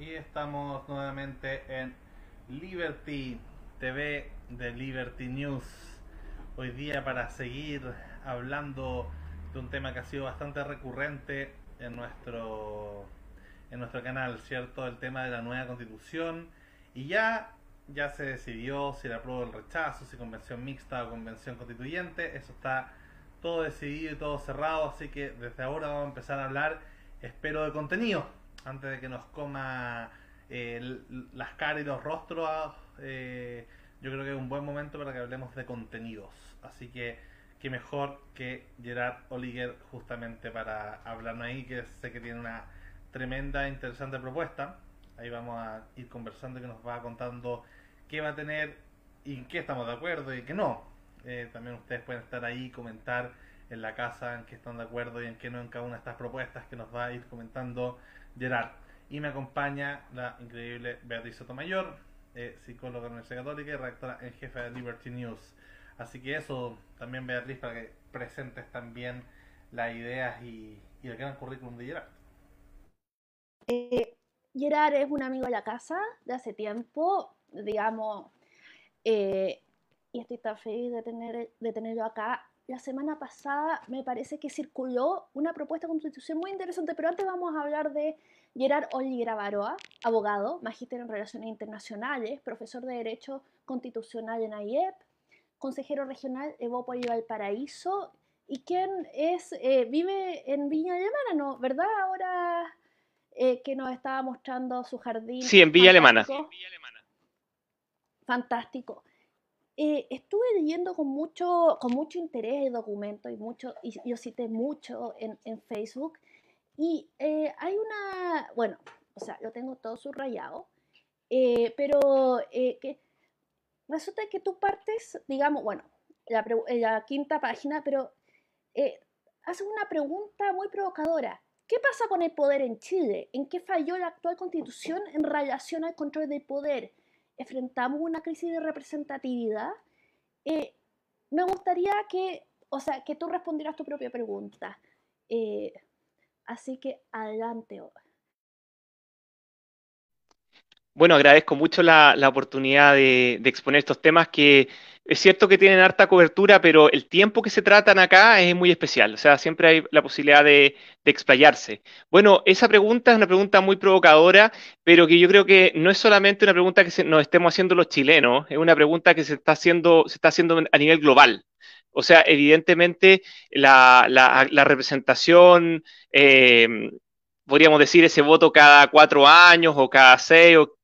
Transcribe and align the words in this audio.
Y 0.00 0.14
estamos 0.14 0.88
nuevamente 0.88 1.62
en 1.68 1.94
Liberty 2.48 3.38
TV 3.78 4.30
de 4.48 4.70
Liberty 4.70 5.28
News. 5.28 5.62
Hoy 6.56 6.70
día 6.70 7.04
para 7.04 7.28
seguir 7.28 7.82
hablando 8.24 9.10
de 9.52 9.58
un 9.58 9.68
tema 9.68 9.92
que 9.92 9.98
ha 9.98 10.04
sido 10.04 10.24
bastante 10.24 10.64
recurrente 10.64 11.52
en 11.80 11.96
nuestro 11.96 13.04
en 13.70 13.80
nuestro 13.80 14.02
canal, 14.02 14.38
¿cierto? 14.38 14.86
El 14.86 14.96
tema 14.96 15.24
de 15.24 15.32
la 15.32 15.42
nueva 15.42 15.66
constitución. 15.66 16.48
Y 16.94 17.06
ya 17.06 17.52
ya 17.88 18.08
se 18.08 18.22
decidió 18.22 18.94
si 18.94 19.06
la 19.06 19.16
apruebo 19.16 19.40
o 19.40 19.44
el 19.44 19.52
rechazo, 19.52 20.06
si 20.06 20.16
convención 20.16 20.64
mixta 20.64 21.04
o 21.04 21.10
convención 21.10 21.56
constituyente. 21.56 22.38
Eso 22.38 22.52
está 22.52 22.90
todo 23.42 23.64
decidido 23.64 24.14
y 24.14 24.16
todo 24.16 24.38
cerrado, 24.38 24.88
así 24.88 25.08
que 25.08 25.28
desde 25.28 25.62
ahora 25.62 25.88
vamos 25.88 26.04
a 26.04 26.08
empezar 26.08 26.38
a 26.38 26.46
hablar, 26.46 26.80
espero, 27.20 27.66
de 27.66 27.72
contenido, 27.72 28.39
antes 28.64 28.90
de 28.90 29.00
que 29.00 29.08
nos 29.08 29.24
coma 29.26 30.10
eh, 30.48 31.00
las 31.34 31.50
caras 31.54 31.82
y 31.82 31.84
los 31.84 32.02
rostros. 32.02 32.74
Eh, 32.98 33.66
yo 34.02 34.10
creo 34.10 34.24
que 34.24 34.30
es 34.30 34.36
un 34.36 34.48
buen 34.48 34.64
momento 34.64 34.98
para 34.98 35.12
que 35.12 35.18
hablemos 35.18 35.54
de 35.54 35.64
contenidos. 35.64 36.30
Así 36.62 36.88
que, 36.88 37.18
qué 37.60 37.70
mejor 37.70 38.20
que 38.34 38.66
Gerard 38.82 39.16
Oliger 39.28 39.76
justamente 39.90 40.50
para 40.50 41.02
hablarnos 41.04 41.46
ahí, 41.46 41.64
que 41.64 41.84
sé 41.84 42.10
que 42.10 42.20
tiene 42.20 42.40
una 42.40 42.64
tremenda, 43.10 43.68
interesante 43.68 44.18
propuesta. 44.18 44.78
Ahí 45.18 45.28
vamos 45.28 45.58
a 45.58 45.84
ir 45.96 46.08
conversando 46.08 46.58
y 46.58 46.62
que 46.62 46.68
nos 46.68 46.86
va 46.86 47.02
contando 47.02 47.64
qué 48.08 48.20
va 48.20 48.30
a 48.30 48.34
tener 48.34 48.78
y 49.24 49.36
en 49.36 49.44
qué 49.46 49.58
estamos 49.58 49.86
de 49.86 49.92
acuerdo 49.92 50.34
y 50.34 50.42
qué 50.42 50.54
no. 50.54 50.88
Eh, 51.24 51.48
también 51.52 51.76
ustedes 51.76 52.02
pueden 52.02 52.22
estar 52.22 52.44
ahí 52.44 52.70
comentar 52.70 53.32
en 53.68 53.82
la 53.82 53.94
casa 53.94 54.34
en 54.34 54.44
qué 54.46 54.56
están 54.56 54.78
de 54.78 54.84
acuerdo 54.84 55.22
y 55.22 55.26
en 55.26 55.36
qué 55.36 55.50
no 55.50 55.60
en 55.60 55.68
cada 55.68 55.84
una 55.84 55.94
de 55.94 55.98
estas 55.98 56.16
propuestas 56.16 56.64
que 56.66 56.76
nos 56.76 56.92
va 56.94 57.06
a 57.06 57.12
ir 57.12 57.24
comentando 57.26 57.98
Gerard. 58.38 58.70
Y 59.08 59.20
me 59.20 59.28
acompaña 59.28 60.04
la 60.14 60.36
increíble 60.40 60.98
Beatriz 61.02 61.36
Sotomayor, 61.36 61.96
eh, 62.34 62.56
psicóloga 62.64 63.02
de 63.02 63.08
la 63.08 63.14
Universidad 63.14 63.44
Católica 63.44 63.70
y 63.72 63.76
redactora 63.76 64.18
en 64.20 64.32
jefe 64.34 64.60
de 64.60 64.70
Liberty 64.70 65.10
News. 65.10 65.54
Así 65.98 66.22
que 66.22 66.36
eso 66.36 66.78
también 66.98 67.26
Beatriz 67.26 67.58
para 67.58 67.74
que 67.74 67.92
presentes 68.12 68.70
también 68.70 69.24
las 69.72 69.94
ideas 69.94 70.42
y, 70.42 70.78
el 71.02 71.16
gran 71.16 71.34
currículum 71.36 71.76
de 71.76 71.86
Gerard. 71.86 72.08
Eh, 73.66 74.16
Gerard 74.54 74.94
es 74.94 75.10
un 75.10 75.22
amigo 75.22 75.46
de 75.46 75.50
la 75.50 75.64
casa 75.64 75.98
de 76.24 76.34
hace 76.34 76.52
tiempo, 76.52 77.34
digamos, 77.52 78.30
eh, 79.04 79.62
y 80.12 80.20
estoy 80.20 80.38
tan 80.38 80.58
feliz 80.58 80.92
de, 80.92 81.02
tener, 81.02 81.50
de 81.58 81.72
tenerlo 81.72 82.04
acá. 82.04 82.49
La 82.70 82.78
semana 82.78 83.18
pasada 83.18 83.82
me 83.88 84.04
parece 84.04 84.38
que 84.38 84.48
circuló 84.48 85.26
una 85.34 85.52
propuesta 85.52 85.88
de 85.88 85.90
constitución 85.90 86.38
muy 86.38 86.52
interesante, 86.52 86.94
pero 86.94 87.08
antes 87.08 87.26
vamos 87.26 87.52
a 87.52 87.62
hablar 87.62 87.92
de 87.92 88.16
Gerard 88.54 88.88
Olivera 88.92 89.34
Baroa, 89.34 89.76
abogado, 90.04 90.60
magíster 90.62 91.00
en 91.00 91.08
Relaciones 91.08 91.48
Internacionales, 91.48 92.40
profesor 92.42 92.84
de 92.84 92.94
Derecho 92.94 93.42
Constitucional 93.64 94.44
en 94.44 94.54
AIEP, 94.54 94.94
consejero 95.58 96.04
regional 96.04 96.54
Evópolis 96.60 97.06
Valparaíso, 97.08 98.12
y 98.46 98.62
quien 98.62 98.88
es, 99.14 99.52
eh, 99.60 99.86
vive 99.86 100.44
en 100.46 100.68
Viña 100.68 100.94
Alemana, 100.94 101.34
¿no? 101.34 101.58
¿Verdad? 101.58 101.88
Ahora 102.02 102.72
eh, 103.32 103.62
que 103.62 103.74
nos 103.74 103.90
estaba 103.90 104.22
mostrando 104.22 104.84
su 104.84 104.96
jardín. 104.98 105.42
Sí, 105.42 105.60
en 105.60 105.72
Villa 105.72 105.90
Alemana. 105.90 106.24
Fantástico. 108.24 109.02
Eh, 109.82 110.06
estuve 110.10 110.44
leyendo 110.56 110.94
con 110.94 111.06
mucho, 111.06 111.78
con 111.80 111.92
mucho 111.92 112.18
interés 112.18 112.66
el 112.66 112.74
documento 112.74 113.30
y, 113.30 113.38
mucho, 113.38 113.74
y 113.82 113.98
yo 114.04 114.14
cité 114.18 114.46
mucho 114.46 115.14
en, 115.18 115.62
Facebook. 115.62 116.18
Y 116.76 117.08
eh, 117.18 117.54
hay 117.56 117.78
una, 117.78 118.52
bueno, 118.54 118.76
o 119.14 119.20
sea, 119.20 119.38
lo 119.40 119.52
tengo 119.52 119.76
todo 119.76 119.96
subrayado, 119.96 120.68
eh, 121.30 121.72
pero 121.78 121.98
que 122.50 123.00
resulta 123.88 124.28
que 124.30 124.40
tú 124.40 124.58
partes, 124.58 125.18
digamos, 125.26 125.62
bueno, 125.62 125.82
la, 126.26 126.44
la 126.68 127.06
quinta 127.06 127.40
página, 127.40 127.82
pero 127.82 128.12
haces 129.44 129.66
una 129.66 129.88
pregunta 129.88 130.52
muy 130.52 130.68
provocadora. 130.68 131.42
¿Qué 131.66 131.78
pasa 131.78 132.06
con 132.06 132.20
el 132.20 132.32
poder 132.32 132.60
en 132.60 132.78
Chile? 132.80 133.30
¿En 133.32 133.48
qué 133.48 133.60
falló 133.60 133.96
la 133.96 134.08
actual 134.08 134.36
constitución 134.36 135.00
en 135.14 135.24
relación 135.24 135.86
al 135.86 135.94
control 135.94 136.28
del 136.28 136.42
poder? 136.42 136.92
Enfrentamos 137.40 138.00
una 138.00 138.20
crisis 138.20 138.52
de 138.52 138.60
representatividad, 138.60 139.70
eh, 140.44 140.74
me 141.30 141.42
gustaría 141.44 141.92
que, 142.08 142.46
o 142.68 142.80
sea, 142.80 143.02
que 143.02 143.16
tú 143.16 143.28
respondieras 143.28 143.76
tu 143.76 143.84
propia 143.84 144.10
pregunta. 144.10 144.78
Eh, 145.28 145.72
así 146.44 146.78
que 146.78 147.00
adelante. 147.12 147.80
Bueno, 151.00 151.14
agradezco 151.14 151.56
mucho 151.56 151.82
la, 151.82 152.14
oportunidad 152.28 152.94
de, 152.94 153.40
exponer 153.46 153.78
estos 153.78 154.02
temas 154.02 154.28
que 154.28 154.68
es 155.06 155.18
cierto 155.18 155.48
que 155.48 155.56
tienen 155.56 155.78
harta 155.78 156.06
cobertura, 156.08 156.60
pero 156.60 156.92
el 156.92 157.06
tiempo 157.08 157.40
que 157.40 157.48
se 157.48 157.62
tratan 157.62 157.98
acá 157.98 158.38
es 158.42 158.54
muy 158.54 158.70
especial. 158.70 159.14
O 159.14 159.16
sea, 159.16 159.38
siempre 159.38 159.68
hay 159.68 159.84
la 159.92 160.02
posibilidad 160.02 160.44
de, 160.44 160.76
explayarse. 161.06 161.82
Bueno, 162.10 162.42
esa 162.44 162.68
pregunta 162.68 163.12
es 163.12 163.16
una 163.16 163.26
pregunta 163.26 163.62
muy 163.62 163.76
provocadora, 163.76 164.52
pero 164.84 165.06
que 165.06 165.18
yo 165.18 165.26
creo 165.26 165.46
que 165.46 165.72
no 165.74 165.90
es 165.90 165.96
solamente 165.96 166.44
una 166.44 166.52
pregunta 166.52 166.84
que 166.84 167.04
nos 167.04 167.22
estemos 167.22 167.54
haciendo 167.54 167.74
los 167.74 167.88
chilenos, 167.88 168.44
es 168.50 168.58
una 168.58 168.74
pregunta 168.74 169.14
que 169.14 169.24
se 169.24 169.34
está 169.34 169.52
haciendo, 169.52 170.04
se 170.06 170.16
está 170.16 170.28
haciendo 170.28 170.62
a 170.70 170.78
nivel 170.78 171.00
global. 171.00 171.46
O 171.92 172.02
sea, 172.02 172.22
evidentemente 172.26 173.22
la, 173.50 174.06
representación, 174.66 175.82
eh, 176.12 176.68
podríamos 177.46 177.78
decir, 177.78 178.04
ese 178.04 178.20
voto 178.20 178.52
cada 178.52 178.88
cuatro 178.88 179.26
años 179.26 179.74
o 179.78 179.88
cada 179.88 180.18
seis 180.18 180.58
o 180.58 180.76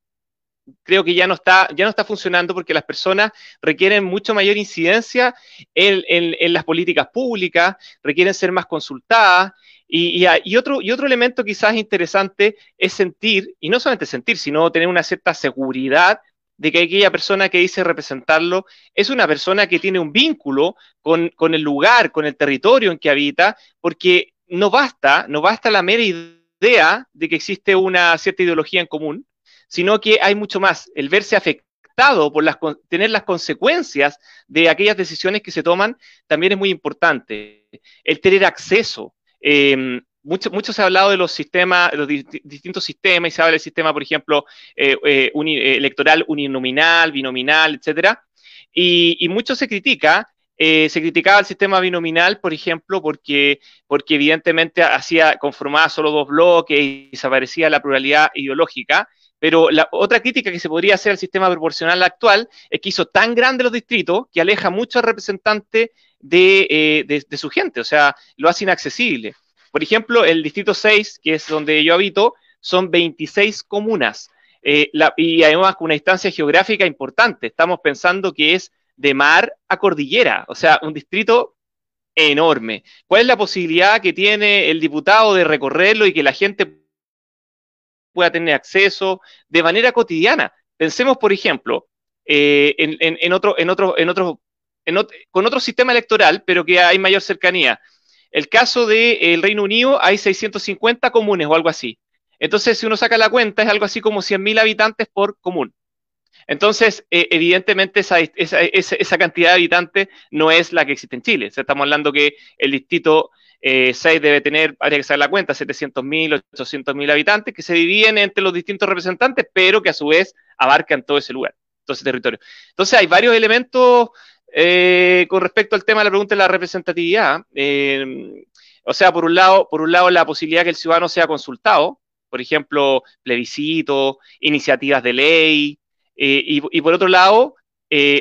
creo 0.83 1.03
que 1.03 1.13
ya 1.13 1.27
no 1.27 1.33
está, 1.33 1.67
ya 1.75 1.85
no 1.85 1.89
está 1.89 2.03
funcionando 2.03 2.53
porque 2.53 2.73
las 2.73 2.83
personas 2.83 3.31
requieren 3.61 4.03
mucho 4.03 4.33
mayor 4.33 4.57
incidencia 4.57 5.35
en, 5.73 6.53
las 6.53 6.63
políticas 6.63 7.07
públicas, 7.13 7.75
requieren 8.03 8.33
ser 8.33 8.51
más 8.51 8.65
consultadas. 8.65 9.53
Y, 9.87 10.25
otro, 10.57 10.81
y 10.81 10.91
otro 10.91 11.05
elemento 11.05 11.45
quizás 11.45 11.75
interesante 11.75 12.57
es 12.77 12.91
sentir, 12.91 13.55
y 13.59 13.69
no 13.69 13.79
solamente 13.79 14.05
sentir, 14.05 14.37
sino 14.37 14.69
tener 14.71 14.87
una 14.87 15.03
cierta 15.03 15.33
seguridad 15.33 16.19
de 16.57 16.71
que 16.71 16.81
aquella 16.81 17.11
persona 17.11 17.49
que 17.49 17.59
dice 17.59 17.83
representarlo 17.83 18.65
es 18.93 19.09
una 19.09 19.27
persona 19.27 19.67
que 19.67 19.79
tiene 19.79 19.99
un 19.99 20.11
vínculo 20.11 20.75
con, 21.01 21.29
con 21.29 21.53
el 21.53 21.61
lugar, 21.61 22.11
con 22.11 22.25
el 22.25 22.35
territorio 22.35 22.91
en 22.91 22.97
que 22.97 23.09
habita, 23.09 23.55
porque 23.79 24.33
no 24.47 24.69
basta, 24.69 25.25
no 25.29 25.41
basta 25.41 25.71
la 25.71 25.83
mera 25.83 26.03
idea 26.03 27.07
de 27.13 27.29
que 27.29 27.35
existe 27.35 27.75
una 27.75 28.17
cierta 28.17 28.43
ideología 28.43 28.81
en 28.81 28.87
común, 28.87 29.25
sino 29.67 29.99
que 29.99 30.19
hay 30.21 30.35
mucho 30.35 30.59
más. 30.59 30.91
El 30.95 31.09
verse 31.09 31.35
afectado 31.35 32.31
por 32.31 32.43
las, 32.43 32.57
tener 32.87 33.09
las 33.09 33.23
consecuencias 33.23 34.19
de 34.47 34.69
aquellas 34.69 34.97
decisiones 34.97 35.41
que 35.41 35.51
se 35.51 35.63
toman 35.63 35.97
también 36.27 36.53
es 36.53 36.57
muy 36.57 36.69
importante. 36.69 37.67
El 38.03 38.19
tener 38.21 38.45
acceso. 38.45 39.13
Em, 39.39 40.01
mucho, 40.23 40.73
se 40.73 40.81
ha 40.81 40.85
hablado 40.85 41.09
de 41.09 41.17
los 41.17 41.31
sistemas, 41.31 41.93
los 41.93 42.07
distintos 42.07 42.83
sistemas, 42.83 43.29
y 43.29 43.31
se 43.31 43.41
habla 43.41 43.51
del 43.51 43.59
sistema, 43.61 43.93
por 43.93 44.03
ejemplo, 44.03 44.45
eh, 44.75 44.97
eh, 45.05 45.31
electoral 45.77 46.25
uninominal, 46.27 47.11
binominal, 47.13 47.75
etcétera. 47.75 48.21
Y, 48.73 49.17
y 49.19 49.29
mucho 49.29 49.55
se 49.55 49.67
critica 49.67 50.27
eh, 50.59 50.89
se 50.89 51.01
criticaba 51.01 51.39
el 51.39 51.45
sistema 51.45 51.79
binominal, 51.79 52.39
por 52.39 52.51
ejemplo, 52.51 53.01
porque, 53.01 53.59
porque 53.85 54.15
evidentemente 54.15 54.81
hacía, 54.81 55.37
conformaba 55.37 55.87
solo 55.87 56.09
dos 56.09 56.27
bloques 56.27 56.79
y 56.79 57.09
desaparecía 57.11 57.69
la 57.69 57.79
pluralidad 57.79 58.29
ideológica. 58.33 59.07
Pero 59.39 59.69
la 59.69 59.87
otra 59.91 60.19
crítica 60.19 60.51
que 60.51 60.59
se 60.59 60.69
podría 60.69 60.95
hacer 60.95 61.11
al 61.11 61.17
sistema 61.17 61.49
proporcional 61.49 62.01
actual 62.01 62.49
es 62.69 62.81
que 62.81 62.89
hizo 62.89 63.05
tan 63.05 63.35
grandes 63.35 63.65
los 63.65 63.73
distritos 63.73 64.25
que 64.31 64.41
aleja 64.41 64.69
mucho 64.69 64.99
al 64.99 65.05
representante 65.05 65.91
eh, 66.31 67.03
de, 67.07 67.37
su 67.37 67.49
gente, 67.49 67.79
o 67.79 67.83
sea, 67.83 68.15
lo 68.37 68.49
hace 68.49 68.63
inaccesible. 68.63 69.35
Por 69.71 69.83
ejemplo, 69.83 70.25
el 70.25 70.41
distrito 70.41 70.73
6, 70.73 71.19
que 71.21 71.35
es 71.35 71.47
donde 71.47 71.83
yo 71.83 71.93
habito, 71.93 72.33
son 72.59 72.89
26 72.89 73.63
comunas 73.63 74.29
eh, 74.63 74.89
y 75.17 75.43
además 75.43 75.75
con 75.75 75.85
una 75.85 75.93
distancia 75.93 76.31
geográfica 76.31 76.85
importante. 76.85 77.47
Estamos 77.47 77.79
pensando 77.83 78.33
que 78.33 78.55
es 78.55 78.71
de 78.95 79.13
mar 79.13 79.53
a 79.67 79.77
cordillera, 79.77 80.45
o 80.47 80.55
sea, 80.55 80.79
un 80.81 80.93
distrito 80.93 81.55
enorme. 82.15 82.83
¿Cuál 83.05 83.21
es 83.21 83.27
la 83.27 83.37
posibilidad 83.37 84.01
que 84.01 84.13
tiene 84.13 84.71
el 84.71 84.79
diputado 84.79 85.35
de 85.35 85.43
recorrerlo 85.43 86.07
y 86.07 86.13
que 86.13 86.23
la 86.23 86.33
gente 86.33 86.86
pueda 88.17 88.31
tener 88.31 88.55
acceso 88.55 89.21
de 89.47 89.61
manera 89.61 89.91
cotidiana. 89.91 90.51
Pensemos, 90.75 91.17
por 91.17 91.31
ejemplo, 91.31 91.87
eh, 92.25 92.73
en, 92.79 93.31
otro, 93.31 93.53
en 93.59 93.69
otro, 93.69 93.95
en 93.95 94.09
otro, 94.09 94.41
con 95.29 95.45
otro 95.45 95.59
sistema 95.59 95.91
electoral, 95.91 96.43
pero 96.43 96.65
que 96.65 96.79
hay 96.79 96.97
mayor 96.97 97.21
cercanía. 97.21 97.79
El 98.31 98.49
caso 98.49 98.87
del 98.87 99.43
Reino 99.43 99.61
Unido 99.61 100.03
hay 100.03 100.17
650 100.17 101.11
comunes 101.11 101.45
o 101.45 101.53
algo 101.53 101.69
así. 101.69 101.99
Entonces, 102.39 102.79
si 102.79 102.87
uno 102.87 102.97
saca 102.97 103.19
la 103.19 103.29
cuenta, 103.29 103.61
es 103.61 103.69
algo 103.69 103.85
así 103.85 104.01
como 104.01 104.23
100.000 104.23 104.61
habitantes 104.61 105.07
por 105.13 105.39
común. 105.39 105.75
Entonces, 106.47 107.05
eh, 107.11 107.27
evidentemente, 107.29 107.99
esa, 107.99 108.17
esa, 108.19 108.61
esa, 108.61 109.17
cantidad 109.19 109.49
de 109.49 109.55
habitantes 109.57 110.07
no 110.31 110.49
es 110.49 110.73
la 110.73 110.85
que 110.85 110.93
existe 110.93 111.15
en 111.15 111.21
Chile. 111.21 111.51
estamos 111.55 111.83
hablando 111.83 112.11
que 112.11 112.33
el 112.57 112.71
distrito 112.71 113.29
eh, 113.61 113.93
6 113.93 114.21
debe 114.21 114.41
tener, 114.41 114.75
habría 114.79 114.99
que 114.99 115.03
saber 115.03 115.19
la 115.19 115.29
cuenta, 115.29 115.53
700.000, 115.53 116.43
800.000 116.51 117.11
habitantes, 117.11 117.53
que 117.53 117.61
se 117.61 117.73
dividen 117.73 118.17
entre 118.17 118.43
los 118.43 118.53
distintos 118.53 118.87
representantes, 118.87 119.47
pero 119.51 119.81
que 119.81 119.89
a 119.89 119.93
su 119.93 120.07
vez 120.07 120.35
abarcan 120.57 121.03
todo 121.03 121.17
ese 121.17 121.33
lugar, 121.33 121.55
todo 121.85 121.95
ese 121.95 122.03
territorio. 122.03 122.39
Entonces 122.69 122.99
hay 122.99 123.07
varios 123.07 123.35
elementos 123.35 124.09
eh, 124.53 125.25
con 125.29 125.41
respecto 125.41 125.75
al 125.75 125.85
tema 125.85 126.01
de 126.01 126.05
la 126.05 126.11
pregunta 126.11 126.35
de 126.35 126.39
la 126.39 126.47
representatividad. 126.47 127.41
Eh, 127.53 128.45
o 128.83 128.93
sea, 128.93 129.11
por 129.11 129.25
un 129.25 129.35
lado, 129.35 129.67
por 129.69 129.81
un 129.81 129.91
lado 129.91 130.09
la 130.09 130.25
posibilidad 130.25 130.63
que 130.63 130.69
el 130.69 130.75
ciudadano 130.75 131.09
sea 131.09 131.27
consultado, 131.27 131.99
por 132.29 132.41
ejemplo, 132.41 133.03
plebiscito, 133.23 134.19
iniciativas 134.39 135.03
de 135.03 135.13
ley, 135.13 135.79
eh, 136.15 136.43
y, 136.45 136.81
por 136.81 136.93
otro 136.93 137.07
lado, 137.07 137.55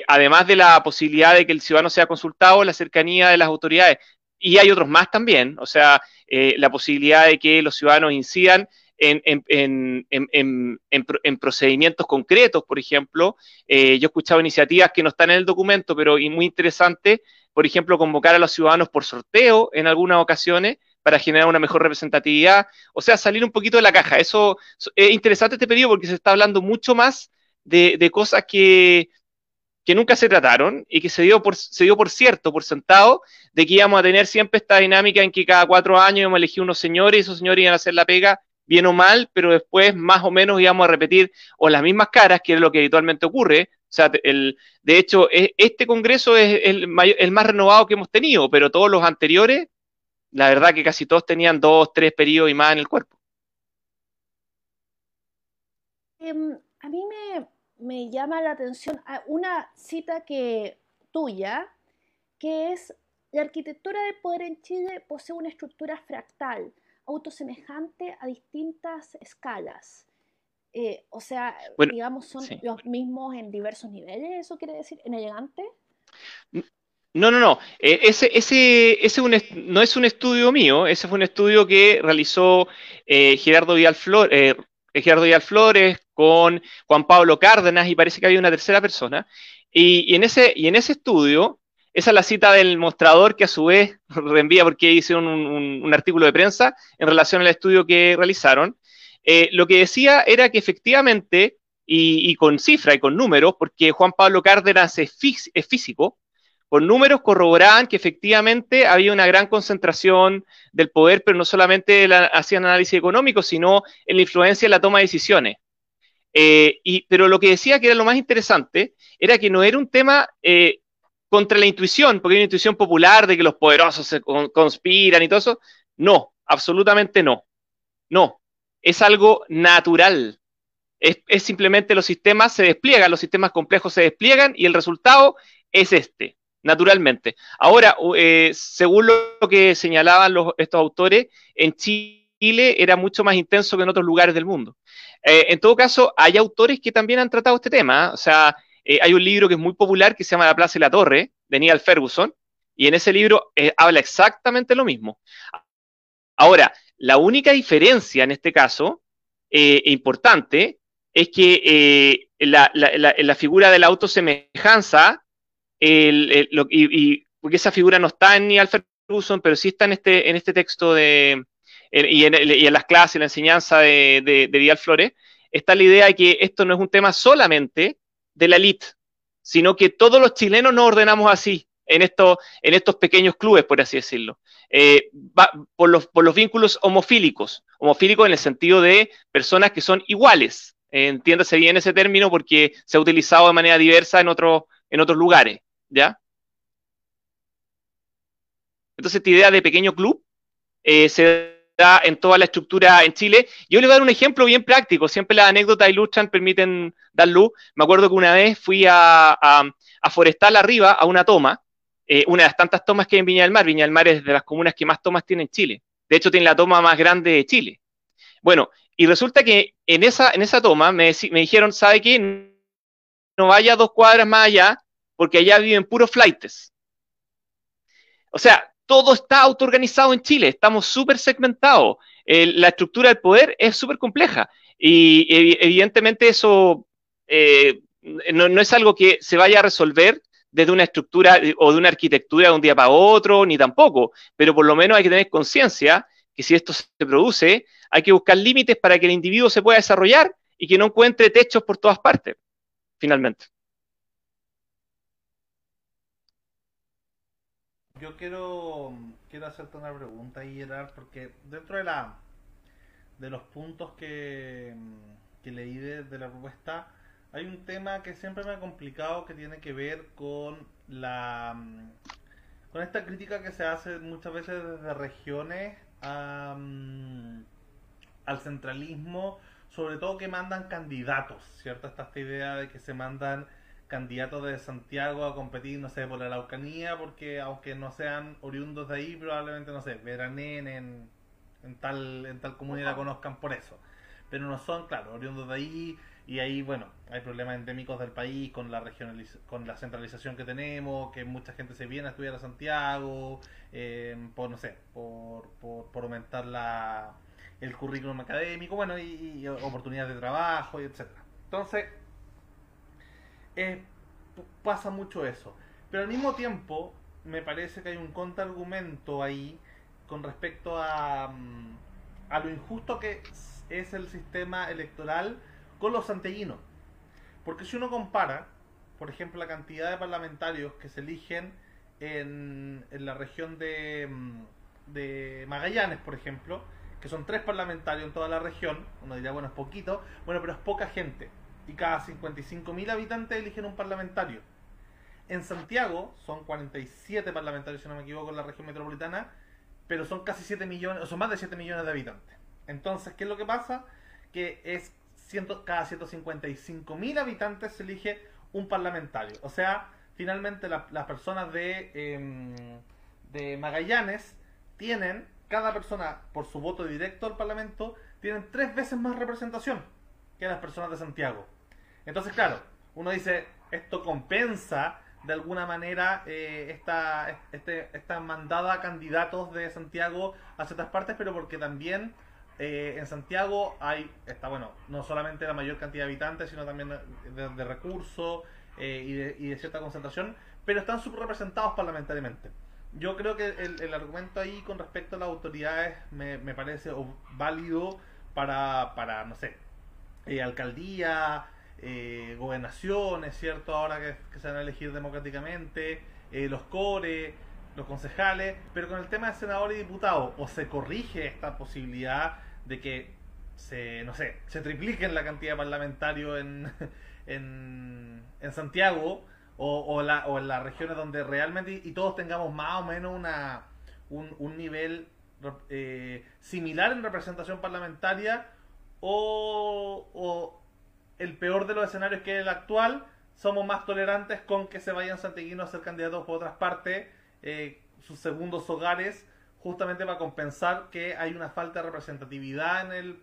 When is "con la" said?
270.14-271.56, 298.52-298.82, 299.46-299.76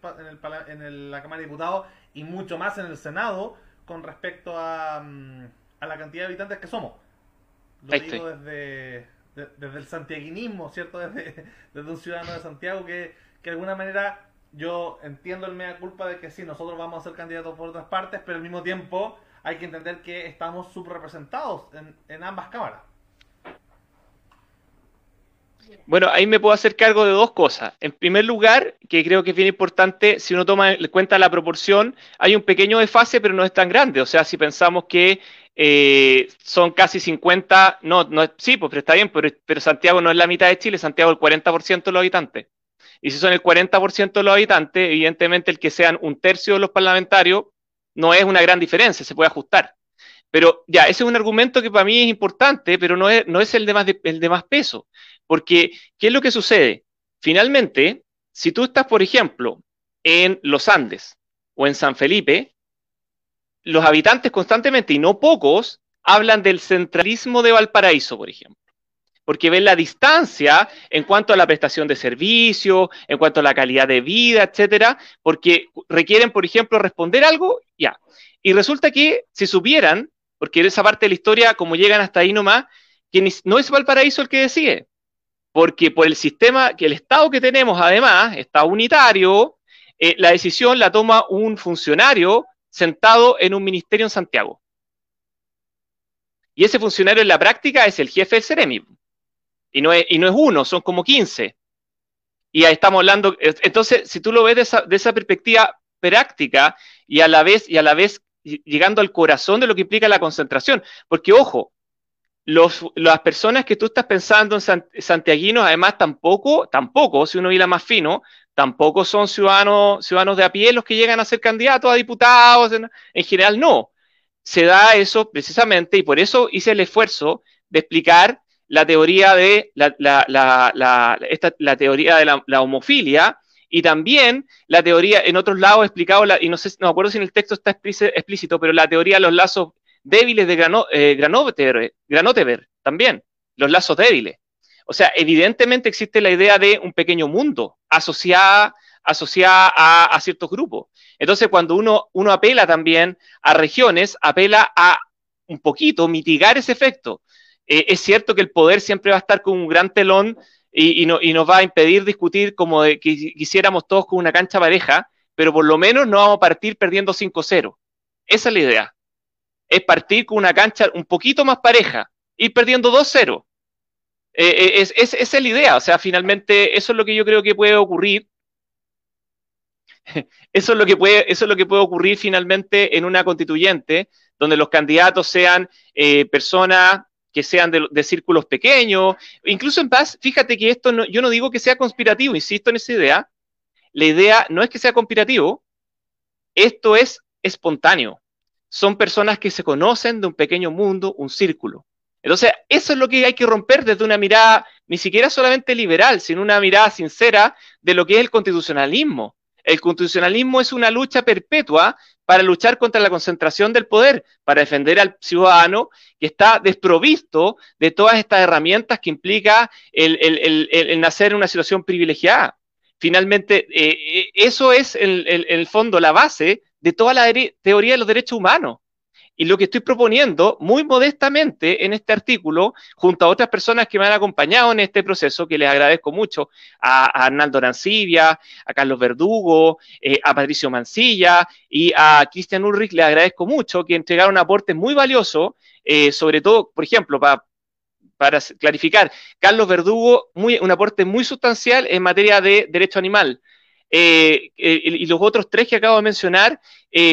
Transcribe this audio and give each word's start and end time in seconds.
en, 0.67 0.81
el, 0.81 1.11
la 1.11 1.21
Cámara 1.21 1.39
de 1.39 1.47
Diputados 1.47 1.87
y 2.13 2.23
mucho 2.23 2.57
más 2.57 2.77
en 2.77 2.87
el 2.87 2.97
Senado 2.97 3.57
con 3.85 4.03
respecto 4.03 4.57
a, 4.57 5.01
mm, 5.01 5.45
a 5.79 5.85
la 5.87 5.97
cantidad 5.97 6.23
de 6.23 6.27
habitantes 6.27 6.59
que 6.59 6.67
somos. 6.67 6.93
Lo 7.87 7.99
digo 7.99 8.27
desde, 8.27 9.07
desde 9.35 9.77
el 9.77 9.85
santiaguinismo, 9.85 10.69
¿cierto? 10.69 10.99
Desde, 11.09 11.45
desde 11.73 11.89
un 11.89 11.97
ciudadano 11.97 12.33
de 12.33 12.39
Santiago 12.39 12.85
que, 12.85 13.15
que 13.41 13.49
de 13.49 13.51
alguna 13.51 13.75
manera 13.75 14.29
yo 14.53 14.99
entiendo 15.03 15.47
el 15.47 15.53
mea 15.53 15.77
culpa 15.77 16.07
de 16.07 16.19
que 16.19 16.29
sí, 16.29 16.43
nosotros 16.43 16.77
vamos 16.77 17.01
a 17.01 17.03
ser 17.03 17.13
candidatos 17.13 17.57
por 17.57 17.69
otras 17.69 17.85
partes, 17.85 18.21
pero 18.25 18.37
al 18.37 18.43
mismo 18.43 18.61
tiempo 18.61 19.17
hay 19.43 19.57
que 19.57 19.65
entender 19.65 20.01
que 20.01 20.27
estamos 20.27 20.71
subrepresentados 20.71 21.63
en, 22.07 22.23
ambas 22.23 22.49
cámaras. 22.49 22.81
Bueno, 25.85 26.07
ahí 26.11 26.27
me 26.27 26.39
puedo 26.39 26.53
hacer 26.53 26.75
cargo 26.75 27.03
de 27.05 27.11
dos 27.11 27.31
cosas. 27.31 27.73
En 27.79 27.91
primer 27.91 28.25
lugar, 28.25 28.75
que 28.87 29.03
creo 29.03 29.23
que 29.23 29.31
es 29.31 29.35
bien 29.35 29.47
importante, 29.47 30.19
si 30.19 30.33
uno 30.33 30.45
toma 30.45 30.73
en 30.73 30.87
cuenta 30.87 31.17
la 31.17 31.31
proporción, 31.31 31.95
hay 32.19 32.35
un 32.35 32.43
pequeño 32.43 32.79
desfase, 32.79 33.19
pero 33.19 33.33
no 33.33 33.43
es 33.43 33.53
tan 33.53 33.69
grande. 33.69 34.01
O 34.01 34.05
sea, 34.05 34.23
si 34.23 34.37
pensamos 34.37 34.85
que 34.85 35.19
eh, 35.55 36.27
son 36.37 36.71
casi 36.71 36.99
50, 36.99 37.79
no, 37.81 38.03
no 38.03 38.31
sí, 38.37 38.57
pues 38.57 38.69
pero 38.69 38.79
está 38.79 38.93
bien, 38.93 39.09
pero, 39.09 39.29
pero, 39.45 39.61
Santiago 39.61 40.01
no 40.01 40.11
es 40.11 40.17
la 40.17 40.27
mitad 40.27 40.47
de 40.47 40.59
Chile, 40.59 40.77
Santiago 40.77 41.11
es 41.11 41.17
el 41.17 41.41
40% 41.41 41.83
de 41.83 41.91
los 41.91 41.99
habitantes. 41.99 42.47
Y 43.05 43.11
si 43.11 43.17
son 43.19 43.33
el 43.33 43.43
40% 43.43 44.13
de 44.13 44.23
los 44.23 44.33
habitantes, 44.33 44.87
evidentemente 44.87 45.51
el 45.51 45.59
que 45.59 45.69
sean 45.69 45.99
un 46.01 46.21
tercio 46.21 46.53
de 46.53 46.61
los 46.61 46.69
parlamentarios 46.69 47.43
no 47.95 48.13
es 48.13 48.23
una 48.23 48.41
gran 48.41 48.61
diferencia, 48.61 49.05
se 49.05 49.13
puede 49.13 49.27
ajustar. 49.27 49.75
Pero 50.31 50.63
ya, 50.67 50.83
ese 50.83 51.03
es 51.03 51.09
un 51.09 51.15
argumento 51.17 51.61
que 51.61 51.69
para 51.69 51.83
mí 51.83 52.03
es 52.03 52.07
importante, 52.07 52.79
pero 52.79 52.95
no 52.95 53.09
es, 53.09 53.27
no 53.27 53.41
es 53.41 53.53
el, 53.55 53.65
de 53.65 53.73
más 53.73 53.85
el 54.05 54.19
de 54.21 54.29
más 54.29 54.45
peso. 54.45 54.87
Porque, 55.27 55.71
¿qué 55.97 56.07
es 56.07 56.13
lo 56.13 56.21
que 56.21 56.31
sucede? 56.31 56.85
Finalmente, 57.21 58.05
si 58.31 58.53
tú 58.53 58.63
estás, 58.63 58.87
por 58.87 59.03
ejemplo, 59.03 59.61
en 60.01 60.39
los 60.41 60.69
Andes 60.69 61.17
o 61.55 61.67
en 61.67 61.75
San 61.75 61.97
Felipe, 61.97 62.55
los 63.63 63.83
habitantes 63.83 64.31
constantemente, 64.31 64.93
y 64.93 64.99
no 64.99 65.19
pocos, 65.19 65.81
hablan 66.03 66.41
del 66.41 66.61
centralismo 66.61 67.43
de 67.43 67.51
Valparaíso, 67.51 68.17
por 68.17 68.29
ejemplo. 68.29 68.62
Porque 69.25 69.49
ven 69.49 69.63
la 69.63 69.75
distancia 69.75 70.67
en 70.89 71.03
cuanto 71.03 71.33
a 71.33 71.37
la 71.37 71.47
prestación 71.47 71.87
de 71.87 71.95
servicio, 71.95 72.89
en 73.07 73.17
cuanto 73.17 73.39
a 73.39 73.43
la 73.43 73.53
calidad 73.53 73.87
de 73.87 74.01
vida, 74.01 74.43
etcétera, 74.43 74.97
porque 75.21 75.67
requieren, 75.87 76.31
por 76.31 76.45
ejemplo, 76.45 76.77
responder 76.77 77.23
algo, 77.23 77.61
ya. 77.77 77.97
Y 78.41 78.53
resulta 78.53 78.91
que 78.91 79.25
si 79.31 79.47
supieran, 79.47 80.09
porque 80.37 80.59
en 80.59 80.65
esa 80.65 80.83
parte 80.83 81.05
de 81.05 81.09
la 81.09 81.15
historia, 81.15 81.53
como 81.53 81.75
llegan 81.75 82.01
hasta 82.01 82.19
ahí 82.19 82.33
nomás, 82.33 82.65
que 83.11 83.31
no 83.45 83.59
es 83.59 83.69
Valparaíso 83.69 84.21
el 84.21 84.27
que 84.27 84.41
decide, 84.41 84.87
porque 85.53 85.91
por 85.91 86.07
el 86.07 86.15
sistema, 86.15 86.75
que 86.75 86.87
el 86.87 86.93
Estado 86.93 87.29
que 87.29 87.39
tenemos 87.39 87.79
además, 87.79 88.35
Estado 88.35 88.65
unitario, 88.65 89.57
eh, 89.97 90.15
la 90.17 90.31
decisión 90.31 90.79
la 90.79 90.91
toma 90.91 91.25
un 91.29 91.57
funcionario 91.57 92.45
sentado 92.69 93.37
en 93.39 93.53
un 93.53 93.63
ministerio 93.63 94.05
en 94.05 94.09
Santiago. 94.09 94.61
Y 96.55 96.65
ese 96.65 96.79
funcionario 96.79 97.21
en 97.21 97.27
la 97.27 97.39
práctica 97.39 97.85
es 97.85 97.99
el 97.99 98.09
jefe 98.09 98.35
del 98.35 98.43
CEREMI. 98.43 98.83
Y 99.73 99.81
no 99.81 99.91
es, 99.91 100.05
y 100.07 100.19
no 100.19 100.27
es 100.27 100.33
uno, 100.37 100.63
son 100.63 100.79
como 100.81 101.03
15. 101.03 101.57
Y 102.53 102.63
ahí 102.63 102.73
estamos 102.73 102.99
hablando, 102.99 103.35
entonces, 103.39 104.09
si 104.09 104.21
tú 104.21 104.31
lo 104.31 104.43
ves 104.43 104.55
de 104.55 104.61
esa, 104.61 104.81
de 104.81 104.95
esa 104.95 105.11
perspectiva 105.11 105.77
práctica 105.99 106.77
y 107.07 107.19
a 107.19 107.27
la 107.27 107.43
vez, 107.43 107.67
y 107.67 107.77
a 107.77 107.81
la 107.81 107.95
vez 107.95 108.21
llegando 108.43 109.01
al 109.01 109.11
corazón 109.11 109.59
de 109.59 109.67
lo 109.67 109.75
que 109.75 109.81
implica 109.81 110.07
la 110.07 110.19
concentración, 110.19 110.83
porque 111.07 111.33
ojo, 111.33 111.73
las 112.45 113.19
personas 113.21 113.65
que 113.65 113.75
tú 113.75 113.85
estás 113.85 114.05
pensando 114.05 114.57
en 114.57 114.85
santiaguinos, 114.99 115.65
además 115.65 115.97
tampoco, 115.97 116.67
tampoco, 116.67 117.25
si 117.25 117.37
uno 117.37 117.49
la 117.51 117.67
más 117.67 117.83
fino, 117.83 118.21
tampoco 118.53 119.05
son 119.05 119.27
ciudadanos, 119.27 120.05
ciudadanos 120.05 120.37
de 120.37 120.43
a 120.43 120.51
pie 120.51 120.73
los 120.73 120.83
que 120.83 120.95
llegan 120.95 121.19
a 121.19 121.25
ser 121.25 121.39
candidatos 121.39 121.91
a 121.91 121.95
diputados, 121.95 122.71
en, 122.73 123.23
general 123.23 123.59
no. 123.59 123.91
Se 124.43 124.65
da 124.65 124.95
eso 124.95 125.31
precisamente 125.31 125.97
y 125.97 126.03
por 126.03 126.19
eso 126.19 126.49
hice 126.51 126.71
el 126.71 126.81
esfuerzo 126.81 127.43
de 127.69 127.79
explicar 127.79 128.42
la 128.73 128.87
teoría 128.87 129.35
de 129.35 129.71
la, 129.75 129.93
la, 129.99 131.75
teoría 131.77 132.15
de 132.17 132.25
la, 132.25 132.61
homofilia 132.61 133.37
y 133.69 133.83
también 133.83 134.47
la 134.65 134.81
teoría, 134.81 135.21
en 135.23 135.37
otros 135.37 135.59
lados 135.59 135.85
explicado, 135.85 136.25
y 136.41 136.49
no 136.49 136.57
sé, 136.57 136.69
no 136.79 136.87
me 136.87 136.91
acuerdo 136.91 137.11
si 137.11 137.17
en 137.19 137.23
el 137.23 137.31
texto 137.31 137.53
está 137.53 137.69
explícito, 137.69 138.59
pero 138.59 138.73
la 138.73 138.87
teoría 138.87 139.17
de 139.17 139.19
los 139.19 139.33
lazos 139.33 139.73
débiles 140.01 140.47
de 140.47 140.55
Grano, 140.55 140.87
eh, 140.91 141.15
Granotever, 141.15 142.67
también, 142.81 143.23
los 143.57 143.69
lazos 143.69 143.95
débiles. 143.95 144.37
O 144.87 144.93
sea, 144.93 145.13
evidentemente 145.15 145.87
existe 145.87 146.19
la 146.19 146.31
idea 146.31 146.57
de 146.57 146.79
un 146.81 146.93
pequeño 146.93 147.27
mundo 147.27 147.77
asociada, 147.89 148.73
asociada 149.03 149.71
a, 149.75 150.19
ciertos 150.19 150.49
grupos. 150.49 150.87
Entonces, 151.19 151.47
cuando 151.47 151.75
uno, 151.75 152.07
uno 152.13 152.31
apela 152.31 152.65
también 152.65 153.19
a 153.43 153.53
regiones, 153.53 154.17
apela 154.19 154.73
a 154.75 154.97
un 155.45 155.59
poquito 155.59 156.07
mitigar 156.07 156.57
ese 156.57 156.71
efecto. 156.71 157.21
Eh, 157.67 157.85
es 157.87 158.01
cierto 158.01 158.35
que 158.35 158.41
el 158.41 158.51
poder 158.51 158.81
siempre 158.81 159.11
va 159.11 159.17
a 159.17 159.19
estar 159.19 159.41
con 159.41 159.57
un 159.57 159.67
gran 159.67 159.93
telón 159.93 160.37
y, 160.71 161.05
nos 161.05 161.49
va 161.49 161.57
a 161.57 161.63
impedir 161.63 162.03
discutir 162.03 162.55
como 162.55 162.81
que 162.83 162.99
quisiéramos 162.99 163.87
todos 163.87 164.07
con 164.07 164.19
una 164.19 164.31
cancha 164.31 164.59
pareja, 164.59 165.09
pero 165.35 165.53
por 165.53 165.65
lo 165.65 165.77
menos 165.77 166.07
no 166.07 166.17
vamos 166.17 166.37
a 166.37 166.39
partir 166.39 166.77
perdiendo 166.77 167.13
5-0. 167.13 167.77
Esa 168.25 168.49
es 168.49 168.53
la 168.53 168.59
idea. 168.59 168.95
Es 169.69 169.81
partir 169.81 170.25
con 170.25 170.39
una 170.39 170.53
cancha 170.53 170.89
un 170.93 171.05
poquito 171.05 171.45
más 171.45 171.59
pareja, 171.59 172.11
ir 172.37 172.53
perdiendo 172.53 172.91
2-0. 172.91 173.45
Eh, 174.33 174.47
eh, 174.47 174.81
es, 174.81 174.93
esa 174.95 175.17
es 175.17 175.43
la 175.43 175.47
idea. 175.47 175.75
O 175.75 175.79
sea, 175.79 175.99
finalmente 175.99 176.75
eso 176.77 176.91
es 176.91 176.97
lo 176.97 177.05
que 177.05 177.15
yo 177.15 177.23
creo 177.23 177.43
que 177.43 177.55
puede 177.55 177.75
ocurrir. 177.75 178.27
Eso 180.51 180.73
es 180.73 180.77
lo 180.77 180.85
que 180.85 180.97
puede, 180.97 181.31
eso 181.31 181.45
es 181.45 181.49
lo 181.49 181.55
que 181.55 181.65
puede 181.65 181.81
ocurrir 181.81 182.17
finalmente 182.17 182.97
en 182.97 183.05
una 183.05 183.23
constituyente, 183.23 184.09
donde 184.37 184.57
los 184.57 184.67
candidatos 184.67 185.27
sean 185.27 185.69
personas 186.29 187.03
que 187.33 187.43
sean 187.43 187.71
de, 187.71 188.03
círculos 188.03 188.45
pequeños, 188.45 189.15
incluso 189.43 189.81
en 189.81 189.89
paz, 189.89 190.17
fíjate 190.21 190.57
que 190.57 190.69
esto 190.69 190.91
no, 190.91 191.05
yo 191.05 191.21
no 191.21 191.29
digo 191.29 191.49
que 191.49 191.59
sea 191.59 191.75
conspirativo, 191.75 192.35
insisto 192.35 192.69
en 192.69 192.75
esa 192.75 192.93
idea, 192.93 193.29
la 193.91 194.05
idea 194.05 194.45
no 194.49 194.61
es 194.61 194.69
que 194.69 194.79
sea 194.79 194.93
conspirativo, 194.93 195.63
esto 196.55 196.95
es 196.95 197.19
espontáneo, 197.41 198.21
son 198.69 198.97
personas 198.97 199.39
que 199.39 199.51
se 199.51 199.63
conocen 199.63 200.21
de 200.21 200.27
un 200.27 200.33
pequeño 200.33 200.71
mundo, 200.71 201.13
un 201.17 201.29
círculo. 201.29 201.85
Entonces, 202.21 202.53
eso 202.69 202.93
es 202.93 202.99
lo 202.99 203.09
que 203.09 203.25
hay 203.25 203.33
que 203.33 203.45
romper 203.45 203.83
desde 203.83 204.05
una 204.05 204.17
mirada 204.17 204.65
ni 204.87 204.97
siquiera 204.97 205.29
solamente 205.29 205.75
liberal, 205.75 206.21
sino 206.21 206.41
una 206.41 206.59
mirada 206.61 206.89
sincera 206.89 207.55
de 207.81 207.93
lo 207.93 208.05
que 208.05 208.13
es 208.13 208.19
el 208.21 208.29
constitucionalismo. 208.29 209.35
El 209.63 209.81
constitucionalismo 209.81 210.61
es 210.61 210.71
una 210.71 210.89
lucha 210.89 211.23
perpetua 211.23 211.97
para 212.25 212.43
luchar 212.43 212.77
contra 212.77 213.01
la 213.01 213.09
concentración 213.09 213.73
del 213.73 213.87
poder, 213.87 214.23
para 214.43 214.61
defender 214.61 214.99
al 214.99 215.17
ciudadano 215.19 215.89
que 216.19 216.27
está 216.27 216.59
desprovisto 216.63 217.57
de 217.79 217.91
todas 217.91 218.15
estas 218.15 218.41
herramientas 218.41 218.99
que 218.99 219.09
implica 219.09 219.69
el, 219.91 220.99
nacer 220.99 221.31
en 221.31 221.37
una 221.37 221.47
situación 221.47 221.83
privilegiada. 221.83 222.57
Finalmente, 222.99 223.67
eh, 223.69 224.19
eh, 224.19 224.29
eso 224.33 224.71
es 224.71 224.95
en 224.95 225.25
el 225.27 225.67
fondo 225.67 225.99
la 225.99 226.13
base 226.13 226.63
de 226.79 226.93
toda 226.93 227.13
la 227.13 227.33
teoría 227.61 227.93
de 227.93 227.97
los 227.97 228.07
derechos 228.07 228.37
humanos. 228.37 228.77
Y 229.35 229.45
lo 229.45 229.57
que 229.57 229.63
estoy 229.65 229.81
proponiendo, 229.81 230.57
muy 230.59 230.83
modestamente, 230.83 231.85
en 231.85 231.93
este 231.93 232.13
artículo, 232.13 232.73
junto 232.95 233.25
a 233.25 233.29
otras 233.29 233.49
personas 233.49 233.87
que 233.87 233.97
me 233.97 234.05
han 234.05 234.13
acompañado 234.13 234.71
en 234.71 234.79
este 234.79 235.03
proceso, 235.03 235.47
que 235.47 235.57
les 235.57 235.69
agradezco 235.69 236.11
mucho, 236.11 236.49
a, 236.79 237.05
Arnaldo 237.25 237.57
Arancibia, 237.57 238.39
a 238.65 238.73
Carlos 238.73 238.99
Verdugo, 238.99 239.79
eh, 240.01 240.19
a 240.23 240.35
Patricio 240.35 240.69
Mancilla 240.69 241.47
y 241.67 241.91
a 241.95 242.27
Cristian 242.31 242.63
Ulrich, 242.63 242.93
les 242.93 243.05
agradezco 243.05 243.47
mucho 243.47 243.83
que 243.83 243.95
entregaron 243.95 244.37
aportes 244.37 244.75
muy 244.75 244.93
valiosos, 244.93 245.53
eh, 245.83 246.11
sobre 246.11 246.41
todo, 246.41 246.71
por 246.73 246.83
ejemplo, 246.83 247.19
para 247.19 247.43
para 248.23 248.39
clarificar, 248.57 249.11
Carlos 249.37 249.67
Verdugo, 249.67 250.29
muy, 250.33 250.57
un 250.61 250.71
aporte 250.71 251.03
muy 251.03 251.25
sustancial 251.25 251.85
en 251.89 252.01
materia 252.01 252.39
de 252.39 252.67
derecho 252.69 252.97
animal. 252.99 253.41
Eh, 253.95 254.51
y 254.57 255.05
los 255.05 255.19
otros 255.21 255.49
tres 255.51 255.67
que 255.67 255.75
acabo 255.75 255.97
de 255.97 256.01
mencionar, 256.01 256.59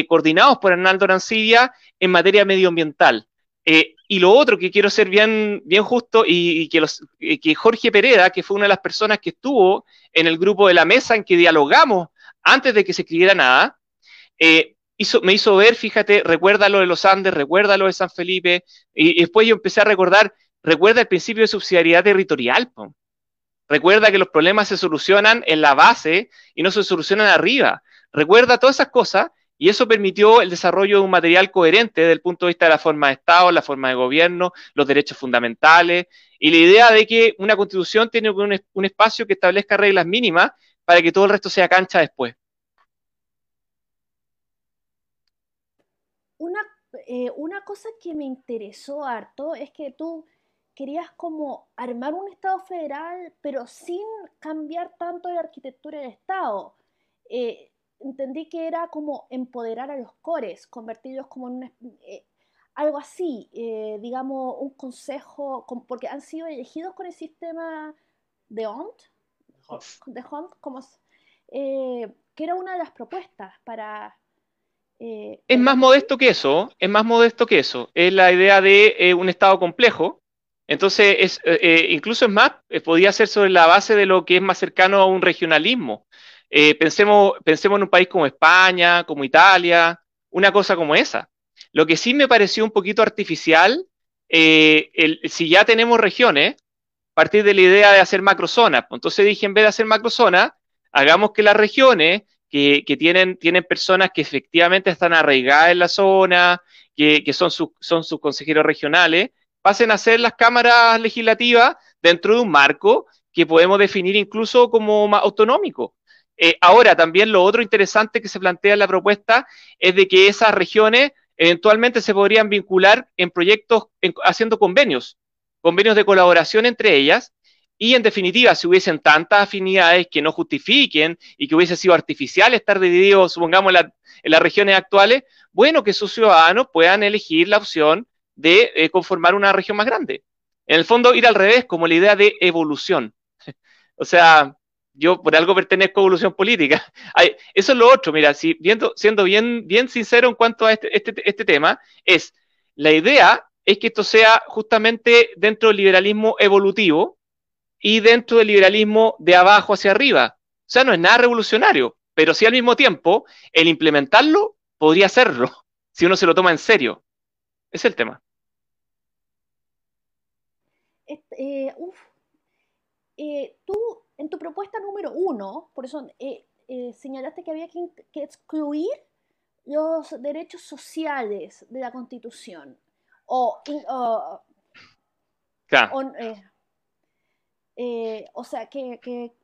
coordinados 0.07 0.57
por 0.57 0.73
Arnaldo 0.73 1.05
Arancibia, 1.05 1.71
en 1.99 2.09
materia 2.11 2.43
medioambiental. 2.43 3.27
Eh, 3.63 3.95
y 4.07 4.19
lo 4.19 4.31
otro 4.31 4.57
que 4.57 4.71
quiero 4.71 4.89
ser 4.89 5.07
bien, 5.07 5.61
bien 5.65 5.83
justo 5.83 6.23
y, 6.25 6.67
que, 6.69 7.55
Jorge 7.55 7.91
Pereda, 7.91 8.29
que 8.31 8.43
fue 8.43 8.55
una 8.55 8.65
de 8.65 8.69
las 8.69 8.79
personas 8.79 9.19
que 9.19 9.29
estuvo 9.29 9.85
en 10.11 10.27
el 10.27 10.37
grupo 10.37 10.67
de 10.67 10.73
la 10.73 10.85
mesa 10.85 11.15
en 11.15 11.23
que 11.23 11.37
dialogamos 11.37 12.07
antes 12.43 12.73
de 12.73 12.83
que 12.83 12.93
se 12.93 13.03
escribiera 13.03 13.35
nada, 13.35 13.79
eh, 14.39 14.75
me 15.23 15.33
hizo 15.33 15.55
ver, 15.55 15.75
fíjate, 15.75 16.23
recuerda 16.23 16.69
lo 16.69 16.79
de 16.79 16.87
los 16.87 17.05
Andes, 17.05 17.33
recuerda 17.33 17.77
lo 17.77 17.85
de 17.85 17.93
San 17.93 18.09
Felipe, 18.09 18.65
y, 18.93 19.19
después 19.21 19.47
yo 19.47 19.55
empecé 19.55 19.81
a 19.81 19.85
recordar, 19.85 20.33
recuerda 20.63 21.01
el 21.01 21.07
principio 21.07 21.41
de 21.41 21.47
subsidiariedad 21.47 22.03
territorial, 22.03 22.71
recuerda 23.71 24.11
que 24.11 24.17
los 24.17 24.27
problemas 24.27 24.67
se 24.67 24.77
solucionan 24.77 25.43
en 25.47 25.61
la 25.61 25.73
base 25.73 26.29
y 26.53 26.61
no 26.61 26.71
se 26.71 26.83
solucionan 26.83 27.27
arriba, 27.27 27.83
recuerda 28.11 28.57
todas 28.57 28.75
esas 28.75 28.89
cosas 28.89 29.31
y 29.57 29.69
eso 29.69 29.87
permitió 29.87 30.41
el 30.41 30.49
desarrollo 30.49 30.97
de 30.97 31.03
un 31.03 31.09
material 31.09 31.51
coherente 31.51 32.01
desde 32.01 32.13
el 32.13 32.21
punto 32.21 32.45
de 32.45 32.49
vista 32.49 32.65
de 32.65 32.71
la 32.71 32.77
forma 32.79 33.07
de 33.07 33.13
Estado, 33.13 33.51
la 33.51 33.61
forma 33.61 33.89
de 33.89 33.95
gobierno, 33.95 34.51
los 34.73 34.87
derechos 34.87 35.17
fundamentales 35.17 36.07
y 36.37 36.51
la 36.51 36.57
idea 36.57 36.91
de 36.91 37.07
que 37.07 37.35
una 37.37 37.55
constitución 37.55 38.09
tiene 38.09 38.29
un, 38.31 38.85
espacio 38.85 39.25
que 39.25 39.33
establezca 39.33 39.77
reglas 39.77 40.05
mínimas 40.05 40.51
para 40.83 41.01
que 41.01 41.11
todo 41.11 41.25
el 41.25 41.31
resto 41.31 41.49
sea 41.49 41.69
cancha 41.69 41.99
después. 41.99 42.35
Una, 46.39 46.61
eh, 47.07 47.29
una 47.37 47.63
cosa 47.63 47.87
que 48.01 48.13
me 48.15 48.25
interesó 48.25 49.05
harto 49.05 49.55
es 49.55 49.71
que 49.71 49.91
tú 49.91 50.25
querías 50.81 51.11
como 51.11 51.67
armar 51.75 52.15
un 52.15 52.27
Estado 52.31 52.57
federal, 52.61 53.31
pero 53.39 53.67
sin 53.67 54.01
cambiar 54.39 54.91
tanto 54.97 55.29
la 55.29 55.41
arquitectura 55.41 55.99
del 55.99 56.09
Estado. 56.09 56.73
Eh, 57.29 57.71
entendí 57.99 58.49
que 58.49 58.65
era 58.65 58.87
como 58.87 59.27
empoderar 59.29 59.91
a 59.91 59.97
los 59.97 60.11
cores, 60.23 60.65
convertirlos 60.65 61.27
como 61.27 61.49
en 61.49 61.71
eh, 62.01 62.25
algo 62.73 62.97
así, 62.97 63.47
eh, 63.53 63.99
digamos, 64.01 64.55
un 64.57 64.71
consejo, 64.71 65.67
porque 65.87 66.07
han 66.07 66.21
sido 66.21 66.47
elegidos 66.47 66.95
con 66.95 67.05
el 67.05 67.13
sistema 67.13 67.93
de 68.49 68.65
HONT, 68.65 69.01
de 70.07 70.23
HONT, 70.27 70.55
como, 70.59 70.79
eh, 71.49 72.11
que 72.33 72.43
era 72.43 72.55
una 72.55 72.71
de 72.71 72.79
las 72.79 72.89
propuestas 72.89 73.53
para... 73.63 74.17
es 74.97 75.59
más 75.59 75.77
modesto 75.77 76.17
que 76.17 76.29
eso, 76.29 76.71
es 76.79 76.89
más 76.89 77.05
modesto 77.05 77.45
que 77.45 77.59
eso, 77.59 77.91
es 77.93 78.11
la 78.11 78.31
idea 78.31 78.61
de 78.61 79.15
un 79.15 79.29
Estado 79.29 79.59
complejo, 79.59 80.20
entonces, 80.67 81.15
es, 81.19 81.41
incluso 81.89 82.25
es 82.25 82.31
más, 82.31 82.51
podía 82.83 83.11
ser 83.11 83.27
sobre 83.27 83.49
la 83.49 83.67
base 83.67 83.95
de 83.95 84.05
lo 84.05 84.25
que 84.25 84.37
es 84.37 84.41
más 84.41 84.57
cercano 84.57 85.01
a 85.01 85.05
un 85.05 85.21
regionalismo. 85.21 86.07
Eh, 86.49 86.75
pensemos, 86.75 87.33
pensemos 87.43 87.77
en 87.77 87.83
un 87.83 87.89
país 87.89 88.07
como 88.07 88.25
España, 88.25 89.03
como 89.05 89.23
Italia, 89.23 89.99
una 90.29 90.51
cosa 90.51 90.75
como 90.75 90.95
esa. 90.95 91.29
Lo 91.71 91.85
que 91.85 91.97
sí 91.97 92.13
me 92.13 92.27
pareció 92.27 92.63
un 92.63 92.71
poquito 92.71 93.01
artificial, 93.01 93.85
eh, 94.29 94.91
si 95.25 95.49
ya 95.49 95.65
tenemos 95.65 95.99
regiones, 95.99 96.55
partir 97.13 97.43
de 97.43 97.53
la 97.53 97.61
idea 97.61 97.91
de 97.91 97.99
hacer 97.99 98.21
macrozonas. 98.21 98.85
Entonces 98.89 99.25
dije, 99.25 99.45
en 99.45 99.53
vez 99.53 99.63
de 99.63 99.69
hacer 99.69 99.85
macrozonas, 99.85 100.51
hagamos 100.91 101.31
que 101.31 101.43
las 101.43 101.55
regiones 101.55 102.23
que, 102.49 102.83
tienen, 102.99 103.37
tienen 103.37 103.63
personas 103.63 104.11
que 104.13 104.21
efectivamente 104.21 104.89
están 104.89 105.13
arraigadas 105.13 105.71
en 105.71 105.79
la 105.79 105.87
zona, 105.87 106.61
que, 106.95 107.23
son, 107.33 107.49
son 107.51 108.03
sus 108.03 108.19
consejeros 108.19 108.65
regionales, 108.65 109.31
pasen 109.61 109.91
a 109.91 109.97
ser 109.97 110.19
las 110.19 110.33
cámaras 110.33 110.99
legislativas 110.99 111.75
dentro 112.01 112.35
de 112.35 112.41
un 112.41 112.49
marco 112.49 113.07
que 113.33 113.45
podemos 113.45 113.79
definir 113.79 114.15
incluso 114.15 114.69
como 114.69 115.07
más 115.07 115.23
autonómico. 115.23 115.95
Eh, 116.37 116.57
ahora, 116.61 116.95
también 116.95 117.31
lo 117.31 117.43
otro 117.43 117.61
interesante 117.61 118.21
que 118.21 118.27
se 118.27 118.39
plantea 118.39 118.73
en 118.73 118.79
la 118.79 118.87
propuesta 118.87 119.47
es 119.79 119.95
de 119.95 120.07
que 120.07 120.27
esas 120.27 120.53
regiones 120.53 121.11
eventualmente 121.37 122.01
se 122.01 122.13
podrían 122.13 122.49
vincular 122.49 123.07
en 123.17 123.29
proyectos 123.31 123.85
haciendo 124.23 124.59
convenios, 124.59 125.17
convenios 125.61 125.95
de 125.95 126.05
colaboración 126.05 126.65
entre 126.65 126.95
ellas, 126.95 127.33
y 127.77 127.95
en 127.95 128.03
definitiva, 128.03 128.53
si 128.53 128.67
hubiesen 128.67 128.99
tantas 128.99 129.41
afinidades 129.41 130.07
que 130.11 130.21
no 130.21 130.31
justifiquen 130.31 131.17
y 131.35 131.47
que 131.47 131.55
hubiese 131.55 131.75
sido 131.75 131.95
artificial 131.95 132.53
estar 132.53 132.79
divididos, 132.79 133.33
supongamos, 133.33 133.73
en, 133.73 133.91
las 134.31 134.39
regiones 134.39 134.75
actuales, 134.75 135.23
bueno, 135.51 135.83
que 135.83 135.93
sus 135.93 136.13
ciudadanos 136.13 136.67
puedan 136.71 137.01
elegir 137.01 137.47
la 137.47 137.57
opción 137.57 138.07
de 138.35 138.71
eh, 138.75 138.89
conformar 138.89 139.35
una 139.35 139.53
región 139.53 139.77
más 139.77 139.85
grande. 139.85 140.23
En 140.67 140.77
el 140.77 140.85
fondo, 140.85 141.13
ir 141.13 141.27
al 141.27 141.35
revés, 141.35 141.65
como 141.65 141.87
la 141.87 141.95
idea 141.95 142.15
de 142.15 142.35
evolución. 142.39 143.13
o 143.95 144.05
sea, 144.05 144.55
yo 144.93 145.21
por 145.21 145.35
algo 145.35 145.55
pertenezco 145.55 145.99
a 145.99 146.03
evolución 146.03 146.33
política. 146.33 146.83
eso 147.53 147.71
es 147.71 147.77
lo 147.77 147.91
otro, 147.91 148.13
mira, 148.13 148.33
si, 148.33 148.55
viendo, 148.59 148.93
siendo 148.95 149.23
bien, 149.23 149.67
bien 149.67 149.89
sincero 149.89 150.27
en 150.27 150.35
cuanto 150.35 150.65
a 150.65 150.73
este, 150.73 150.95
este, 150.95 151.29
este, 151.29 151.45
tema, 151.45 151.79
es 152.05 152.33
la 152.75 152.91
idea 152.91 153.45
es 153.65 153.77
que 153.77 153.87
esto 153.87 154.03
sea 154.03 154.41
justamente 154.47 155.29
dentro 155.37 155.69
del 155.69 155.77
liberalismo 155.77 156.35
evolutivo 156.39 157.19
y 157.79 157.99
dentro 157.99 158.37
del 158.37 158.47
liberalismo 158.47 159.15
de 159.19 159.35
abajo 159.35 159.73
hacia 159.73 159.91
arriba. 159.91 160.37
O 160.37 160.63
sea, 160.65 160.83
no 160.83 160.93
es 160.93 160.99
nada 160.99 161.19
revolucionario, 161.19 161.97
pero 162.13 162.33
sí 162.33 162.45
al 162.45 162.53
mismo 162.53 162.75
tiempo 162.75 163.25
el 163.51 163.67
implementarlo 163.67 164.57
podría 164.77 165.09
serlo, 165.09 165.51
si 165.91 166.05
uno 166.05 166.15
se 166.15 166.25
lo 166.25 166.35
toma 166.35 166.51
en 166.51 166.57
serio. 166.57 167.03
Es 167.71 167.85
el 167.85 167.95
tema. 167.95 168.21
eh, 171.07 171.75
eh, 173.17 173.57
tú 173.65 173.75
en 174.17 174.29
tu 174.29 174.37
propuesta 174.37 174.79
número 174.79 175.11
uno, 175.11 175.69
por 175.73 175.85
eso 175.85 176.07
eh, 176.19 176.45
señalaste 176.93 177.43
que 177.43 177.51
había 177.51 177.67
que, 177.67 177.89
excluir 178.13 178.89
los 179.65 180.09
derechos 180.21 180.61
sociales 180.61 181.65
de 181.69 181.79
la 181.79 181.91
Constitución. 181.91 182.77
O, 183.25 183.61
o, 188.33 188.43
sea, 188.43 188.67
que, 188.67 188.99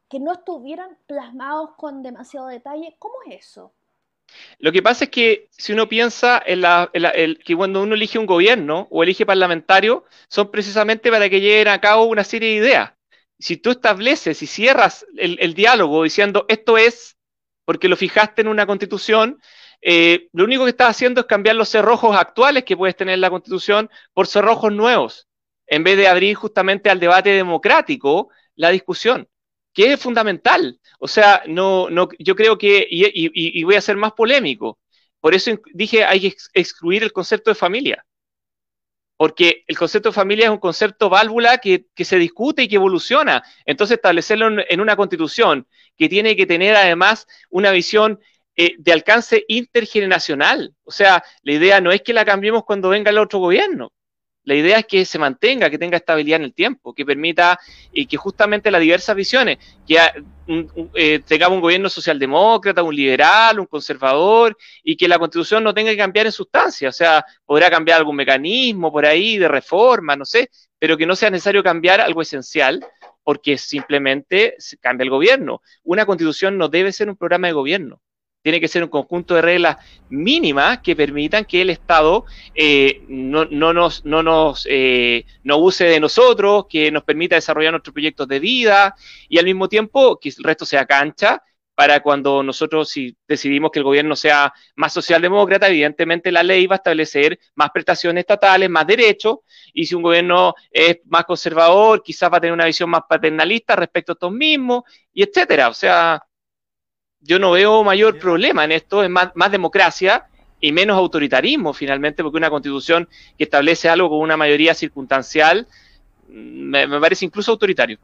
que 0.10 0.20
no 0.20 0.34
estuvieran 0.34 0.98
plasmados 1.06 1.76
con 1.76 2.04
demasiado 2.04 2.48
detalle. 2.48 2.96
¿Cómo 3.00 3.16
es 3.28 3.48
eso? 3.48 3.74
Lo 4.60 4.72
que 4.72 4.82
pasa 4.82 5.06
es 5.06 5.12
que 5.12 5.48
si 5.52 5.74
uno 5.74 5.88
piensa 5.88 6.42
en, 6.46 6.62
la, 6.62 6.92
que 6.94 7.56
cuando 7.56 7.82
uno 7.82 7.96
elige 7.96 8.20
un 8.20 8.26
gobierno 8.26 8.88
o 8.90 9.04
elige 9.04 9.26
parlamentario, 9.26 10.06
son 10.28 10.52
precisamente 10.52 11.12
para 11.12 11.30
que 11.30 11.42
lleven 11.42 11.68
a 11.68 11.80
cabo 11.80 12.06
una 12.06 12.24
serie 12.24 12.50
de 12.50 12.56
ideas. 12.56 12.94
Si 13.40 13.58
tú 13.58 13.72
estableces 13.72 14.42
y 14.42 14.48
cierras 14.48 15.06
el, 15.16 15.54
diálogo 15.54 16.04
diciendo 16.04 16.46
esto 16.48 16.78
es 16.78 17.18
porque 17.66 17.88
lo 17.88 17.96
fijaste 17.96 18.42
en 18.42 18.48
una 18.48 18.66
constitución, 18.66 19.40
eh, 19.82 20.28
lo 20.34 20.46
único 20.46 20.63
que 20.63 20.72
estás 20.72 20.90
haciendo 20.90 21.22
es 21.22 21.28
cambiar 21.28 21.56
los 21.56 21.70
cerrojos 21.70 22.16
actuales 22.16 22.63
que 22.63 22.78
puedes 22.78 22.96
tener 22.96 23.13
en 23.16 23.22
la 23.22 23.30
constitución 23.30 23.92
por 24.13 24.26
cerrojos 24.26 24.72
nuevos, 24.72 25.28
en 25.68 25.84
vez 25.84 25.98
de 25.98 26.08
abrir 26.08 26.36
justamente 26.36 26.90
al 26.90 27.00
debate 27.00 27.30
democrático 27.30 28.30
la 28.56 28.70
discusión 28.70 29.28
que 29.78 29.94
es 29.94 30.00
fundamental. 30.02 30.80
O 30.98 31.08
sea, 31.08 31.44
no, 31.46 31.88
no, 31.92 32.10
yo 32.18 32.36
creo 32.36 32.58
que, 32.58 32.88
y, 32.90 33.63
voy 33.63 33.76
a 33.76 33.82
ser 33.82 33.96
más 33.96 34.13
polémico, 34.13 34.80
por 35.20 35.36
eso 35.36 35.52
dije 35.72 36.04
hay 36.04 36.20
que 36.20 36.36
excluir 36.56 37.04
el 37.04 37.13
concepto 37.13 37.52
de 37.52 37.56
familia. 37.56 38.04
Porque 39.18 39.63
el 39.68 39.78
concepto 39.78 40.10
de 40.10 40.13
familia 40.16 40.46
es 40.46 40.52
un 40.52 40.58
concepto 40.58 41.10
válvula 41.10 41.60
que, 41.60 41.86
se 41.96 42.18
discute 42.18 42.63
y 42.63 42.68
que 42.68 42.78
evoluciona. 42.78 43.44
Entonces, 43.66 43.98
establecerlo 43.98 44.63
en, 44.68 44.82
una 44.82 44.96
constitución 44.96 45.68
que 45.96 46.10
tiene 46.10 46.36
que 46.36 46.48
tener 46.48 46.76
además 46.76 47.28
una 47.52 47.70
visión 47.70 48.20
eh, 48.56 48.76
de 48.80 48.94
alcance 48.94 49.46
intergeneracional. 49.48 50.74
O 50.86 50.92
sea, 50.92 51.24
la 51.44 51.52
idea 51.54 51.82
no 51.82 51.92
es 51.92 52.02
que 52.02 52.13
la 52.13 52.26
cambiemos 52.26 52.63
cuando 52.63 52.90
venga 52.90 53.12
el 53.12 53.20
otro 53.20 53.38
gobierno. 53.38 53.92
La 54.47 54.55
idea 54.55 54.79
es 54.79 54.86
que 54.86 55.03
se 55.03 55.19
mantenga, 55.19 55.69
que 55.69 55.77
tenga 55.77 55.97
estabilidad 55.97 56.38
en 56.38 56.45
el 56.45 56.53
tiempo, 56.53 56.93
que 56.93 57.05
permita 57.05 57.60
y 57.91 58.05
que 58.05 58.15
justamente 58.15 58.71
las 58.71 58.79
diversas 58.79 59.13
visiones, 59.13 59.57
que 59.86 59.99
eh, 60.93 61.19
tengamos 61.27 61.57
un 61.57 61.62
gobierno 61.62 61.89
socialdemócrata, 61.89 62.81
un 62.81 62.95
liberal, 62.95 63.60
un 63.60 63.65
conservador, 63.65 64.57
y 64.86 64.95
que 64.95 65.10
la 65.10 65.19
constitución 65.19 65.65
no 65.65 65.73
tenga 65.73 65.91
que 65.91 65.97
cambiar 65.97 66.27
en 66.27 66.31
sustancia. 66.31 66.88
O 66.88 66.93
sea, 66.93 67.25
podrá 67.45 67.69
cambiar 67.69 67.97
algún 67.97 68.15
mecanismo 68.15 68.89
por 68.89 69.05
ahí 69.05 69.38
de 69.38 69.49
reforma, 69.49 70.15
no 70.15 70.23
sé, 70.23 70.49
pero 70.79 70.95
que 70.95 71.05
no 71.05 71.17
sea 71.17 71.29
necesario 71.29 71.62
cambiar 71.62 71.99
algo 71.99 72.21
esencial 72.21 72.79
porque 73.25 73.57
simplemente 73.57 74.55
cambia 74.79 75.03
el 75.03 75.10
gobierno. 75.10 75.62
Una 75.83 76.05
constitución 76.05 76.57
no 76.57 76.69
debe 76.69 76.93
ser 76.93 77.10
un 77.10 77.17
programa 77.17 77.47
de 77.47 77.53
gobierno 77.53 78.01
tiene 78.41 78.62
que 78.62 78.67
ser 78.67 78.84
un 78.84 78.89
conjunto 78.89 79.36
de 79.36 79.41
reglas 79.41 79.78
mínimas 80.10 80.80
que 80.80 80.95
permitan 80.95 81.45
que 81.45 81.62
el 81.62 81.69
Estado 81.69 82.26
eh, 82.56 83.04
no, 83.08 83.45
nos, 83.45 84.06
no 84.06 84.23
nos 84.23 84.65
eh, 84.69 85.26
no 85.43 85.58
use 85.58 85.86
de 85.86 86.00
nosotros, 86.00 86.65
que 86.69 86.91
nos 86.91 87.04
permita 87.04 87.36
desarrollar 87.36 87.73
nuestros 87.73 87.93
proyectos 87.93 88.28
de 88.28 88.39
vida 88.39 88.95
y 89.28 89.38
al 89.38 89.45
mismo 89.45 89.67
tiempo 89.67 90.19
que 90.19 90.30
el 90.30 90.43
resto 90.43 90.65
sea 90.65 90.86
cancha 90.86 91.43
para 91.78 92.00
cuando 92.00 92.41
nosotros 92.41 92.89
si 92.89 93.15
decidimos 93.28 93.69
que 93.69 93.78
el 93.78 93.84
gobierno 93.84 94.15
sea 94.15 94.52
más 94.76 94.91
socialdemócrata, 94.93 95.67
evidentemente 95.67 96.32
la 96.32 96.41
ley 96.41 96.65
va 96.65 96.73
a 96.73 96.78
establecer 96.78 97.38
más 97.54 97.69
prestaciones 97.69 98.21
estatales, 98.21 98.67
más 98.67 98.88
derechos, 98.88 99.39
y 99.73 99.86
si 99.86 99.93
un 99.93 100.02
gobierno 100.02 100.56
es 100.71 100.97
más 101.06 101.26
conservador, 101.26 102.02
quizás 102.02 102.34
va 102.34 102.38
a 102.38 102.41
tener 102.41 102.54
una 102.54 102.65
visión 102.65 102.89
más 102.89 103.02
paternalista 103.08 103.76
respecto 103.76 104.13
a 104.13 104.15
estos 104.15 104.32
mismos, 104.32 104.86
y 105.13 105.21
etcétera. 105.21 105.69
O 105.69 105.73
sea, 105.76 106.27
yo 107.21 107.39
no 107.39 107.51
veo 107.51 107.84
mayor 107.84 108.19
problema 108.19 108.63
en 108.63 108.71
esto, 108.71 109.03
es 109.03 109.10
más, 109.10 109.32
más 109.36 109.51
democracia 109.51 110.27
y 110.60 110.71
menos 110.71 110.97
autoritarismo 110.97 111.73
finalmente, 111.73 112.23
porque 112.23 112.38
una 112.38 112.49
constitución 112.49 113.08
que 113.38 113.43
establece 113.43 113.89
algo 113.89 114.10
con 114.10 114.19
una 114.19 114.38
mayoría 114.38 114.73
circunstancial 114.73 115.67
mm, 116.30 116.88
me, 116.88 116.99
parece 116.99 117.25
incluso 117.25 117.51
autoritario. 117.51 117.97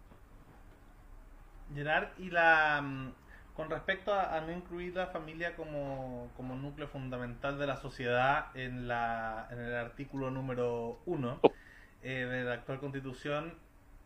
Gerard, 1.74 2.10
y 2.20 2.30
la 2.30 2.82
mm, 2.84 3.12
con 3.56 3.70
respecto 3.70 4.14
a, 4.14 4.42
no 4.42 4.52
incluir 4.52 4.96
la 4.96 5.08
familia 5.08 5.56
como, 5.56 6.32
como, 6.36 6.56
núcleo 6.56 6.88
fundamental 6.88 7.60
de 7.60 7.68
la 7.68 7.78
sociedad 7.78 8.48
en, 8.56 8.88
la, 8.88 9.48
en 9.52 9.60
el 9.60 9.76
artículo 9.76 10.32
número 10.32 11.00
uno 11.06 11.40
eh, 12.02 12.26
de 12.26 12.44
la 12.44 12.54
actual 12.54 12.80
constitución, 12.80 13.54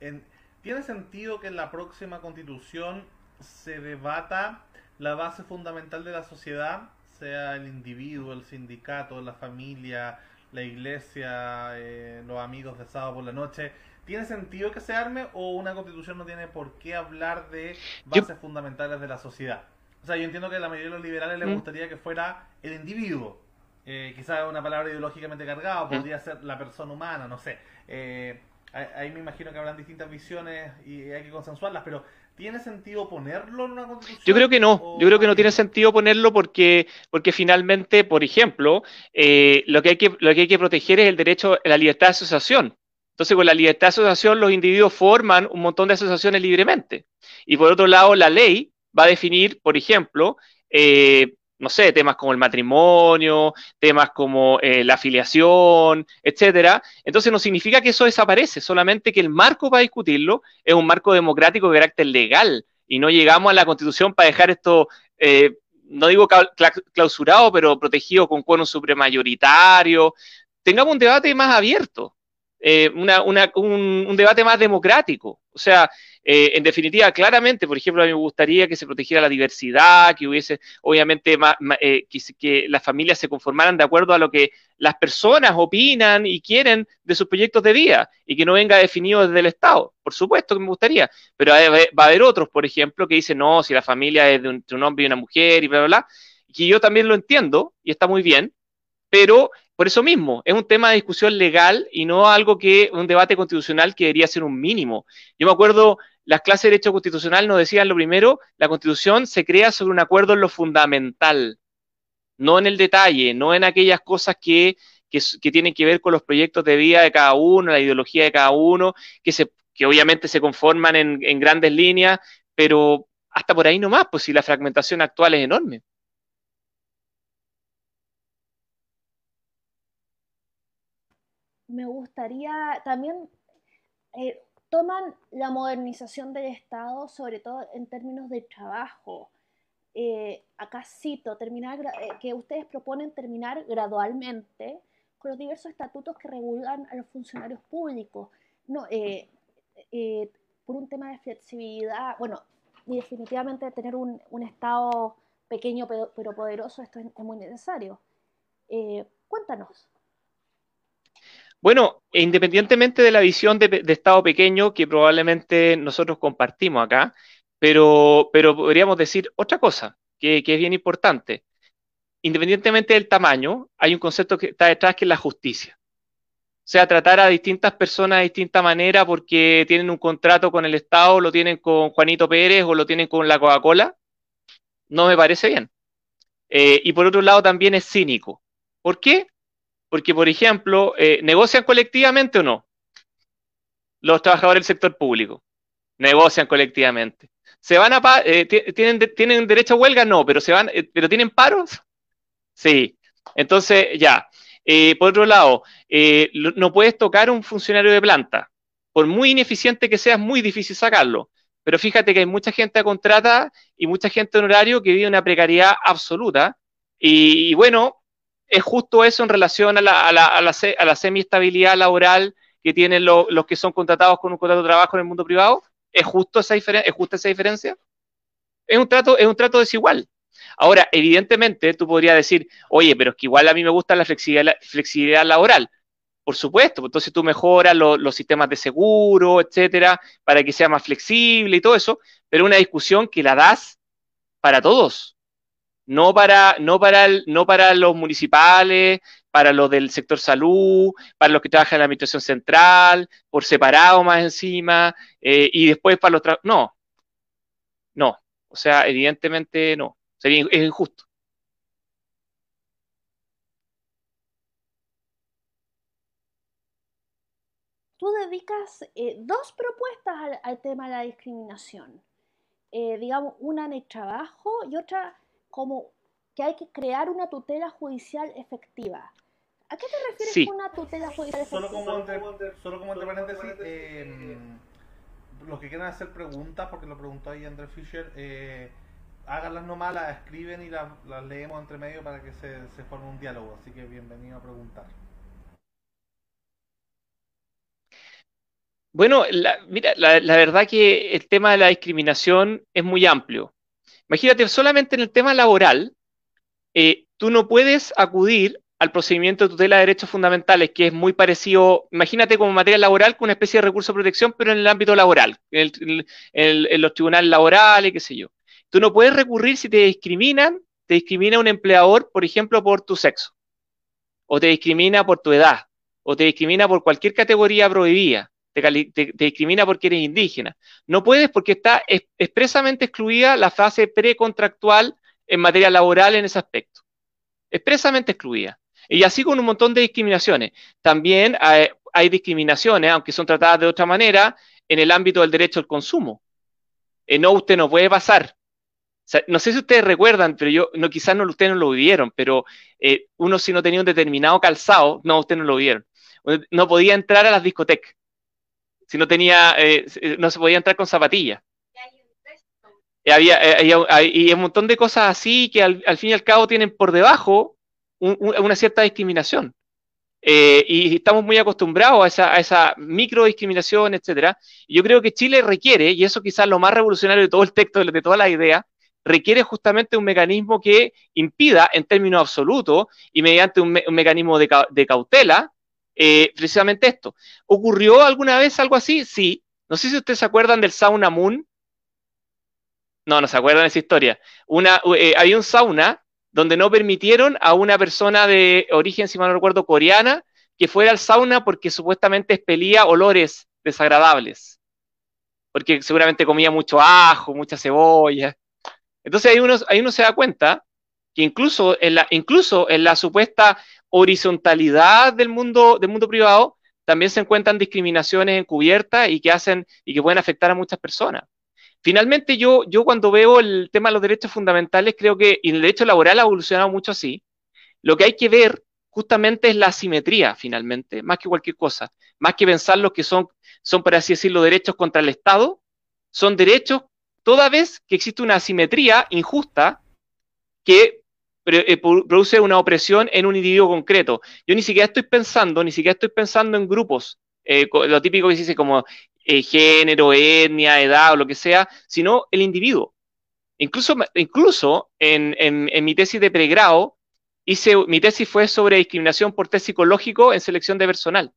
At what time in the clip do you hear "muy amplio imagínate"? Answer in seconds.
302.83-304.47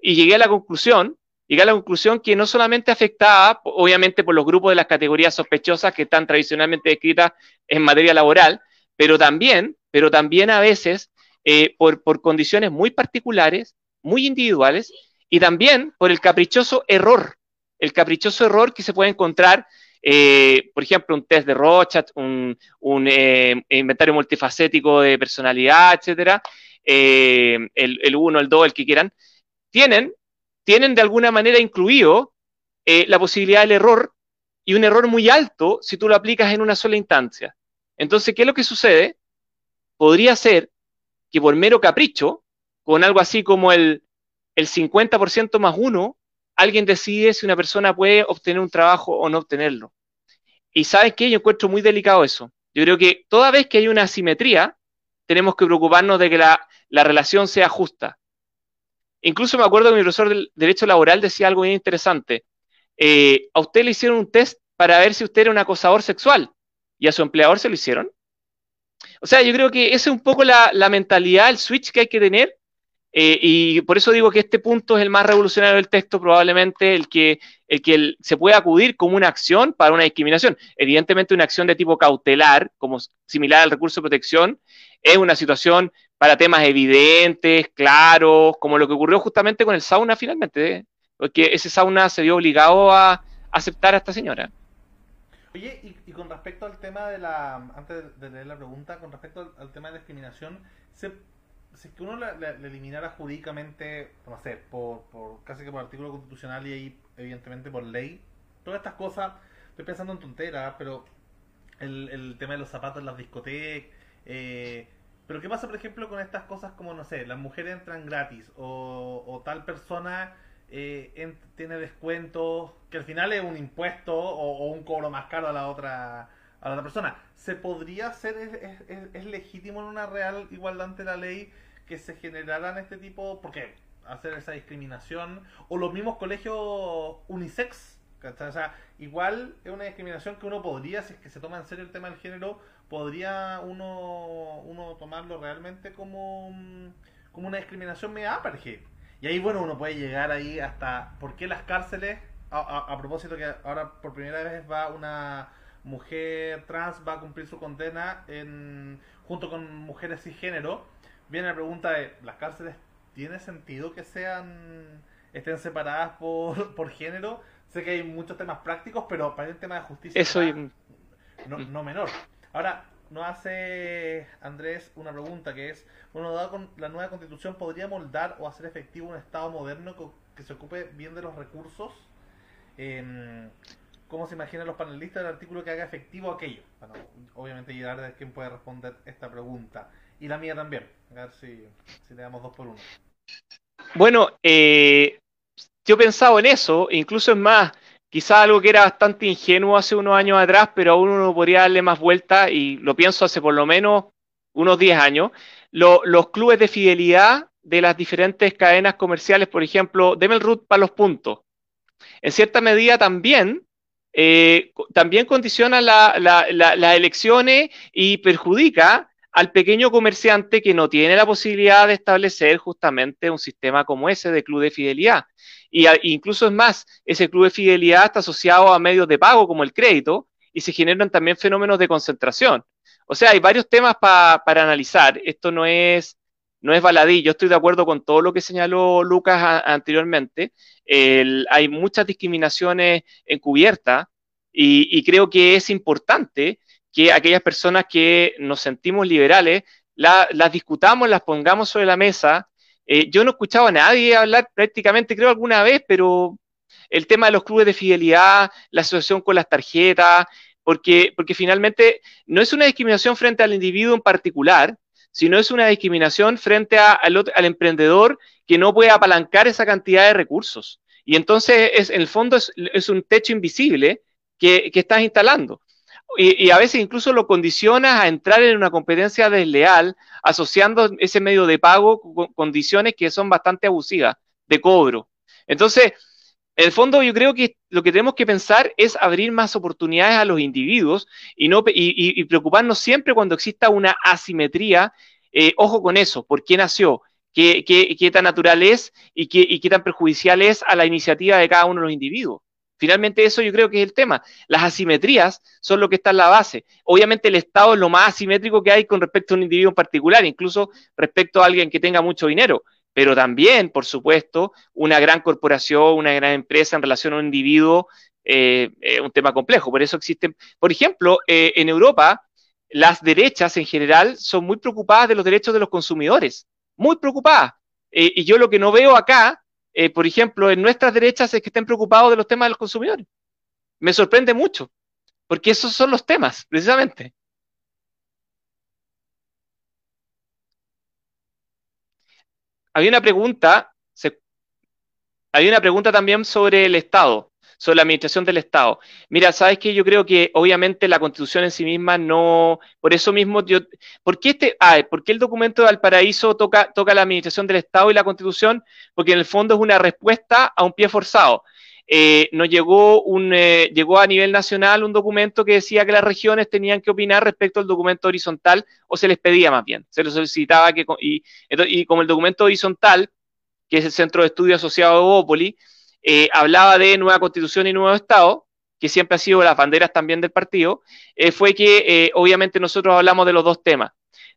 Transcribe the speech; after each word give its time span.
Y 0.00 0.14
llegué 0.14 0.34
a 0.34 0.38
la 0.38 0.48
conclusión, 0.48 1.16
llegué 1.46 1.62
a 1.62 1.66
la 1.66 1.72
conclusión 1.72 2.18
que 2.18 2.34
no 2.34 2.46
solamente 2.46 2.90
afectaba, 2.90 3.60
obviamente, 3.64 4.24
por 4.24 4.34
los 4.34 4.46
grupos 4.46 4.70
de 4.70 4.76
las 4.76 4.86
categorías 4.86 5.34
sospechosas 5.34 5.94
que 5.94 6.02
están 6.02 6.26
tradicionalmente 6.26 6.88
descritas 6.88 7.32
en 7.68 7.82
materia 7.82 8.14
laboral, 8.14 8.60
pero 9.02 9.18
también, 9.18 9.76
pero 9.90 10.12
también 10.12 10.48
a 10.48 10.60
veces 10.60 11.10
eh, 11.42 11.74
por, 11.76 12.04
por 12.04 12.20
condiciones 12.20 12.70
muy 12.70 12.92
particulares, 12.92 13.74
muy 14.00 14.28
individuales, 14.28 14.92
y 15.28 15.40
también 15.40 15.92
por 15.98 16.12
el 16.12 16.20
caprichoso 16.20 16.84
error, 16.86 17.34
el 17.80 17.92
caprichoso 17.92 18.46
error 18.46 18.72
que 18.72 18.84
se 18.84 18.92
puede 18.92 19.10
encontrar 19.10 19.66
eh, 20.04 20.70
por 20.72 20.84
ejemplo, 20.84 21.16
un 21.16 21.26
test 21.26 21.48
de 21.48 21.54
Rochat, 21.54 22.10
un, 22.14 22.56
eh, 23.08 23.60
inventario 23.70 24.14
multifacético 24.14 25.00
de 25.00 25.18
personalidad, 25.18 25.94
etcétera, 25.94 26.40
el 26.84 28.16
1, 28.16 28.38
el 28.38 28.48
2, 28.48 28.66
el 28.66 28.72
que 28.72 28.84
quieran, 28.84 29.12
tienen, 29.70 30.12
tienen 30.62 30.94
de 30.94 31.02
alguna 31.02 31.32
manera 31.32 31.58
incluido 31.58 32.34
la 32.86 33.18
posibilidad 33.18 33.62
del 33.62 33.72
error 33.72 34.14
y 34.64 34.74
un 34.74 34.84
error 34.84 35.08
muy 35.08 35.28
alto 35.28 35.80
si 35.82 35.96
tú 35.96 36.08
lo 36.08 36.14
aplicas 36.14 36.52
en 36.54 36.60
una 36.60 36.76
sola 36.76 36.96
instancia. 36.96 37.56
Entonces, 37.96 38.34
¿qué 38.34 38.42
es 38.42 38.46
lo 38.46 38.54
que 38.54 38.64
sucede? 38.64 39.18
Podría 39.96 40.36
ser 40.36 40.70
que 41.30 41.40
por 41.40 41.56
mero 41.56 41.80
capricho, 41.80 42.44
con 42.82 43.04
algo 43.04 43.20
así 43.20 43.42
como 43.42 43.72
el, 43.72 44.04
el 44.54 44.66
50% 44.66 45.58
más 45.58 45.74
1, 45.78 46.16
alguien 46.56 46.84
decide 46.84 47.32
si 47.32 47.46
una 47.46 47.56
persona 47.56 47.94
puede 47.94 48.24
obtener 48.24 48.60
un 48.60 48.70
trabajo 48.70 49.16
o 49.16 49.28
no 49.28 49.38
obtenerlo. 49.38 49.92
Y 50.72 50.84
sabes 50.84 51.14
qué, 51.14 51.30
yo 51.30 51.38
encuentro 51.38 51.68
muy 51.68 51.82
delicado 51.82 52.24
eso. 52.24 52.50
Yo 52.74 52.82
creo 52.84 52.98
que 52.98 53.26
toda 53.28 53.50
vez 53.50 53.66
que 53.66 53.78
hay 53.78 53.88
una 53.88 54.02
asimetría, 54.02 54.76
tenemos 55.26 55.54
que 55.54 55.66
preocuparnos 55.66 56.18
de 56.18 56.30
que 56.30 56.38
la, 56.38 56.68
relación 56.90 57.48
sea 57.48 57.68
justa. 57.68 58.18
Incluso 59.22 59.56
me 59.56 59.64
acuerdo 59.64 59.90
que 59.90 59.96
mi 59.96 60.02
profesor 60.02 60.28
del 60.28 60.50
Derecho 60.54 60.86
Laboral 60.86 61.20
decía 61.20 61.46
algo 61.46 61.62
bien 61.62 61.74
interesante. 61.74 62.44
Eh, 62.96 63.48
a 63.54 63.60
usted 63.60 63.84
le 63.84 63.92
hicieron 63.92 64.18
un 64.18 64.30
test 64.30 64.58
para 64.76 64.98
ver 64.98 65.14
si 65.14 65.24
usted 65.24 65.42
era 65.42 65.50
un 65.50 65.58
acosador 65.58 66.02
sexual 66.02 66.52
y 67.02 67.08
a 67.08 67.12
su 67.12 67.22
empleador 67.22 67.58
se 67.58 67.68
lo 67.68 67.74
hicieron. 67.74 68.12
O 69.20 69.26
sea, 69.26 69.42
yo 69.42 69.52
creo 69.52 69.72
que 69.72 69.88
esa 69.88 70.08
es 70.08 70.14
un 70.14 70.20
poco 70.20 70.44
la, 70.44 70.70
la 70.72 70.88
mentalidad, 70.88 71.50
el 71.50 71.58
switch 71.58 71.90
que 71.90 72.00
hay 72.00 72.06
que 72.06 72.20
tener 72.20 72.56
eh, 73.12 73.38
y 73.42 73.80
por 73.80 73.98
eso 73.98 74.12
digo 74.12 74.30
que 74.30 74.38
este 74.38 74.60
punto 74.60 74.96
es 74.96 75.02
el 75.02 75.10
más 75.10 75.26
revolucionario 75.26 75.74
del 75.76 75.88
texto, 75.88 76.20
probablemente 76.20 76.94
el 76.94 77.08
que, 77.08 77.40
el 77.66 77.82
que 77.82 78.14
se 78.20 78.36
puede 78.36 78.54
acudir 78.54 78.96
como 78.96 79.16
una 79.16 79.26
acción 79.26 79.72
para 79.74 79.92
una 79.92 80.04
discriminación. 80.04 80.56
Evidentemente, 80.76 81.34
una 81.34 81.42
acción 81.42 81.66
de 81.66 81.74
tipo 81.74 81.98
cautelar, 81.98 82.70
como 82.78 82.98
similar 83.26 83.62
al 83.64 83.70
recurso 83.72 84.00
de 84.00 84.02
protección, 84.02 84.60
es 85.02 85.16
una 85.16 85.34
situación 85.34 85.92
para 86.18 86.36
temas 86.36 86.62
evidentes, 86.62 87.66
claros, 87.74 88.54
como 88.60 88.78
lo 88.78 88.86
que 88.86 88.94
ocurrió 88.94 89.18
justamente 89.18 89.64
con 89.64 89.74
el 89.74 89.82
sauna 89.82 90.14
finalmente, 90.14 90.76
¿eh? 90.76 90.84
porque 91.16 91.50
ese 91.52 91.68
sauna 91.68 92.08
se 92.08 92.22
vio 92.22 92.36
obligado 92.36 92.92
a 92.92 93.24
aceptar 93.50 93.94
a 93.94 93.98
esta 93.98 94.12
señora. 94.12 94.52
Oye, 95.54 95.96
y, 96.06 96.12
con 96.12 96.30
respecto 96.30 96.64
al 96.64 96.78
tema 96.78 97.08
de 97.08 97.18
la, 97.18 97.56
antes 97.74 98.18
de 98.18 98.30
leer 98.30 98.46
la 98.46 98.56
pregunta, 98.56 98.98
con 98.98 99.12
respecto 99.12 99.54
al, 99.58 99.70
tema 99.72 99.90
de 99.90 99.98
discriminación, 99.98 100.60
¿se 100.92 101.12
si 101.74 101.88
es 101.88 101.94
que 101.94 102.02
uno 102.02 102.16
le, 102.16 102.48
eliminara 102.48 103.10
jurídicamente, 103.10 104.12
no 104.26 104.38
sé, 104.38 104.56
por, 104.56 105.02
por 105.04 105.42
casi 105.44 105.64
que 105.64 105.70
por 105.70 105.80
artículo 105.80 106.10
constitucional 106.10 106.66
y 106.66 106.72
ahí 106.72 107.00
evidentemente 107.16 107.70
por 107.70 107.82
ley, 107.82 108.20
todas 108.64 108.78
estas 108.78 108.94
cosas, 108.94 109.32
estoy 109.70 109.84
pensando 109.84 110.12
en 110.12 110.18
tonteras, 110.18 110.74
pero 110.78 111.04
el, 111.80 112.08
el 112.10 112.36
tema 112.38 112.54
de 112.54 112.58
los 112.58 112.68
zapatos 112.68 113.00
en 113.00 113.06
las 113.06 113.16
discotecas, 113.16 113.90
eh, 114.26 114.88
pero 115.26 115.40
¿qué 115.40 115.48
pasa, 115.48 115.66
por 115.66 115.76
ejemplo, 115.76 116.08
con 116.08 116.20
estas 116.20 116.44
cosas 116.44 116.72
como, 116.72 116.94
no 116.94 117.04
sé, 117.04 117.26
las 117.26 117.38
mujeres 117.38 117.74
entran 117.74 118.06
gratis 118.06 118.50
o, 118.56 119.24
o 119.26 119.40
tal 119.42 119.64
persona 119.64 120.34
eh, 120.74 121.36
tiene 121.54 121.76
descuentos 121.76 122.72
que 122.90 122.96
al 122.96 123.04
final 123.04 123.32
es 123.32 123.42
un 123.42 123.56
impuesto 123.56 124.18
o, 124.18 124.66
un 124.72 124.82
cobro 124.84 125.10
más 125.10 125.26
caro 125.26 125.48
a 125.48 125.52
la 125.52 125.68
otra 125.68 126.30
a 126.60 126.68
la 126.68 126.72
otra 126.72 126.82
persona. 126.82 127.16
¿Se 127.34 127.54
podría 127.54 128.06
hacer, 128.08 128.36
es, 128.36 128.80
es, 128.88 129.14
es 129.14 129.24
legítimo 129.26 129.80
en 129.80 129.86
una 129.86 130.06
real 130.06 130.46
igualdad 130.50 130.88
ante 130.88 131.04
la 131.04 131.16
ley 131.16 131.52
que 131.86 131.98
se 131.98 132.14
generaran 132.14 132.78
este 132.78 132.96
tipo, 132.96 133.40
porque 133.42 133.74
hacer 134.06 134.32
esa 134.34 134.52
discriminación, 134.52 135.42
o 135.68 135.76
los 135.76 135.92
mismos 135.92 136.16
colegios 136.16 137.16
unisex, 137.28 137.98
O 138.22 138.52
sea, 138.52 138.74
igual 138.98 139.56
es 139.64 139.72
una 139.72 139.84
discriminación 139.84 140.36
que 140.36 140.46
uno 140.46 140.62
podría, 140.62 141.02
si 141.02 141.14
es 141.14 141.20
que 141.20 141.30
se 141.30 141.40
toma 141.40 141.58
en 141.58 141.66
serio 141.66 141.84
el 141.84 141.90
tema 141.90 142.08
del 142.08 142.18
género, 142.18 142.60
podría 142.88 143.60
uno, 143.62 144.60
uno 144.60 144.96
tomarlo 144.96 145.40
realmente 145.40 145.92
como, 145.92 146.54
como 147.32 147.48
una 147.48 147.58
discriminación 147.58 148.12
media 148.12 148.36
apartheid. 148.36 148.80
Y 149.22 149.28
ahí, 149.28 149.38
bueno, 149.38 149.62
uno 149.62 149.78
puede 149.78 149.94
llegar 149.94 150.32
ahí 150.32 150.58
hasta 150.58 151.12
por 151.20 151.36
qué 151.36 151.46
las 151.46 151.62
cárceles, 151.62 152.18
a, 152.50 152.98
propósito 152.98 153.36
que 153.36 153.54
ahora 153.62 153.92
por 154.02 154.14
primera 154.14 154.42
vez 154.42 154.68
va 154.68 154.88
una 154.88 155.48
mujer 155.84 156.64
trans, 156.66 156.96
va 157.06 157.14
a 157.14 157.20
cumplir 157.20 157.46
su 157.46 157.60
condena 157.60 158.24
en, 158.26 158.98
junto 159.28 159.48
con 159.48 159.76
mujeres 159.76 160.24
cisgénero, 160.24 160.84
viene 161.28 161.46
la 161.46 161.54
pregunta 161.54 161.92
de, 161.92 162.16
¿las 162.24 162.34
cárceles 162.34 162.74
tiene 163.14 163.38
sentido 163.38 163.92
que 163.94 164.02
sean 164.02 165.00
estén 165.32 165.56
separadas 165.58 166.16
por, 166.18 166.74
por 166.74 166.90
género? 166.90 167.40
Sé 167.68 167.84
que 167.84 167.90
hay 167.90 168.02
muchos 168.02 168.36
temas 168.36 168.58
prácticos, 168.58 169.04
pero 169.08 169.36
para 169.36 169.50
el 169.50 169.56
tema 169.56 169.76
de 169.76 169.82
justicia 169.82 170.20
Eso 170.20 170.42
no, 171.46 171.58
no 171.58 171.84
menor. 171.84 172.10
Ahora, 172.52 172.86
nos 173.12 173.24
hace 173.24 174.26
Andrés 174.40 174.90
una 174.96 175.12
pregunta 175.12 175.54
que 175.54 175.70
es, 175.70 175.86
bueno, 176.12 176.32
dado 176.32 176.50
con 176.50 176.70
la 176.78 176.88
nueva 176.88 177.10
constitución, 177.10 177.56
¿podría 177.56 177.86
moldar 177.86 178.36
o 178.38 178.48
hacer 178.48 178.66
efectivo 178.66 179.08
un 179.08 179.16
Estado 179.16 179.50
moderno 179.50 179.94
que 180.34 180.42
se 180.42 180.54
ocupe 180.54 180.84
bien 180.94 181.14
de 181.14 181.22
los 181.22 181.34
recursos? 181.34 181.92
Eh, 182.78 183.48
¿Cómo 184.08 184.26
se 184.26 184.34
imaginan 184.34 184.66
los 184.66 184.76
panelistas 184.76 185.22
del 185.22 185.32
artículo 185.32 185.64
que 185.64 185.70
haga 185.70 185.84
efectivo 185.84 186.30
aquello? 186.30 186.62
Bueno, 186.80 186.94
obviamente 187.34 187.74
llegar 187.74 188.00
de 188.00 188.12
quién 188.14 188.32
puede 188.32 188.50
responder 188.50 188.96
esta 189.06 189.30
pregunta. 189.30 189.90
Y 190.20 190.28
la 190.28 190.38
mía 190.38 190.54
también. 190.54 190.86
A 191.12 191.14
ver 191.14 191.32
si, 191.32 191.66
le 192.10 192.22
damos 192.22 192.42
dos 192.42 192.54
por 192.54 192.66
uno. 192.66 192.78
Bueno, 193.94 194.28
eh, 194.42 195.18
yo 195.84 195.94
he 195.94 195.98
pensado 195.98 196.38
en 196.38 196.46
eso, 196.46 196.88
incluso 196.90 197.32
es 197.32 197.38
más, 197.38 197.72
quizá 198.12 198.42
algo 198.42 198.60
que 198.60 198.68
era 198.68 198.82
bastante 198.82 199.24
ingenuo 199.24 199.74
hace 199.74 199.96
unos 199.96 200.14
años 200.14 200.36
atrás, 200.38 200.68
pero 200.74 200.92
aún 200.92 201.08
uno 201.08 201.34
podría 201.34 201.62
darle 201.62 201.80
más 201.80 201.98
vuelta, 201.98 202.50
y 202.50 202.76
lo 202.76 202.94
pienso 202.94 203.24
hace 203.24 203.40
por 203.40 203.54
lo 203.54 203.64
menos 203.64 204.04
unos 204.52 204.78
10 204.78 204.98
años, 204.98 205.30
los 205.70 206.28
clubes 206.28 206.58
de 206.58 206.68
fidelidad 206.68 207.48
de 207.62 207.80
las 207.80 207.96
diferentes 207.96 208.52
cadenas 208.52 208.96
comerciales, 208.96 209.48
por 209.48 209.62
ejemplo, 209.62 210.14
deme 210.14 210.38
para 210.68 210.80
los 210.80 210.90
puntos. 210.90 211.38
En 212.20 212.32
cierta 212.32 212.60
medida 212.60 212.98
también, 212.98 213.66
eh, 214.12 214.72
también 214.92 215.24
condiciona 215.24 215.80
las 215.80 216.94
elecciones 216.94 217.70
y 217.94 218.18
perjudica 218.18 219.08
al 219.32 219.52
pequeño 219.52 219.90
comerciante 219.90 220.60
que 220.60 220.74
no 220.74 220.90
tiene 220.90 221.16
la 221.16 221.24
posibilidad 221.24 221.86
de 221.86 221.94
establecer 221.94 222.58
justamente 222.58 223.30
un 223.30 223.38
sistema 223.38 223.84
como 223.84 224.10
ese 224.10 224.30
de 224.30 224.44
club 224.44 224.60
de 224.60 224.70
fidelidad. 224.70 225.24
Y 225.72 225.86
incluso 226.02 226.46
es 226.46 226.52
más, 226.52 226.86
ese 227.04 227.30
club 227.30 227.44
de 227.44 227.50
fidelidad 227.50 228.04
está 228.04 228.18
asociado 228.20 228.72
a 228.72 228.78
medios 228.78 229.08
de 229.08 229.18
pago 229.18 229.48
como 229.48 229.64
el 229.64 229.72
crédito 229.72 230.28
y 230.52 230.60
se 230.60 230.72
generan 230.72 231.10
también 231.10 231.36
fenómenos 231.36 231.78
de 231.78 231.88
concentración. 231.88 232.62
O 233.06 233.14
sea, 233.14 233.30
hay 233.30 233.40
varios 233.40 233.68
temas 233.68 233.96
para 233.98 234.62
analizar. 234.62 235.20
Esto 235.24 235.50
no 235.50 235.64
es, 235.64 236.18
no 236.60 236.74
es 236.74 236.82
baladí. 236.82 237.22
Yo 237.22 237.32
estoy 237.32 237.48
de 237.48 237.54
acuerdo 237.54 237.86
con 237.86 238.04
todo 238.04 238.20
lo 238.20 238.34
que 238.34 238.42
señaló 238.42 239.02
Lucas 239.02 239.62
anteriormente. 239.64 240.52
hay 241.50 241.68
muchas 241.68 242.06
discriminaciones 242.06 243.02
encubiertas 243.24 244.06
y, 244.52 244.88
y 244.96 245.02
creo 245.04 245.30
que 245.30 245.56
es 245.56 245.70
importante 245.70 246.60
que 246.92 247.12
aquellas 247.12 247.40
personas 247.40 247.86
que 247.88 248.34
nos 248.38 248.60
sentimos 248.60 249.08
liberales 249.08 249.62
las 249.94 250.52
discutamos, 250.52 251.08
las 251.08 251.22
pongamos 251.22 251.68
sobre 251.68 251.86
la 251.86 251.96
mesa. 251.96 252.48
Eh, 252.86 253.10
yo 253.10 253.24
no 253.24 253.30
he 253.30 253.32
escuchado 253.32 253.66
a 253.68 253.72
nadie 253.72 254.16
hablar 254.16 254.48
prácticamente, 254.54 255.16
creo 255.16 255.28
alguna 255.28 255.62
vez, 255.62 255.82
pero 255.86 256.38
el 256.90 257.06
tema 257.06 257.26
de 257.26 257.32
los 257.32 257.44
clubes 257.44 257.66
de 257.66 257.74
fidelidad, 257.74 258.50
la 258.70 258.80
asociación 258.82 259.20
con 259.20 259.34
las 259.34 259.48
tarjetas, 259.48 260.26
porque, 260.62 261.12
porque 261.16 261.34
finalmente 261.34 262.00
no 262.26 262.40
es 262.40 262.52
una 262.52 262.66
discriminación 262.66 263.16
frente 263.16 263.42
al 263.42 263.54
individuo 263.54 263.94
en 263.94 264.00
particular, 264.00 264.76
sino 265.10 265.38
es 265.38 265.50
una 265.50 265.66
discriminación 265.66 266.38
frente 266.38 266.78
al, 266.78 267.44
emprendedor 267.44 268.18
que 268.46 268.58
no 268.58 268.72
puede 268.74 268.90
apalancar 268.90 269.46
esa 269.48 269.66
cantidad 269.66 270.06
de 270.06 270.14
recursos. 270.14 270.80
Y 271.04 271.16
entonces, 271.16 271.70
es, 271.74 271.90
en 271.90 272.00
el 272.00 272.08
fondo, 272.08 272.36
es, 272.36 272.88
un 272.88 273.02
techo 273.02 273.32
invisible 273.32 274.02
que, 274.38 274.70
que 274.70 274.80
estás 274.80 275.02
instalando 275.02 275.60
y, 276.16 276.50
a 276.50 276.58
veces 276.58 276.80
incluso 276.80 277.12
lo 277.12 277.26
condicionas 277.26 278.00
a 278.00 278.08
entrar 278.08 278.42
en 278.42 278.56
una 278.56 278.70
competencia 278.70 279.30
desleal, 279.30 279.96
asociando 280.22 280.90
ese 280.98 281.20
medio 281.20 281.46
de 281.46 281.58
pago 281.58 282.00
con 282.00 282.32
condiciones 282.34 282.94
que 282.96 283.10
son 283.10 283.28
bastante 283.28 283.66
abusivas 283.66 284.16
de 284.46 284.60
cobro. 284.60 285.08
Entonces, 285.46 285.92
en 286.56 286.66
el 286.66 286.72
fondo 286.72 287.02
yo 287.02 287.14
creo 287.14 287.34
que 287.34 287.56
lo 287.70 287.82
que 287.82 287.92
tenemos 287.92 288.14
que 288.14 288.26
pensar 288.26 288.72
es 288.76 288.96
abrir 289.00 289.32
más 289.32 289.56
oportunidades 289.56 290.18
a 290.18 290.24
los 290.24 290.38
individuos 290.38 291.06
y, 291.34 291.48
no, 291.48 291.64
y, 291.66 292.24
preocuparnos 292.24 292.78
siempre 292.78 293.14
cuando 293.14 293.34
exista 293.34 293.70
una 293.70 293.96
asimetría. 294.04 294.92
Eh, 295.32 295.54
ojo 295.56 295.82
con 295.82 295.96
eso, 295.96 296.24
¿por 296.24 296.44
qué 296.44 296.56
nació? 296.58 297.00
¿Qué, 297.32 297.64
qué, 297.64 298.10
tan 298.10 298.24
natural 298.24 298.62
es 298.62 298.92
y 299.14 299.28
qué, 299.28 299.46
y 299.48 299.60
qué 299.60 299.70
tan 299.70 299.82
perjudicial 299.82 300.42
es 300.42 300.62
a 300.66 300.76
la 300.76 300.84
iniciativa 300.84 301.38
de 301.38 301.48
cada 301.48 301.64
uno 301.64 301.80
de 301.80 301.86
los 301.86 301.92
individuos? 301.92 302.42
Finalmente 302.82 303.24
eso 303.24 303.42
yo 303.42 303.52
creo 303.52 303.70
que 303.70 303.80
es 303.80 303.88
el 303.88 303.94
tema. 303.94 304.24
Las 304.48 304.64
asimetrías 304.64 305.40
son 305.60 305.78
lo 305.78 305.88
que 305.88 305.94
está 305.94 306.10
en 306.10 306.16
la 306.16 306.26
base. 306.26 306.64
Obviamente 306.82 307.28
el 307.28 307.36
Estado 307.36 307.74
es 307.74 307.78
lo 307.78 307.88
más 307.88 308.08
asimétrico 308.08 308.60
que 308.60 308.72
hay 308.72 308.86
con 308.86 309.00
respecto 309.00 309.34
a 309.34 309.36
un 309.36 309.44
individuo 309.44 309.70
en 309.70 309.76
particular, 309.76 310.24
incluso 310.24 310.70
respecto 310.96 311.40
a 311.40 311.46
alguien 311.46 311.70
que 311.70 311.78
tenga 311.78 312.02
mucho 312.02 312.26
dinero 312.26 312.64
pero 312.94 313.14
también, 313.14 313.70
por 313.70 313.86
supuesto, 313.86 314.52
una 314.74 315.00
gran 315.00 315.20
corporación, 315.20 315.94
una 315.94 316.12
gran 316.12 316.32
empresa 316.32 316.76
en 316.76 316.82
relación 316.82 317.14
a 317.14 317.18
un 317.20 317.24
individuo, 317.24 317.88
eh, 318.22 318.68
es 318.82 319.00
un 319.00 319.10
tema 319.10 319.32
complejo. 319.32 319.70
Por 319.70 319.82
eso 319.82 319.96
existen, 319.96 320.36
por 320.58 320.70
ejemplo, 320.70 321.18
eh, 321.26 321.54
en 321.56 321.70
Europa, 321.70 322.22
las 322.68 323.00
derechas 323.00 323.56
en 323.56 323.64
general 323.64 324.18
son 324.18 324.44
muy 324.44 324.58
preocupadas 324.58 325.08
de 325.08 325.14
los 325.14 325.24
derechos 325.24 325.54
de 325.54 325.60
los 325.60 325.70
consumidores, 325.70 326.46
muy 326.76 326.96
preocupadas. 326.96 327.52
Eh, 327.90 328.12
y 328.16 328.24
yo 328.24 328.36
lo 328.36 328.50
que 328.50 328.58
no 328.58 328.72
veo 328.72 328.94
acá, 328.94 329.41
por 329.94 330.06
ejemplo, 330.06 330.50
en 330.50 330.60
nuestras 330.62 330.92
derechas 330.94 331.32
es 331.34 331.40
que 331.42 331.48
estén 331.48 331.66
preocupados 331.66 332.10
de 332.10 332.16
los 332.16 332.26
temas 332.26 332.46
de 332.46 332.50
los 332.50 332.58
consumidores. 332.58 333.06
Me 333.80 333.92
sorprende 333.92 334.34
mucho, 334.34 334.70
porque 335.26 335.50
esos 335.50 335.72
son 335.72 335.90
los 335.90 336.04
temas, 336.06 336.44
precisamente. 336.46 337.14
Hay 342.74 342.88
una 342.88 343.00
pregunta, 343.00 343.74
hay 345.32 345.48
una 345.48 345.60
pregunta 345.60 345.90
también 345.90 346.24
sobre 346.24 346.66
el 346.66 346.74
Estado, 346.74 347.31
sobre 347.62 347.76
la 347.76 347.82
administración 347.82 348.24
del 348.24 348.38
Estado. 348.38 348.80
Mira, 349.08 349.30
sabes 349.30 349.56
que 349.60 349.72
yo 349.72 349.84
creo 349.84 350.04
que 350.04 350.32
obviamente 350.34 350.88
la 350.88 350.98
Constitución 350.98 351.44
en 351.44 351.52
sí 351.52 351.64
misma 351.64 351.96
no, 351.96 352.58
por 352.80 352.92
eso 352.92 353.12
mismo 353.12 353.46
yo, 353.46 353.60
¿por 354.02 354.18
qué 354.18 354.30
este, 354.30 354.56
ah, 354.58 354.80
¿por 354.90 355.04
qué 355.04 355.12
el 355.12 355.20
documento 355.20 355.62
de 355.62 355.66
Valparaíso 355.66 356.34
toca, 356.36 356.72
toca 356.74 356.92
la 356.92 357.02
administración 357.02 357.46
del 357.46 357.58
Estado 357.58 357.88
y 357.92 357.94
la 357.94 358.02
Constitución? 358.02 358.64
Porque 358.94 359.12
en 359.12 359.20
el 359.20 359.24
fondo 359.24 359.54
es 359.54 359.60
una 359.60 359.78
respuesta 359.78 360.46
a 360.56 360.64
un 360.64 360.72
pie 360.72 360.88
forzado. 360.88 361.44
Eh, 361.86 362.28
nos 362.32 362.48
llegó, 362.48 363.00
un, 363.04 363.32
eh, 363.32 363.70
llegó 363.72 364.00
a 364.00 364.08
nivel 364.08 364.32
nacional 364.32 364.82
un 364.82 364.92
documento 364.92 365.44
que 365.44 365.52
decía 365.52 365.86
que 365.86 365.92
las 365.92 366.02
regiones 366.02 366.50
tenían 366.50 366.80
que 366.80 366.90
opinar 366.90 367.22
respecto 367.22 367.60
al 367.60 367.68
documento 367.68 368.08
horizontal, 368.08 368.66
o 368.88 368.96
se 368.96 369.06
les 369.06 369.18
pedía 369.18 369.52
más 369.52 369.64
bien, 369.64 369.86
se 369.88 370.02
les 370.02 370.12
solicitaba 370.14 370.72
que, 370.72 370.84
y, 371.00 371.22
y 371.48 371.84
como 371.86 372.02
el 372.02 372.08
documento 372.08 372.42
horizontal, 372.42 373.08
que 373.68 373.78
es 373.78 373.84
el 373.84 373.92
Centro 373.92 374.22
de 374.22 374.28
Estudio 374.28 374.56
Asociado 374.56 374.96
de 374.96 375.02
Bópoli, 375.02 375.56
eh, 376.02 376.28
hablaba 376.32 376.78
de 376.78 376.98
nueva 376.98 377.18
constitución 377.18 377.66
y 377.66 377.72
nuevo 377.72 377.94
Estado, 377.94 378.46
que 378.78 378.88
siempre 378.88 379.16
ha 379.16 379.18
sido 379.18 379.42
las 379.42 379.56
banderas 379.56 379.92
también 379.92 380.20
del 380.20 380.32
partido, 380.32 380.82
fue 381.32 381.54
que 381.54 382.10
obviamente 382.14 382.58
nosotros 382.58 382.96
hablamos 382.96 383.26
de 383.26 383.32
los 383.32 383.44
dos 383.44 383.62
temas. 383.62 383.92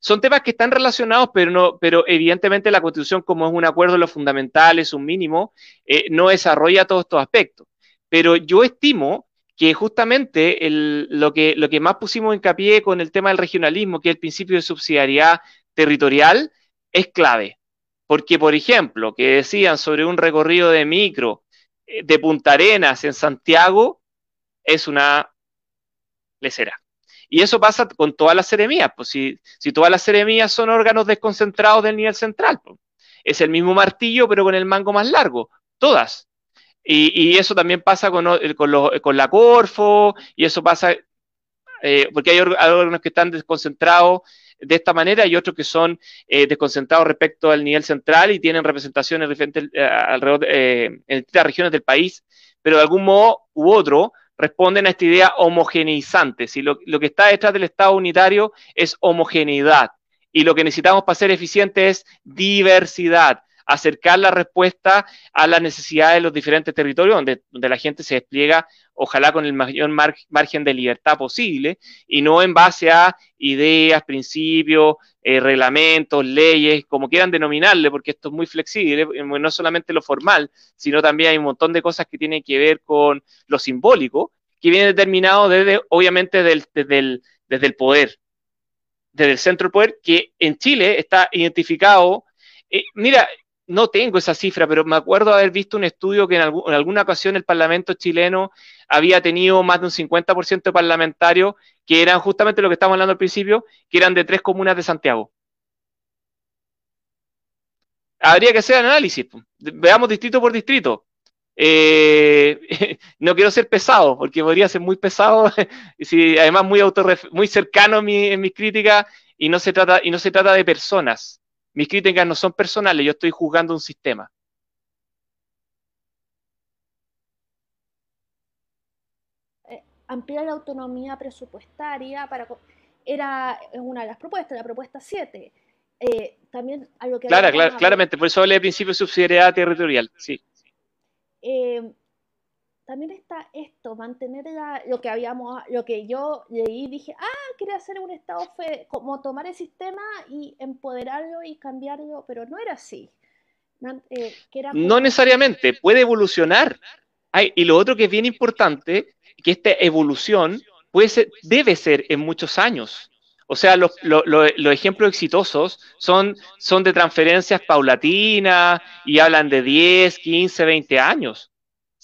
Son 0.05 0.21
temas 0.21 0.41
que 0.41 0.51
están 0.51 0.69
relacionados, 0.69 1.29
pero, 1.33 1.49
no, 1.49 1.79
pero 1.79 2.03
evidentemente 2.07 2.69
la 2.69 2.79
Constitución, 2.79 3.23
como 3.23 3.47
es 3.47 3.53
un 3.53 3.65
acuerdo 3.65 3.97
lo 3.97 4.07
fundamental, 4.07 4.77
es 4.77 4.93
un 4.93 5.03
mínimo, 5.03 5.53
eh, 5.83 6.05
no 6.11 6.29
desarrolla 6.29 6.85
todos 6.85 7.05
estos 7.05 7.21
aspectos. 7.21 7.65
Pero 8.07 8.35
yo 8.35 8.63
estimo 8.63 9.27
que 9.57 9.73
justamente 9.73 10.59
lo, 10.69 11.33
que, 11.33 11.55
lo 11.57 11.69
que 11.69 11.79
más 11.79 11.95
pusimos 11.95 12.35
hincapié 12.35 12.83
con 12.83 13.01
el 13.01 13.11
tema 13.11 13.29
del 13.29 13.39
regionalismo, 13.39 13.99
que 13.99 14.09
es 14.09 14.15
el 14.15 14.19
principio 14.19 14.57
de 14.57 14.61
subsidiariedad 14.61 15.39
territorial, 15.73 16.51
es 16.91 17.07
clave. 17.07 17.57
Porque, 18.05 18.37
por 18.37 18.53
ejemplo, 18.53 19.15
que 19.15 19.37
decían 19.37 19.79
sobre 19.79 20.05
un 20.05 20.17
recorrido 20.17 20.69
de 20.69 20.85
micro 20.85 21.44
eh, 21.44 21.44
de 21.87 22.19
Punta 22.19 22.53
Arenas 22.53 23.03
en 23.03 23.13
Santiago, 23.13 24.01
es 24.63 24.87
una 24.87 25.31
lecera. 26.39 26.79
Y 27.29 27.41
eso 27.41 27.59
pasa 27.59 27.87
con 27.87 28.15
todas 28.15 28.35
las 28.35 28.47
seremías, 28.47 28.91
pues 28.95 29.09
si, 29.09 29.39
si 29.59 29.71
todas 29.71 29.89
las 29.89 30.01
seremías 30.03 30.51
son 30.51 30.69
órganos 30.69 31.07
desconcentrados 31.07 31.83
del 31.83 31.95
nivel 31.97 32.15
central, 32.15 32.59
pues, 32.63 32.77
es 33.23 33.41
el 33.41 33.49
mismo 33.49 33.73
martillo, 33.73 34.27
pero 34.27 34.43
con 34.43 34.55
el 34.55 34.65
mango 34.65 34.93
más 34.93 35.09
largo, 35.09 35.49
todas. 35.79 36.27
Y, 36.83 37.37
eso 37.37 37.55
también 37.55 37.81
pasa 37.81 38.11
con, 38.11 38.25
con, 38.55 39.17
la 39.17 39.27
Corfo, 39.27 40.13
y 40.35 40.45
eso 40.45 40.61
pasa, 40.61 40.95
eh, 41.81 42.09
porque 42.13 42.29
hay 42.31 42.39
órganos 42.39 43.01
que 43.01 43.09
están 43.09 43.31
desconcentrados 43.31 44.21
de 44.59 44.75
esta 44.75 44.93
manera 44.93 45.25
y 45.25 45.35
otros 45.35 45.55
que 45.55 45.63
son 45.63 45.99
eh, 46.27 46.47
desconcentrados 46.47 47.07
respecto 47.07 47.51
al 47.51 47.63
nivel 47.63 47.83
central 47.83 48.31
y 48.31 48.39
tienen 48.39 48.63
representaciones 48.63 49.29
diferentes 49.29 49.69
eh, 49.73 49.83
alrededor 49.83 50.45
en 50.45 51.03
distintas 51.07 51.45
regiones 51.45 51.71
del 51.71 51.83
país, 51.83 52.23
pero 52.61 52.77
de 52.77 52.83
algún 52.83 53.03
modo 53.03 53.41
u 53.53 53.71
otro 53.71 54.13
responden 54.37 54.87
a 54.87 54.89
esta 54.89 55.05
idea 55.05 55.33
homogeneizante. 55.37 56.47
Si 56.47 56.61
lo, 56.61 56.77
que 56.77 57.05
está 57.05 57.27
detrás 57.27 57.53
del 57.53 57.63
Estado 57.63 57.93
unitario 57.93 58.53
es 58.73 58.95
homogeneidad 58.99 59.91
y 60.31 60.43
lo 60.43 60.55
que 60.55 60.63
necesitamos 60.63 61.03
para 61.03 61.15
ser 61.15 61.31
eficientes 61.31 61.99
es 61.99 62.05
diversidad, 62.23 63.43
acercar 63.65 64.19
la 64.19 64.31
respuesta 64.31 65.05
a 65.33 65.47
las 65.47 65.61
necesidades 65.61 66.15
de 66.15 66.21
los 66.21 66.33
diferentes 66.33 66.73
territorios 66.73 67.15
donde, 67.15 67.41
la 67.51 67.77
gente 67.77 68.03
se 68.03 68.15
despliega, 68.15 68.67
ojalá 68.93 69.31
con 69.31 69.45
el 69.45 69.53
mayor 69.53 69.89
margen 70.29 70.63
de 70.63 70.73
libertad 70.73 71.17
posible 71.17 71.79
y 72.07 72.21
no 72.21 72.41
en 72.41 72.53
base 72.53 72.91
a 72.91 73.15
ideas, 73.37 74.03
principios, 74.03 74.95
eh, 75.21 75.39
reglamentos, 75.39 76.23
leyes, 76.23 76.85
como 76.87 77.09
quieran 77.09 77.31
denominarle, 77.31 77.89
porque 77.89 78.11
esto 78.11 78.29
es 78.29 78.33
muy 78.33 78.45
flexible, 78.45 79.07
no 79.23 79.51
solamente 79.51 79.93
lo 79.93 80.01
formal, 80.01 80.51
sino 80.75 81.01
también 81.01 81.31
hay 81.31 81.37
un 81.37 81.45
montón 81.45 81.73
de 81.73 81.81
cosas 81.81 82.05
que 82.09 82.17
tienen 82.17 82.43
que 82.43 82.57
ver 82.57 82.81
con 82.81 83.23
lo 83.47 83.59
simbólico, 83.59 84.31
que 84.61 84.69
viene 84.69 84.87
determinado 84.87 85.49
desde, 85.49 85.81
obviamente, 85.89 86.43
desde, 86.43 86.97
el, 86.97 87.21
desde 87.47 87.67
el 87.67 87.75
poder, 87.75 88.19
desde 89.11 89.31
el 89.31 89.37
centro 89.37 89.65
del 89.65 89.71
poder, 89.71 89.99
que 90.01 90.33
en 90.39 90.57
Chile 90.57 90.99
está 90.99 91.29
identificado. 91.31 92.25
Eh, 92.69 92.83
mira, 92.95 93.27
no 93.67 93.87
tengo 93.87 94.17
esa 94.17 94.35
cifra, 94.35 94.67
pero 94.67 94.85
me 94.85 94.95
acuerdo 94.95 95.33
haber 95.33 95.51
visto 95.51 95.77
un 95.77 95.83
estudio 95.83 96.27
que 96.27 96.35
en, 96.35 96.41
en, 96.41 96.73
alguna 96.73 97.01
ocasión 97.01 97.35
el 97.35 97.43
Parlamento 97.43 97.93
chileno 97.93 98.51
había 98.87 99.21
tenido 99.21 99.63
más 99.63 99.79
de 99.81 99.87
un 99.87 99.91
50% 99.91 100.69
de 100.69 100.73
parlamentarios 100.73 101.55
que 101.85 102.01
eran 102.01 102.19
justamente 102.19 102.61
lo 102.61 102.69
que 102.69 102.73
estábamos 102.73 102.95
hablando 102.95 103.11
al 103.11 103.17
principio, 103.17 103.65
que 103.89 103.97
eran 103.97 104.13
de 104.13 104.23
tres 104.25 104.41
comunas 104.41 104.75
de 104.75 104.83
Santiago. 104.83 105.31
Habría 108.19 108.51
que 108.51 108.59
hacer 108.59 108.77
análisis, 108.77 109.25
veamos 109.59 110.09
distrito 110.09 110.41
por 110.41 110.51
distrito. 110.51 111.05
Eh, 111.55 112.59
no 113.19 113.35
quiero 113.35 113.51
ser 113.51 113.69
pesado, 113.69 114.17
porque 114.17 114.43
podría 114.43 114.67
ser 114.67 114.81
muy 114.81 114.97
pesado, 114.97 115.51
y 115.97 116.37
además 116.37 116.65
muy, 116.65 116.81
muy 117.31 117.47
cercano 117.47 117.99
en, 117.99 118.09
en 118.09 118.41
mis 118.41 118.53
críticas, 118.53 119.05
y 119.37 119.49
no, 119.49 119.59
se 119.59 119.73
trata, 119.73 120.01
y 120.03 120.11
no 120.11 120.19
se 120.19 120.31
trata 120.31 120.53
de 120.53 120.65
personas. 120.65 121.41
Mis 121.75 121.87
críticas 121.87 122.25
no 122.25 122.33
son 122.33 122.53
personales, 122.53 123.05
yo 123.05 123.11
estoy 123.11 123.31
juzgando 123.31 123.73
un 123.73 123.79
sistema. 123.79 124.31
ampliar 130.07 130.45
la 130.45 130.51
autonomía 130.51 131.17
presupuestaria 131.17 132.27
para 132.27 132.47
era 133.05 133.59
una 133.73 134.01
de 134.01 134.07
las 134.07 134.17
propuestas, 134.17 134.57
la 134.57 134.63
propuesta 134.63 134.99
7. 134.99 135.51
Eh, 135.99 136.37
también 136.51 136.87
algo 136.99 137.19
que... 137.19 137.27
Claro, 137.27 137.75
claramente, 137.77 138.17
por 138.17 138.27
eso 138.27 138.41
hablé 138.41 138.55
de 138.55 138.61
principio 138.61 138.91
de 138.91 138.95
subsidiariedad 138.95 139.53
territorial, 139.53 140.11
sí. 140.17 140.41
Eh, 141.41 141.81
también 142.85 143.11
está 143.11 143.49
esto, 143.53 143.95
mantener 143.95 144.45
lo 144.87 145.01
que 145.01 145.09
habíamos, 145.09 145.61
lo 145.69 145.83
que 145.83 146.07
yo 146.07 146.45
leí, 146.49 146.87
dije, 146.87 147.15
ah, 147.19 147.55
quería 147.57 147.75
hacer 147.75 147.99
un 147.99 148.11
Estado, 148.11 148.51
fe, 148.55 148.87
como 148.89 149.21
tomar 149.21 149.47
el 149.47 149.55
sistema 149.55 150.01
y 150.29 150.55
empoderarlo 150.59 151.43
y 151.43 151.55
cambiarlo, 151.55 152.25
pero 152.27 152.45
no 152.45 152.57
era 152.57 152.73
así. 152.73 153.09
Eh, 154.11 154.33
no 154.73 154.99
necesariamente, 154.99 155.73
puede 155.73 156.01
evolucionar. 156.01 156.79
y 157.33 157.65
lo 157.65 157.77
otro 157.77 157.95
que 157.95 158.05
es 158.05 158.09
bien 158.09 158.25
importante 158.25 159.15
que 159.43 159.51
esta 159.51 159.71
evolución 159.79 160.61
puede 160.91 161.09
ser, 161.09 161.29
debe 161.43 161.75
ser 161.75 162.05
en 162.09 162.19
muchos 162.21 162.57
años. 162.57 163.11
O 163.47 163.55
sea, 163.55 163.75
los, 163.75 163.91
ejemplos 164.71 165.09
exitosos 165.09 165.79
son, 165.99 166.35
son 166.57 166.83
de 166.83 166.93
transferencias 166.93 167.61
paulatinas 167.61 168.81
y 169.05 169.19
hablan 169.19 169.49
de 169.49 169.61
10, 169.61 170.17
15, 170.19 170.65
20 170.65 170.99
años. 170.99 171.51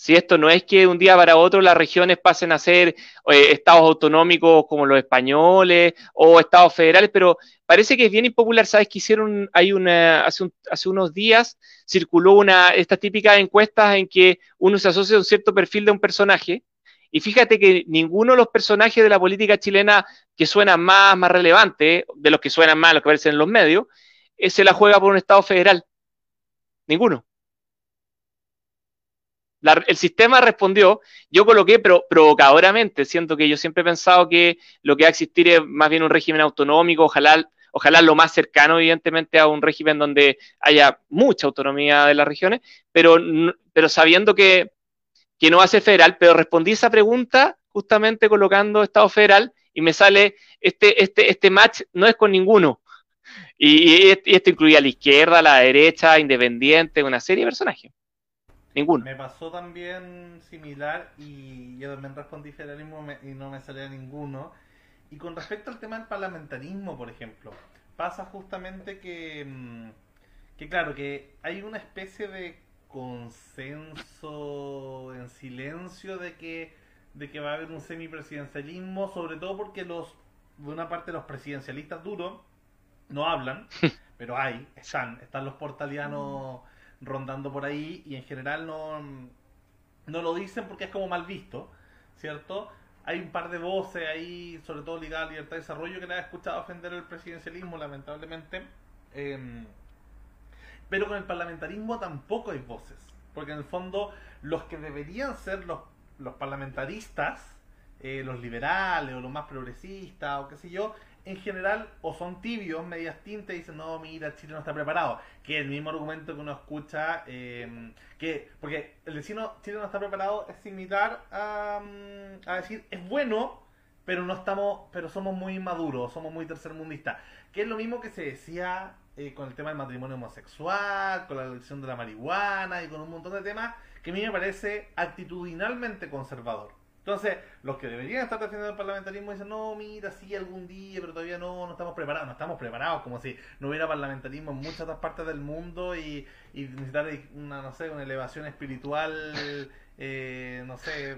Si 0.02 0.16
esto 0.16 0.36
no 0.39 0.49
es 0.49 0.64
que 0.64 0.80
de 0.80 0.88
un 0.88 0.97
día 0.97 1.16
para 1.16 1.36
otro 1.36 1.62
las 1.62 1.78
regiones 1.78 2.18
pasen 2.18 2.52
a 2.52 2.58
ser 2.58 2.88
eh, 2.88 3.52
estados 3.52 3.84
autonómicos 3.84 4.66
como 4.68 4.88
los 4.88 4.97
españoles 4.97 5.93
o 6.16 6.39
estados 6.39 6.74
federales, 6.74 7.12
pero 7.14 7.38
parece 7.68 7.95
que 7.95 8.06
es 8.06 8.12
bien 8.12 8.26
impopular. 8.26 8.66
Sabes 8.66 8.88
que 8.88 8.97
hicieron, 8.97 9.47
hay 9.54 9.74
una, 9.74 10.26
hace, 10.26 10.49
hace 10.72 10.89
unos 10.89 11.14
días 11.14 11.60
circuló 11.88 12.34
una, 12.34 12.70
estas 12.70 12.99
típicas 12.99 13.38
encuestas 13.38 13.95
en 13.95 14.08
que 14.08 14.39
uno 14.58 14.80
se 14.80 14.88
asocia 14.88 15.18
a 15.18 15.20
un 15.20 15.24
cierto 15.26 15.54
perfil 15.54 15.86
de 15.86 15.91
un 15.91 15.99
personaje 15.99 16.64
y 17.12 17.20
fíjate 17.20 17.60
que 17.60 17.84
ninguno 17.88 18.34
de 18.34 18.38
los 18.38 18.47
personajes 18.47 19.04
de 19.04 19.10
la 19.10 19.20
política 19.20 19.60
chilena 19.60 20.04
que 20.36 20.47
suenan 20.47 20.82
más, 20.82 21.16
más 21.16 21.30
relevantes, 21.30 22.06
de 22.16 22.30
los 22.32 22.39
que 22.39 22.49
suenan 22.49 22.80
más, 22.80 22.95
los 22.95 23.04
que 23.04 23.10
aparecen 23.10 23.34
en 23.34 23.38
los 23.38 23.47
medios, 23.47 23.86
eh, 24.36 24.49
se 24.49 24.64
la 24.64 24.74
juega 24.74 24.99
por 24.99 25.12
un 25.12 25.18
Estado 25.18 25.43
federal. 25.43 25.86
Ninguno. 26.88 27.24
El 29.88 29.95
sistema 29.95 30.41
respondió, 30.41 31.01
yo 31.30 31.45
coloqué 31.45 31.80
provocadoramente, 31.80 33.05
siento 33.05 33.38
que 33.38 33.47
yo 33.47 33.57
siempre 33.57 33.82
he 33.82 33.86
pensado 33.86 34.28
que 34.28 34.57
lo 34.82 34.95
que 34.95 35.03
va 35.03 35.07
a 35.07 35.12
existir 35.12 35.47
es 35.47 35.62
más 35.64 35.89
bien 35.89 36.03
un 36.03 36.09
régimen 36.09 36.41
autonómico, 36.41 37.05
ojalá, 37.05 37.47
ojalá 37.72 38.01
lo 38.01 38.16
más 38.16 38.34
cercano, 38.34 38.80
evidentemente, 38.80 39.39
a 39.39 39.47
un 39.47 39.62
régimen 39.62 39.99
donde 39.99 40.38
haya 40.59 40.99
mucha 41.09 41.47
autonomía 41.47 42.05
de 42.05 42.16
las 42.16 42.28
regiones, 42.28 42.62
pero, 42.91 43.18
sabiendo 43.88 44.36
que, 44.36 44.72
no 45.49 45.57
va 45.57 45.64
a 45.64 45.68
ser 45.68 45.82
federal, 45.82 46.18
pero 46.20 46.34
respondí 46.34 46.72
esa 46.72 46.89
pregunta 46.89 47.57
justamente 47.70 48.30
colocando 48.30 48.84
Estado 48.84 49.09
federal 49.09 49.53
y 49.74 49.82
me 49.82 49.93
sale 49.93 50.36
este, 50.59 51.01
este, 51.01 51.32
este 51.32 51.49
match 51.49 51.82
no 51.93 52.05
es 52.05 52.16
con 52.16 52.32
ninguno. 52.32 52.82
Y, 53.57 54.09
esto 54.09 54.49
incluía 54.49 54.80
a 54.80 54.82
la 54.82 54.88
izquierda, 54.88 55.41
la 55.41 55.57
derecha, 55.59 56.20
independiente, 56.20 57.03
una 57.03 57.20
serie 57.20 57.43
de 57.43 57.47
personajes. 57.47 57.91
Ninguno. 58.76 59.04
Me 59.04 59.16
pasó 59.16 59.52
también 59.52 60.40
similar 60.42 61.12
y 61.18 61.78
yo 61.78 61.92
también 61.94 62.16
respondí 62.16 62.52
federalismo 62.52 63.06
y 63.24 63.34
no 63.34 63.50
me 63.50 63.60
salía 63.60 63.90
ninguno. 63.90 64.52
Y 65.10 65.18
con 65.18 65.36
respecto 65.36 65.72
al 65.72 65.80
tema 65.80 65.98
del 65.98 66.08
parlamentarismo, 66.08 66.98
por 66.98 67.10
ejemplo, 67.10 67.52
pasa 67.98 68.26
justamente 68.26 69.00
que, 69.00 69.46
mm, 69.46 69.90
que 70.58 70.70
claro, 70.70 70.96
que 70.96 71.36
hay 71.44 71.62
una 71.62 71.78
especie 71.78 72.28
de 72.30 72.60
consenso 72.88 74.34
en 75.16 75.30
silencio 75.30 76.18
de 76.18 76.36
que 76.36 76.74
de 77.14 77.30
que 77.30 77.40
va 77.40 77.52
a 77.52 77.56
haber 77.56 77.72
un 77.72 77.82
semipresidencialismo, 77.82 79.10
sobre 79.10 79.38
todo 79.38 79.58
porque 79.58 79.84
los 79.84 80.16
de 80.58 80.70
una 80.70 80.88
parte 80.90 81.12
los 81.12 81.26
presidencialistas 81.26 82.04
duros 82.04 82.40
no 83.10 83.28
hablan, 83.28 83.68
pero 84.18 84.38
hay, 84.38 84.68
están, 84.76 85.20
están 85.22 85.46
los 85.46 85.56
portalianos 85.56 86.62
rondando 87.02 87.52
por 87.52 87.66
ahí 87.66 88.04
y 88.06 88.16
en 88.16 88.24
general 88.24 88.66
no, 88.66 89.02
no 90.08 90.22
lo 90.22 90.34
dicen 90.34 90.66
porque 90.68 90.86
es 90.86 90.89
como 90.89 91.08
mal 91.08 91.26
visto, 91.26 91.70
¿cierto? 92.18 92.70
Hay 93.04 93.20
un 93.20 93.32
par 93.32 93.49
de 93.49 93.58
voces 93.58 94.08
ahí, 94.08 94.62
sobre 94.66 94.84
todo 94.84 94.99
ligadas 94.99 95.28
a 95.28 95.32
libertad 95.32 95.52
de 95.52 95.62
desarrollo, 95.62 95.99
que 95.99 96.06
le 96.06 96.14
ha 96.14 96.20
escuchado 96.20 96.62
ofender 96.62 96.93
el 96.93 97.04
presidencialismo, 97.04 97.78
lamentablemente. 97.78 98.64
Em, 99.14 99.66
pero 100.89 101.08
con 101.08 101.18
el 101.18 101.24
parlamentarismo 101.24 101.99
tampoco 101.99 102.52
hay 102.52 102.60
voces, 102.60 102.97
porque 103.34 103.54
en 103.54 103.58
el 103.58 103.64
fondo 103.64 104.14
los 104.43 104.64
que 104.66 104.78
deberían 104.78 105.36
ser 105.38 105.66
los 105.66 105.80
los 106.22 106.36
parlamentaristas, 106.36 107.56
eh, 107.99 108.24
los 108.24 108.39
liberales 108.39 109.16
o 109.16 109.20
los 109.20 109.32
más 109.32 109.45
progresistas 109.47 110.39
o 110.39 110.47
qué 110.47 110.58
sé 110.58 110.70
yo, 110.70 110.95
en 111.26 111.38
general 111.38 111.90
o 112.02 112.14
son 112.14 112.42
tibios, 112.42 112.86
medias 112.86 113.18
tintas 113.24 113.56
y 113.56 113.60
dicen, 113.60 113.78
no, 113.78 114.00
mira, 114.00 114.36
Chile 114.36 114.54
no 114.54 114.60
está 114.60 114.74
preparado. 114.74 115.20
Que 115.44 115.58
es 115.58 115.62
el 115.64 115.70
mismo 115.70 115.90
argumento 115.90 116.34
que 116.34 116.42
uno 116.42 116.52
escucha, 116.52 117.24
em, 117.28 117.94
que 118.18 118.50
porque 118.60 118.96
el 119.06 119.16
vecino 119.16 119.56
Chile 119.64 119.78
no 119.78 119.86
está 119.86 120.00
preparado 120.00 120.48
es 120.50 120.58
similar 120.58 121.24
a, 121.32 121.82
mm, 121.84 122.48
a 122.50 122.56
decir, 122.56 122.86
es 122.92 123.08
bueno, 123.10 123.62
pero 124.06 124.24
no 124.24 124.34
estamos, 124.34 124.90
pero 124.92 125.10
somos 125.10 125.36
muy 125.36 125.56
inmaduros, 125.56 126.14
somos 126.14 126.34
muy 126.34 126.46
tercermundistas. 126.46 127.18
Que 127.52 127.62
es 127.64 127.68
lo 127.68 127.78
mismo 127.78 128.02
que 128.02 128.10
se 128.10 128.24
decía 128.24 128.96
eh, 129.18 129.34
con 129.34 129.48
el 129.48 129.56
tema 129.56 129.70
del 129.70 129.78
matrimonio 129.78 130.16
homosexual, 130.16 131.28
con 131.28 131.38
la 131.38 131.44
elección 131.44 131.82
de 131.82 131.88
la 131.88 131.96
marihuana 131.96 132.84
y 132.84 132.88
con 132.88 133.02
un 133.02 133.10
montón 133.10 133.34
de 133.34 133.42
temas 133.42 133.76
que 134.02 134.12
a 134.12 134.14
mí 134.14 134.22
me 134.22 134.32
parece 134.32 134.90
actitudinalmente 134.96 136.10
conservador. 136.10 136.81
Entonces, 137.02 137.38
los 137.64 137.78
que 137.78 137.88
deberían 137.88 138.24
estar 138.24 138.38
defendiendo 138.38 138.70
el 138.70 138.78
parlamentarismo 138.78 139.32
dicen, 139.32 139.49
no, 139.49 139.76
mira, 139.76 140.12
sí, 140.12 140.36
algún 140.36 140.68
día, 140.68 141.02
pero 141.02 141.14
todavía 141.14 141.39
no, 141.39 141.66
no 141.66 141.72
estamos 141.72 141.95
preparados, 141.95 142.28
no 142.28 142.34
estamos 142.34 142.60
preparados, 142.60 143.02
como 143.02 143.20
si 143.20 143.36
no 143.60 143.70
hubiera 143.70 143.88
parlamentarismo 143.88 144.52
en 144.52 144.58
muchas 144.58 144.82
otras 144.82 144.99
partes 144.99 145.26
del 145.26 145.39
mundo 145.39 145.95
y, 145.95 146.28
y 146.54 146.62
necesitar 146.66 147.10
una, 147.34 147.64
no 147.64 147.74
sé, 147.74 147.89
una 147.89 148.04
elevación 148.04 148.45
espiritual, 148.45 149.68
eh, 149.97 150.64
no 150.68 150.78
sé, 150.78 151.18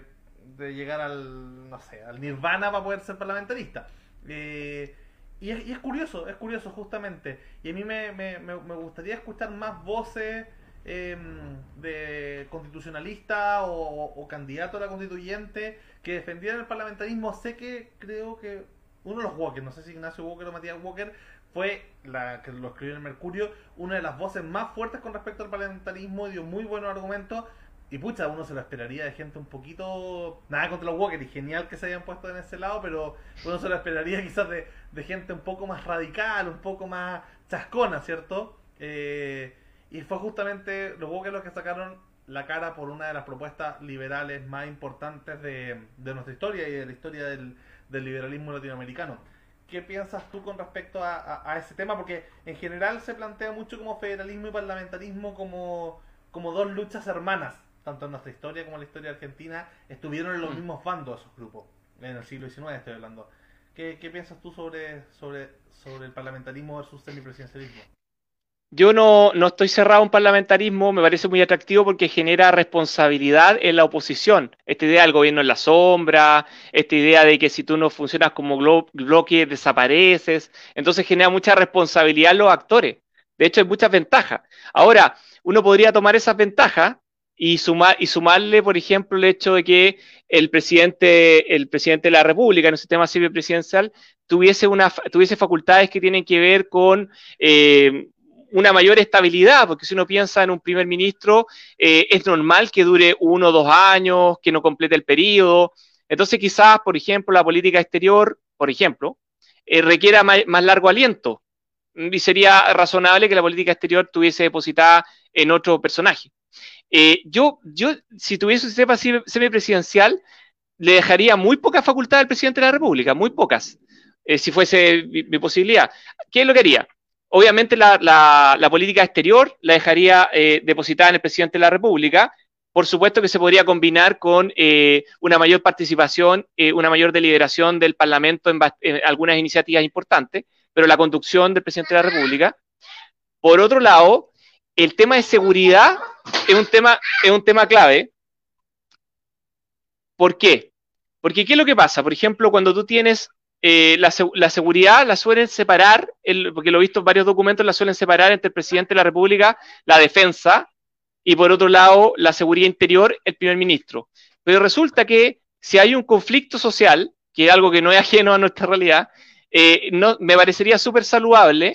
de 0.56 0.74
llegar 0.74 1.02
al, 1.02 1.70
no 1.70 1.80
sé, 1.82 2.02
al 2.02 2.22
nirvana 2.22 2.72
para 2.72 2.84
poder 2.84 3.02
ser 3.02 3.18
parlamentarista. 3.18 3.88
Eh, 4.26 4.96
y, 5.42 5.52
es, 5.52 5.68
y, 5.68 5.74
es, 5.74 5.80
curioso, 5.80 6.30
es 6.30 6.38
curioso 6.38 6.70
justamente. 6.70 7.42
Y 7.62 7.72
a 7.72 7.74
mí 7.74 7.84
me, 7.84 8.14
me, 8.14 8.40
me 8.40 8.76
gustaría 8.76 9.16
escuchar 9.16 9.52
más 9.52 9.84
voces 9.84 10.48
Em, 10.86 11.62
de 11.78 12.46
constitucionalista 12.50 13.64
o, 13.64 14.28
candidato 14.28 14.76
a 14.76 14.82
la 14.82 14.88
constituyente 14.90 15.80
que 16.02 16.14
defendieran 16.14 16.60
el 16.60 16.66
parlamentarismo. 16.66 17.34
Sé 17.34 17.56
que 17.56 17.94
creo 18.00 18.38
que 18.38 18.66
uno 19.06 19.18
de 19.18 19.24
los 19.24 19.38
Walker, 19.38 19.64
no 19.64 19.72
sé 19.72 19.84
si 19.84 19.92
Ignacio 19.92 20.26
Walker 20.26 20.48
o 20.48 20.52
Matías 20.52 20.78
Walker, 20.82 21.14
fue 21.54 21.86
la 22.04 22.42
que 22.42 22.52
lo 22.52 22.70
escribió 22.70 22.96
en 22.96 22.98
el 22.98 23.04
Mercurio, 23.04 23.52
una 23.78 23.96
de 23.96 24.02
las 24.02 24.18
voces 24.18 24.44
más 24.44 24.74
fuertes 24.74 25.00
con 25.00 25.14
respecto 25.14 25.44
al 25.44 25.50
parlamentarismo 25.50 26.28
y 26.28 26.32
dio 26.32 26.44
muy 26.44 26.66
buenos 26.66 26.90
argumentos. 26.90 27.46
Y 27.90 28.00
pucha, 28.00 28.28
uno 28.28 28.44
se 28.44 28.54
lo 28.54 28.60
esperaría 28.60 29.06
de 29.06 29.12
gente 29.12 29.40
un 29.40 29.46
poquito. 29.46 30.42
Nada 30.50 30.70
contra 30.70 30.92
los 30.92 31.00
Walker 31.00 31.22
y 31.22 31.28
genial 31.28 31.70
que 31.70 31.78
se 31.78 31.86
hayan 31.86 32.04
puesto 32.04 32.30
en 32.30 32.38
ese 32.38 32.58
lado, 32.58 32.82
pero 32.82 33.16
uno 33.46 33.58
se 33.58 33.70
lo 33.70 33.76
esperaría 33.76 34.22
quizás 34.24 34.50
de, 34.50 34.68
de 34.92 35.04
gente 35.04 35.32
un 35.32 35.42
poco 35.42 35.66
más 35.66 35.86
radical, 35.86 36.50
un 36.50 36.58
poco 36.58 36.88
más 36.88 37.22
chascona, 37.48 38.02
¿cierto? 38.02 38.58
Eh, 38.80 39.56
y 39.94 40.02
fue 40.02 40.18
justamente 40.18 40.96
los 40.98 41.10
Walker 41.10 41.32
los 41.32 41.44
que 41.44 41.52
sacaron 41.52 41.98
la 42.26 42.48
cara 42.48 42.76
por 42.76 42.90
una 42.90 43.08
de 43.08 43.14
las 43.14 43.26
propuestas 43.26 43.80
liberales 43.82 44.46
más 44.48 44.68
importantes 44.68 45.40
de, 45.42 45.80
nuestra 45.98 46.34
historia 46.34 46.68
y 46.68 46.72
de 46.72 46.86
la 46.88 46.92
historia 46.92 47.26
del, 47.26 47.56
liberalismo 47.92 48.52
latinoamericano. 48.52 49.20
¿Qué 49.68 49.84
piensas 49.84 50.30
tú 50.32 50.44
con 50.44 50.58
respecto 50.58 51.00
a, 51.04 51.56
ese 51.60 51.76
tema? 51.76 51.96
Porque 51.96 52.26
en 52.46 52.56
general 52.56 53.02
se 53.02 53.14
plantea 53.14 53.52
mucho 53.52 53.78
como 53.78 54.00
federalismo 54.00 54.48
y 54.48 54.52
parlamentarismo 54.52 55.36
como, 55.36 56.02
como 56.32 56.54
dos 56.54 56.72
luchas 56.72 57.06
hermanas, 57.06 57.56
tanto 57.84 58.06
en 58.06 58.12
nuestra 58.12 58.32
historia 58.32 58.64
como 58.64 58.78
en 58.78 58.82
la 58.82 58.88
historia 58.88 59.12
argentina, 59.12 59.70
estuvieron 59.90 60.34
en 60.34 60.42
los 60.42 60.52
mm. 60.52 60.56
mismos 60.56 60.84
bandos 60.84 61.22
esos 61.22 61.36
grupos, 61.36 61.66
en 62.02 62.18
el 62.18 62.24
siglo 62.24 62.50
XIX 62.50 62.72
estoy 62.72 62.94
hablando. 62.94 63.30
¿Qué, 63.76 64.00
qué 64.02 64.10
piensas 64.10 64.42
tú 64.42 64.52
sobre, 64.52 65.04
sobre, 65.12 65.50
sobre 65.72 66.08
el 66.08 66.14
parlamentarismo 66.14 66.78
versus 66.78 67.04
semipresidencialismo? 67.04 67.84
Yo 68.76 68.92
no, 68.92 69.32
no, 69.36 69.48
estoy 69.48 69.68
cerrado 69.68 70.00
a 70.00 70.04
un 70.04 70.10
parlamentarismo, 70.10 70.92
me 70.92 71.04
parece 71.04 71.28
muy 71.28 71.40
atractivo 71.42 71.86
porque 71.86 72.08
genera 72.10 72.50
responsabilidad 72.52 73.56
en 73.62 73.76
la 73.76 73.84
oposición. 73.84 74.56
Esta 74.66 74.86
idea 74.86 75.04
del 75.04 75.12
gobierno 75.12 75.42
en 75.42 75.48
la 75.48 75.56
sombra, 75.56 76.48
esta 76.72 76.96
idea 76.96 77.24
de 77.24 77.38
que 77.38 77.50
si 77.50 77.64
tú 77.64 77.78
no 77.78 77.92
funcionas 77.92 78.32
como 78.32 78.58
bloque 78.94 79.46
desapareces, 79.46 80.52
entonces 80.74 81.06
genera 81.06 81.30
mucha 81.30 81.54
responsabilidad 81.54 82.32
en 82.32 82.40
los 82.40 82.52
actores. 82.52 82.98
De 83.38 83.46
hecho, 83.46 83.62
hay 83.62 83.68
muchas 83.68 83.92
ventajas. 83.92 84.42
Ahora, 84.74 85.18
uno 85.44 85.62
podría 85.62 85.92
tomar 85.94 86.16
esas 86.16 86.36
ventajas 86.36 86.98
y, 87.36 87.60
sumar, 87.60 87.96
y 88.00 88.08
sumarle, 88.08 88.64
por 88.64 88.76
ejemplo, 88.76 89.20
el 89.20 89.26
hecho 89.26 89.54
de 89.54 89.64
que 89.64 90.00
el 90.28 90.50
presidente, 90.50 91.56
el 91.56 91.70
presidente 91.70 92.08
de 92.08 92.12
la 92.14 92.24
República 92.24 92.70
en 92.70 92.74
un 92.74 92.78
sistema 92.80 93.06
civil 93.06 93.32
presidencial 93.32 93.92
tuviese, 94.26 94.66
una, 94.66 94.90
tuviese 95.12 95.36
facultades 95.36 95.92
que 95.92 96.02
tienen 96.02 96.26
que 96.26 96.40
ver 96.40 96.70
con 96.70 97.12
eh, 97.38 98.08
una 98.54 98.72
mayor 98.72 99.00
estabilidad, 99.00 99.68
porque 99.68 99.86
si 99.86 99.96
uno 99.96 100.06
piensa 100.06 100.44
en 100.44 100.52
un 100.52 100.60
primer 100.60 100.86
ministro, 100.86 101.48
eh, 101.78 102.08
es 102.10 102.26
normal 102.28 102.70
que 102.70 102.84
dure 102.84 103.16
uno 103.20 103.50
o 103.50 103.52
dos 103.52 103.68
años, 103.68 104.38
que 104.44 104.52
no 104.52 104.62
complete 104.62 104.94
el 104.94 105.04
periodo. 105.04 105.74
Entonces 106.08 106.40
quizás, 106.40 106.80
por 106.86 106.96
ejemplo, 106.96 107.34
la 107.34 107.44
política 107.44 107.80
exterior, 107.80 108.40
por 108.56 108.70
ejemplo, 108.70 109.18
eh, 109.66 109.82
requiera 109.82 110.24
más, 110.24 110.46
largo 110.46 110.88
aliento. 110.88 111.42
Y 111.96 112.20
sería 112.20 112.74
razonable 112.74 113.28
que 113.28 113.36
la 113.36 113.42
política 113.42 113.72
exterior 113.72 114.10
tuviese 114.14 114.44
depositada 114.44 115.04
en 115.34 115.50
otro 115.50 115.82
personaje. 115.82 116.32
Eh, 116.92 117.22
yo, 117.26 117.60
yo, 117.64 117.96
si 118.18 118.38
tuviese 118.38 118.68
un 118.68 118.72
sistema 118.72 118.98
semipresidencial, 119.26 120.22
le 120.78 120.94
dejaría 120.94 121.36
muy 121.36 121.58
poca 121.58 121.82
facultad 121.82 122.20
al 122.20 122.28
presidente 122.28 122.62
de 122.62 122.68
la 122.68 122.72
República, 122.72 123.16
muy 123.16 123.32
pocas, 123.32 123.80
si 124.38 124.52
fuese 124.52 125.04
mi, 125.08 125.40
posibilidad. 125.40 125.90
¿Qué 126.32 126.42
es 126.42 126.48
lo 126.48 126.54
que 126.54 126.60
haría? 126.60 126.88
Obviamente 127.36 127.76
la, 127.76 128.68
política 128.70 129.04
exterior 129.04 129.58
la 129.62 129.74
dejaría 129.74 130.30
eh, 130.32 130.62
depositada 130.64 131.10
en 131.10 131.16
el 131.16 131.22
presidente 131.22 131.58
de 131.58 131.62
la 131.62 131.72
República. 131.72 132.32
Por 132.72 132.86
supuesto 132.86 133.24
que 133.24 133.28
se 133.28 133.40
podría 133.40 133.66
combinar 133.66 134.20
con 134.20 134.54
eh, 134.56 135.06
una 135.20 135.40
mayor 135.40 135.64
participación, 135.64 136.46
eh, 136.56 136.72
una 136.74 136.92
mayor 136.92 137.12
deliberación 137.12 137.80
del 137.80 137.96
Parlamento 137.96 138.52
en, 138.52 138.60
algunas 139.04 139.38
iniciativas 139.38 139.84
importantes, 139.84 140.46
pero 140.74 140.86
la 140.86 140.96
conducción 140.96 141.56
del 141.56 141.64
presidente 141.64 141.96
de 141.96 142.04
la 142.04 142.10
República. 142.12 142.56
Por 143.40 143.60
otro 143.60 143.80
lado, 143.80 144.30
el 144.76 144.96
tema 144.96 145.16
de 145.16 145.24
seguridad 145.24 145.98
es 146.48 146.54
un 146.54 146.68
tema, 146.68 147.00
es 147.24 147.32
un 147.32 147.44
tema 147.44 147.66
clave. 147.66 148.12
¿Por 150.16 150.38
qué? 150.38 150.72
Porque 151.20 151.46
¿qué 151.46 151.54
es 151.54 151.58
lo 151.58 151.66
que 151.66 151.76
pasa? 151.76 152.04
Por 152.04 152.14
ejemplo, 152.14 152.52
cuando 152.52 152.76
tú 152.76 152.86
tienes 152.86 153.32
eh, 153.66 153.96
la, 153.98 154.50
seguridad 154.50 155.08
la 155.08 155.16
suelen 155.16 155.48
separar, 155.48 156.12
porque 156.54 156.70
lo 156.70 156.80
he 156.80 156.82
visto 156.82 157.00
en 157.00 157.06
varios 157.06 157.26
documentos, 157.26 157.66
la 157.66 157.72
suelen 157.72 157.96
separar 157.96 158.34
entre 158.34 158.50
el 158.50 158.54
presidente 158.54 158.94
de 158.94 158.98
la 158.98 159.06
República, 159.06 159.58
la 159.86 160.00
defensa, 160.00 160.70
y 161.24 161.38
por 161.38 161.50
otro 161.50 161.70
lado, 161.70 162.14
la 162.18 162.34
seguridad 162.34 162.68
interior, 162.68 163.18
el 163.24 163.36
primer 163.36 163.56
ministro. 163.56 164.10
Pero 164.44 164.60
resulta 164.60 165.06
que 165.06 165.40
si 165.62 165.78
hay 165.78 165.96
un 165.96 166.04
conflicto 166.04 166.60
social, 166.60 167.14
que 167.34 167.46
es 167.46 167.52
algo 167.54 167.72
que 167.72 167.82
no 167.82 167.90
es 167.94 168.00
ajeno 168.00 168.34
a 168.34 168.38
nuestra 168.38 168.68
realidad, 168.68 169.08
eh, 169.50 169.90
no, 169.94 170.18
me 170.20 170.36
parecería 170.36 170.78
súper 170.78 171.06
saludable 171.06 171.74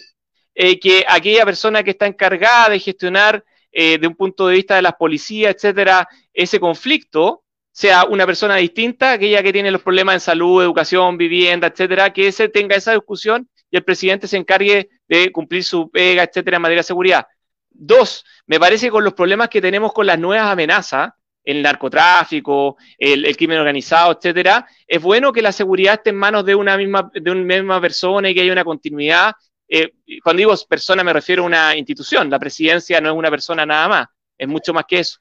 eh, 0.55 0.79
que 0.79 1.07
aquella 1.09 1.47
persona 1.47 1.83
que 1.83 1.93
está 1.93 2.07
encargada 2.07 2.69
de 2.69 2.81
gestionar 2.81 3.43
eh, 3.73 3.97
de 3.97 4.07
un 4.07 4.15
punto 4.15 4.47
de 4.47 4.57
vista 4.57 4.77
de 4.77 4.83
las 4.83 4.97
policías, 4.97 5.55
etcétera, 5.55 6.07
ese 6.35 6.61
conflicto, 6.61 7.45
sea 7.79 8.07
una 8.07 8.27
persona 8.27 8.57
distinta, 8.57 9.13
aquella 9.13 9.41
que 9.41 9.53
tiene 9.53 9.71
los 9.71 9.83
problemas 9.83 10.15
en 10.15 10.21
salud, 10.21 10.61
educación, 10.61 11.17
vivienda, 11.17 11.69
etcétera, 11.69 12.13
que 12.13 12.27
ese 12.27 12.49
tenga 12.49 12.75
esa 12.75 12.91
discusión 12.91 13.49
y 13.71 13.77
el 13.77 13.85
presidente 13.85 14.27
se 14.27 14.37
encargue 14.37 14.89
de 15.07 15.31
cumplir 15.31 15.63
su 15.63 15.89
pega, 15.89 16.25
etcétera, 16.25 16.57
en 16.57 16.63
materia 16.63 16.81
de 16.81 16.87
seguridad. 16.89 17.29
Dos, 17.71 18.25
me 18.49 18.59
parece 18.59 18.87
que 18.87 18.91
con 18.91 19.05
los 19.05 19.15
problemas 19.15 19.49
que 19.49 19.61
tenemos 19.61 19.93
con 19.93 20.07
las 20.07 20.19
nuevas 20.19 20.49
amenazas, 20.49 21.11
el 21.45 21.63
narcotráfico, 21.63 22.79
el, 22.99 23.37
crimen 23.37 23.59
organizado, 23.59 24.11
etcétera, 24.11 24.67
es 24.85 25.01
bueno 25.01 25.33
que 25.33 25.41
la 25.41 25.53
seguridad 25.53 25.95
esté 25.95 26.11
en 26.11 26.17
manos 26.17 26.45
de 26.45 26.57
una 26.57 26.77
misma, 26.77 27.09
de 27.15 27.31
una 27.31 27.59
misma 27.59 27.81
persona 27.81 28.29
y 28.29 28.35
que 28.35 28.41
haya 28.41 28.51
una 28.51 28.65
continuidad. 28.65 29.35
Eh, 29.69 29.93
cuando 30.25 30.39
digo 30.39 30.55
persona 30.69 31.05
me 31.05 31.13
refiero 31.13 31.45
a 31.45 31.47
una 31.47 31.77
institución, 31.77 32.29
la 32.29 32.41
presidencia 32.41 33.01
no 33.01 33.11
es 33.11 33.15
una 33.15 33.31
persona 33.31 33.65
nada 33.65 33.87
más, 33.87 34.09
es 34.37 34.49
mucho 34.49 34.75
más 34.75 34.85
que 34.85 34.99
eso. 34.99 35.21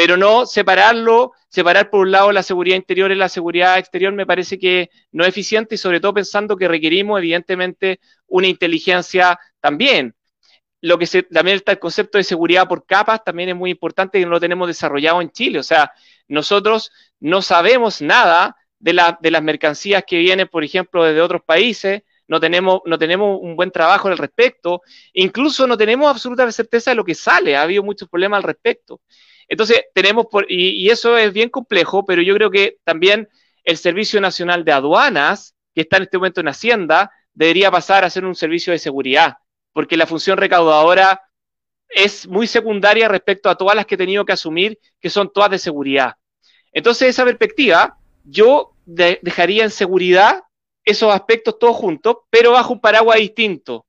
Pero 0.00 0.16
no 0.16 0.46
separarlo, 0.46 1.32
separar 1.50 1.90
por 1.90 2.00
un 2.00 2.10
lado 2.10 2.32
la 2.32 2.42
seguridad 2.42 2.76
interior 2.76 3.12
y 3.12 3.16
la 3.16 3.28
seguridad 3.28 3.76
exterior 3.76 4.14
me 4.14 4.24
parece 4.24 4.58
que 4.58 4.88
no 5.12 5.24
es 5.24 5.28
eficiente 5.28 5.74
y 5.74 5.78
sobre 5.78 6.00
todo 6.00 6.14
pensando 6.14 6.56
que 6.56 6.68
requerimos 6.68 7.18
evidentemente 7.18 8.00
una 8.26 8.46
inteligencia 8.46 9.38
también 9.60 10.14
lo 10.80 10.98
que 10.98 11.06
se, 11.06 11.24
también 11.24 11.58
está 11.58 11.72
el 11.72 11.78
concepto 11.78 12.16
de 12.16 12.24
seguridad 12.24 12.66
por 12.66 12.86
capas, 12.86 13.22
también 13.22 13.50
es 13.50 13.56
muy 13.56 13.72
importante 13.72 14.18
y 14.18 14.24
no 14.24 14.30
lo 14.30 14.40
tenemos 14.40 14.68
desarrollado 14.68 15.20
en 15.20 15.32
Chile. 15.32 15.58
O 15.58 15.62
sea, 15.62 15.92
nosotros 16.28 16.90
no 17.18 17.42
sabemos 17.42 18.00
nada 18.00 18.56
de, 18.78 18.98
de 19.20 19.30
las 19.30 19.42
mercancías 19.42 20.02
que 20.06 20.16
vienen, 20.16 20.48
por 20.48 20.64
ejemplo, 20.64 21.04
desde 21.04 21.20
otros 21.20 21.42
países, 21.44 22.04
no 22.26 22.40
tenemos, 22.40 22.80
no 22.86 22.98
tenemos 22.98 23.38
un 23.42 23.54
buen 23.54 23.70
trabajo 23.70 24.08
al 24.08 24.16
respecto, 24.16 24.80
incluso 25.12 25.66
no 25.66 25.76
tenemos 25.76 26.10
absoluta 26.10 26.50
certeza 26.52 26.92
de 26.92 26.94
lo 26.94 27.04
que 27.04 27.14
sale, 27.14 27.54
ha 27.54 27.60
habido 27.60 27.82
muchos 27.82 28.08
problemas 28.08 28.38
al 28.38 28.44
respecto. 28.44 29.02
Entonces, 29.50 29.84
tenemos, 29.94 30.26
por, 30.30 30.46
y, 30.48 30.88
eso 30.88 31.18
es 31.18 31.30
bien 31.34 31.50
complejo, 31.50 32.06
pero 32.06 32.22
yo 32.22 32.34
creo 32.34 32.50
que 32.50 32.78
también 32.84 33.28
el 33.64 33.76
Servicio 33.76 34.18
Nacional 34.22 34.64
de 34.64 34.72
Aduanas, 34.72 35.54
que 35.74 35.82
está 35.82 35.98
en 35.98 36.04
este 36.04 36.16
momento 36.16 36.40
en 36.40 36.48
Hacienda, 36.48 37.10
debería 37.34 37.70
pasar 37.70 38.04
a 38.04 38.10
ser 38.10 38.24
un 38.24 38.34
servicio 38.34 38.72
de 38.72 38.78
seguridad 38.78 39.36
porque 39.72 39.96
la 39.96 40.06
función 40.06 40.38
recaudadora 40.38 41.22
es 41.88 42.26
muy 42.26 42.46
secundaria 42.46 43.08
respecto 43.08 43.48
a 43.48 43.56
todas 43.56 43.74
las 43.74 43.86
que 43.86 43.96
he 43.96 43.98
tenido 43.98 44.24
que 44.24 44.32
asumir, 44.32 44.78
que 45.00 45.10
son 45.10 45.32
todas 45.32 45.50
de 45.50 45.58
seguridad. 45.58 46.14
Entonces, 46.72 47.08
esa 47.08 47.24
perspectiva, 47.24 47.96
yo 48.24 48.72
dejaría 48.84 49.64
en 49.64 49.70
seguridad 49.70 50.42
esos 50.84 51.12
aspectos 51.12 51.58
todos 51.58 51.76
juntos, 51.76 52.16
pero 52.30 52.52
bajo 52.52 52.72
un 52.72 52.80
paraguas 52.80 53.18
distinto. 53.18 53.86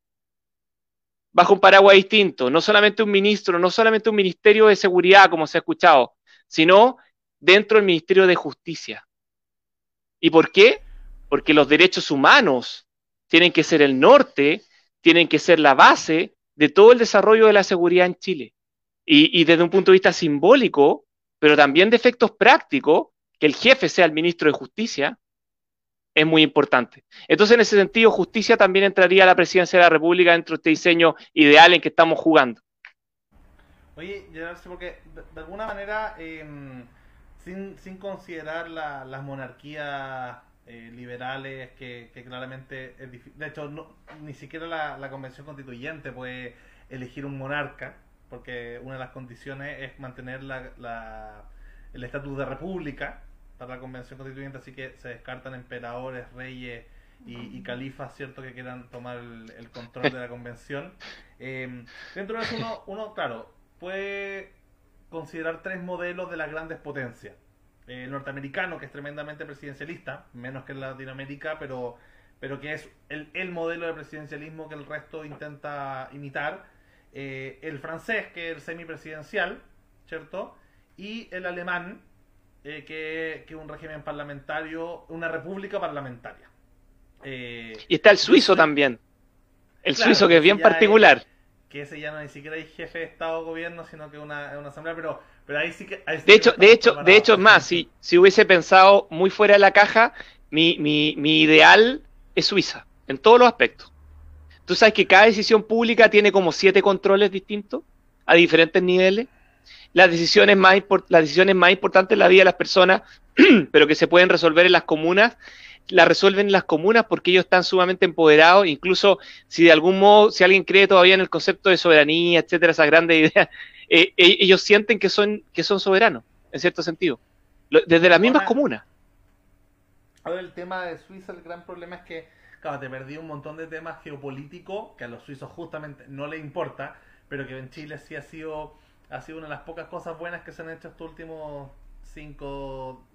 Bajo 1.34 1.54
un 1.54 1.60
paraguas 1.60 1.96
distinto, 1.96 2.50
no 2.50 2.62
solamente 2.62 3.04
un 3.04 3.12
ministro, 3.12 3.58
no 3.58 3.72
solamente 3.72 4.10
un 4.10 4.16
ministerio 4.16 4.68
de 4.68 4.76
seguridad, 4.76 5.30
como 5.30 5.48
se 5.48 5.58
ha 5.58 5.60
escuchado, 5.60 6.14
sino 6.48 6.98
dentro 7.40 7.78
del 7.78 7.86
Ministerio 7.86 8.28
de 8.28 8.36
Justicia. 8.36 9.08
¿Y 10.20 10.30
por 10.30 10.52
qué? 10.52 10.82
Porque 11.30 11.54
los 11.54 11.68
derechos 11.68 12.12
humanos 12.12 12.88
tienen 13.28 13.52
que 13.52 13.64
ser 13.64 13.82
el 13.82 14.00
norte 14.00 14.64
tienen 15.02 15.28
que 15.28 15.40
ser 15.40 15.60
la 15.60 15.74
base 15.74 16.36
de 16.56 16.70
todo 16.70 16.92
el 16.92 17.00
desarrollo 17.00 17.48
de 17.48 17.54
la 17.54 17.64
seguridad 17.64 18.06
en 18.06 18.16
Chile. 18.16 18.54
Y, 19.04 19.44
desde 19.44 19.64
un 19.64 19.70
punto 19.70 19.92
de 19.92 19.96
vista 19.96 20.14
simbólico, 20.14 21.06
pero 21.40 21.58
también 21.58 21.90
de 21.90 21.98
efectos 21.98 22.32
prácticos, 22.32 23.08
que 23.40 23.48
el 23.48 23.56
jefe 23.56 23.90
sea 23.90 24.06
el 24.06 24.14
ministro 24.14 24.50
de 24.50 24.58
Justicia, 24.58 25.20
es 26.14 26.26
muy 26.26 26.42
importante. 26.42 27.04
Entonces, 27.28 27.56
en 27.56 27.62
ese 27.62 27.78
sentido, 27.78 28.12
justicia 28.12 28.58
también 28.58 28.86
entraría 28.86 29.24
a 29.24 29.28
la 29.28 29.36
presidencia 29.36 29.80
de 29.80 29.84
la 29.84 29.90
República 29.90 30.34
dentro 30.34 30.56
de 30.56 30.58
este 30.58 30.70
diseño 30.72 31.16
ideal 31.34 31.74
en 31.74 31.82
que 31.82 31.90
estamos 31.90 32.20
jugando. 32.20 32.62
Oye, 33.96 34.26
ya 34.34 34.56
porque 34.66 35.00
de, 35.14 35.42
alguna 35.42 35.68
manera, 35.68 36.16
em, 36.18 36.86
sin, 37.44 37.78
sin, 37.78 37.98
considerar 37.98 38.70
la, 38.70 39.06
las 39.06 39.22
monarquías 39.22 40.38
eh, 40.68 40.92
liberales 40.94 41.72
que, 41.72 42.12
claramente 42.26 42.96
es 43.00 43.12
difícil. 43.12 43.38
De 43.38 43.48
hecho, 43.48 43.70
no, 43.70 43.88
ni 44.22 44.34
siquiera 44.34 44.68
la, 44.68 45.10
convención 45.10 45.46
constituyente 45.46 46.12
puede 46.12 46.56
elegir 46.90 47.26
un 47.26 47.38
monarca, 47.38 47.96
porque 48.30 48.80
una 48.82 48.94
de 48.94 49.00
las 49.00 49.10
condiciones 49.10 49.82
es 49.82 50.00
mantener 50.00 50.44
la, 50.44 51.44
el 51.94 52.04
estatus 52.04 52.38
de 52.38 52.46
república 52.46 53.22
para 53.62 53.76
la 53.76 53.80
convención 53.80 54.18
constituyente, 54.18 54.58
así 54.58 54.74
que 54.74 54.96
se 54.98 55.10
descartan 55.10 55.54
emperadores, 55.54 56.26
reyes 56.34 56.84
y, 57.28 57.62
califas, 57.62 58.16
¿cierto?, 58.16 58.42
que 58.42 58.54
quieran 58.54 58.90
tomar 58.90 59.18
el, 59.18 59.70
control 59.70 60.12
de 60.12 60.20
la 60.20 60.28
convención. 60.28 60.94
Eh, 61.44 61.86
dentro 62.14 62.38
de 62.38 62.44
eso, 62.44 62.56
uno, 62.56 62.84
uno, 62.86 63.14
claro, 63.16 63.52
puede 63.80 64.52
considerar 65.10 65.64
tres 65.64 65.82
modelos 65.82 66.30
de 66.30 66.38
las 66.38 66.52
grandes 66.52 66.78
potencias 66.78 67.34
eh, 67.88 68.06
norteamericano, 68.08 68.78
que 68.78 68.86
es 68.86 68.92
tremendamente 68.92 69.44
presidencialista, 69.44 70.28
menos 70.34 70.66
que 70.66 70.74
en 70.74 70.82
Latinoamérica, 70.82 71.58
pero, 71.58 71.98
pero 72.40 72.60
que 72.60 72.74
es 72.74 72.88
el, 73.10 73.32
el 73.34 73.50
modelo 73.50 73.88
de 73.88 73.94
presidencialismo 73.94 74.70
que 74.70 74.76
el 74.76 74.86
resto 74.86 75.26
intenta 75.26 76.10
imitar. 76.12 76.66
Eh, 77.12 77.58
el 77.64 77.80
francés, 77.80 78.28
que 78.36 78.52
es 78.52 78.58
el 78.58 78.62
semipresidencial, 78.62 79.64
¿cierto? 80.06 80.56
Y 80.96 81.28
el 81.32 81.48
alemán, 81.48 82.02
eh, 82.64 82.84
que 82.86 83.46
es 83.48 83.56
un 83.56 83.68
régimen 83.68 84.04
parlamentario, 84.04 85.06
una 85.10 85.28
república 85.28 85.80
parlamentaria. 85.80 86.48
y 87.24 87.96
está 87.96 88.12
el 88.12 88.18
suizo 88.18 88.56
también. 88.56 89.00
El 89.84 89.96
suizo 89.96 90.28
que 90.28 90.38
es 90.38 90.44
bien 90.44 90.60
particular. 90.60 91.26
que 91.70 91.82
ese 91.84 92.00
ya 92.00 92.12
no 92.12 92.22
ni 92.22 92.28
siquiera 92.28 92.58
hay 92.58 92.66
jefe 92.66 93.00
de 93.00 93.06
Estado 93.06 93.40
o 93.40 93.46
gobierno, 93.46 93.86
sino 93.86 94.12
que 94.12 94.20
una, 94.20 94.58
una 94.60 94.70
asamblea, 94.70 94.96
pero 94.96 95.22
de 95.48 96.34
hecho, 96.34 96.54
de 96.54 96.72
hecho, 96.72 96.96
de 97.04 97.18
hecho, 97.18 97.38
más, 97.38 97.66
si, 97.66 97.90
si 98.00 98.18
hubiese 98.18 98.46
pensado 98.46 99.08
muy 99.10 99.30
fuera 99.30 99.54
de 99.54 99.60
la 99.60 99.72
caja, 99.72 100.14
mi, 100.50 100.78
mi, 100.80 101.16
mi 101.18 101.42
ideal 101.42 102.02
es 102.36 102.46
Suiza, 102.46 102.86
en 103.08 103.18
todos 103.18 103.40
los 103.40 103.48
aspectos. 103.48 103.92
Tú 104.66 104.76
sabes 104.76 104.94
que 104.94 105.08
cada 105.08 105.26
decisión 105.26 105.64
pública 105.64 106.10
tiene 106.10 106.32
como 106.32 106.52
siete 106.52 106.82
controles 106.82 107.32
distintos 107.32 107.84
a 108.26 108.36
diferentes 108.36 108.82
niveles. 108.82 109.28
Las 109.94 110.10
decisiones 110.10 110.58
más, 110.58 110.76
las 111.10 111.22
decisiones 111.22 111.56
más 111.56 111.72
importantes 111.72 112.16
en 112.16 112.20
la 112.20 112.28
vida 112.28 112.42
de 112.42 112.46
las 112.46 112.56
personas, 112.56 113.02
pero 113.72 113.88
que 113.88 113.96
se 113.96 114.08
pueden 114.08 114.30
resolver 114.30 114.66
en 114.66 114.72
las 114.72 114.84
comunas, 114.84 115.38
las 115.90 116.08
resuelven 116.08 116.48
en 116.48 116.52
las 116.52 116.64
comunas 116.64 117.06
porque 117.06 117.32
ellos 117.32 117.44
están 117.44 117.64
sumamente 117.64 118.06
empoderados, 118.06 118.68
incluso 118.68 119.20
si 119.48 119.66
de 119.66 119.72
algún 119.72 120.00
modo, 120.00 120.32
si 120.32 120.44
alguien 120.44 120.64
cree 120.64 120.88
todavía 120.88 121.14
en 121.14 121.22
el 121.22 121.30
concepto 121.30 121.70
de 121.70 121.78
soberanía, 121.78 122.40
etcétera, 122.40 122.72
esas 122.72 122.88
grandes 122.88 123.18
ideas, 123.32 123.50
eh, 123.90 124.14
eh, 124.16 124.38
ellos 124.40 124.62
sienten 124.62 125.00
que 125.00 125.10
son, 125.10 125.44
que 125.54 125.64
son 125.64 125.80
soberanos, 125.80 126.24
en 126.52 126.60
cierto 126.60 126.82
sentido, 126.82 127.20
desde 127.70 128.10
las 128.10 128.20
mismas 128.20 128.44
comunas. 128.44 128.84
Ahora 130.24 130.40
el 130.40 130.54
tema 130.54 130.86
de 130.86 130.98
Suiza, 130.98 131.34
el 131.34 131.42
gran 131.42 131.66
problema 131.66 131.98
es 131.98 132.02
que, 132.04 132.30
claro, 132.62 132.80
te 132.80 132.90
perdí 132.90 133.18
un 133.18 133.28
montón 133.28 133.58
de 133.58 133.68
temas 133.68 134.02
geopolíticos 134.04 134.96
que 134.98 135.04
a 135.04 135.08
los 135.08 135.24
suizos 135.24 135.52
justamente 135.52 136.06
no 136.08 136.28
les 136.28 136.40
importa, 136.40 136.96
pero 137.28 137.48
que 137.48 137.58
en 137.58 137.70
Chile 137.70 137.98
sí 137.98 138.16
ha 138.16 138.22
sido, 138.22 138.78
ha 139.12 139.22
sido 139.22 139.38
una 139.38 139.48
de 139.48 139.54
las 139.54 139.62
pocas 139.62 139.88
cosas 139.88 140.18
buenas 140.18 140.42
que 140.42 140.52
se 140.52 140.62
han 140.62 140.70
hecho 140.70 140.88
estos 140.88 141.10
últimos 141.10 141.72
5, 142.04 143.08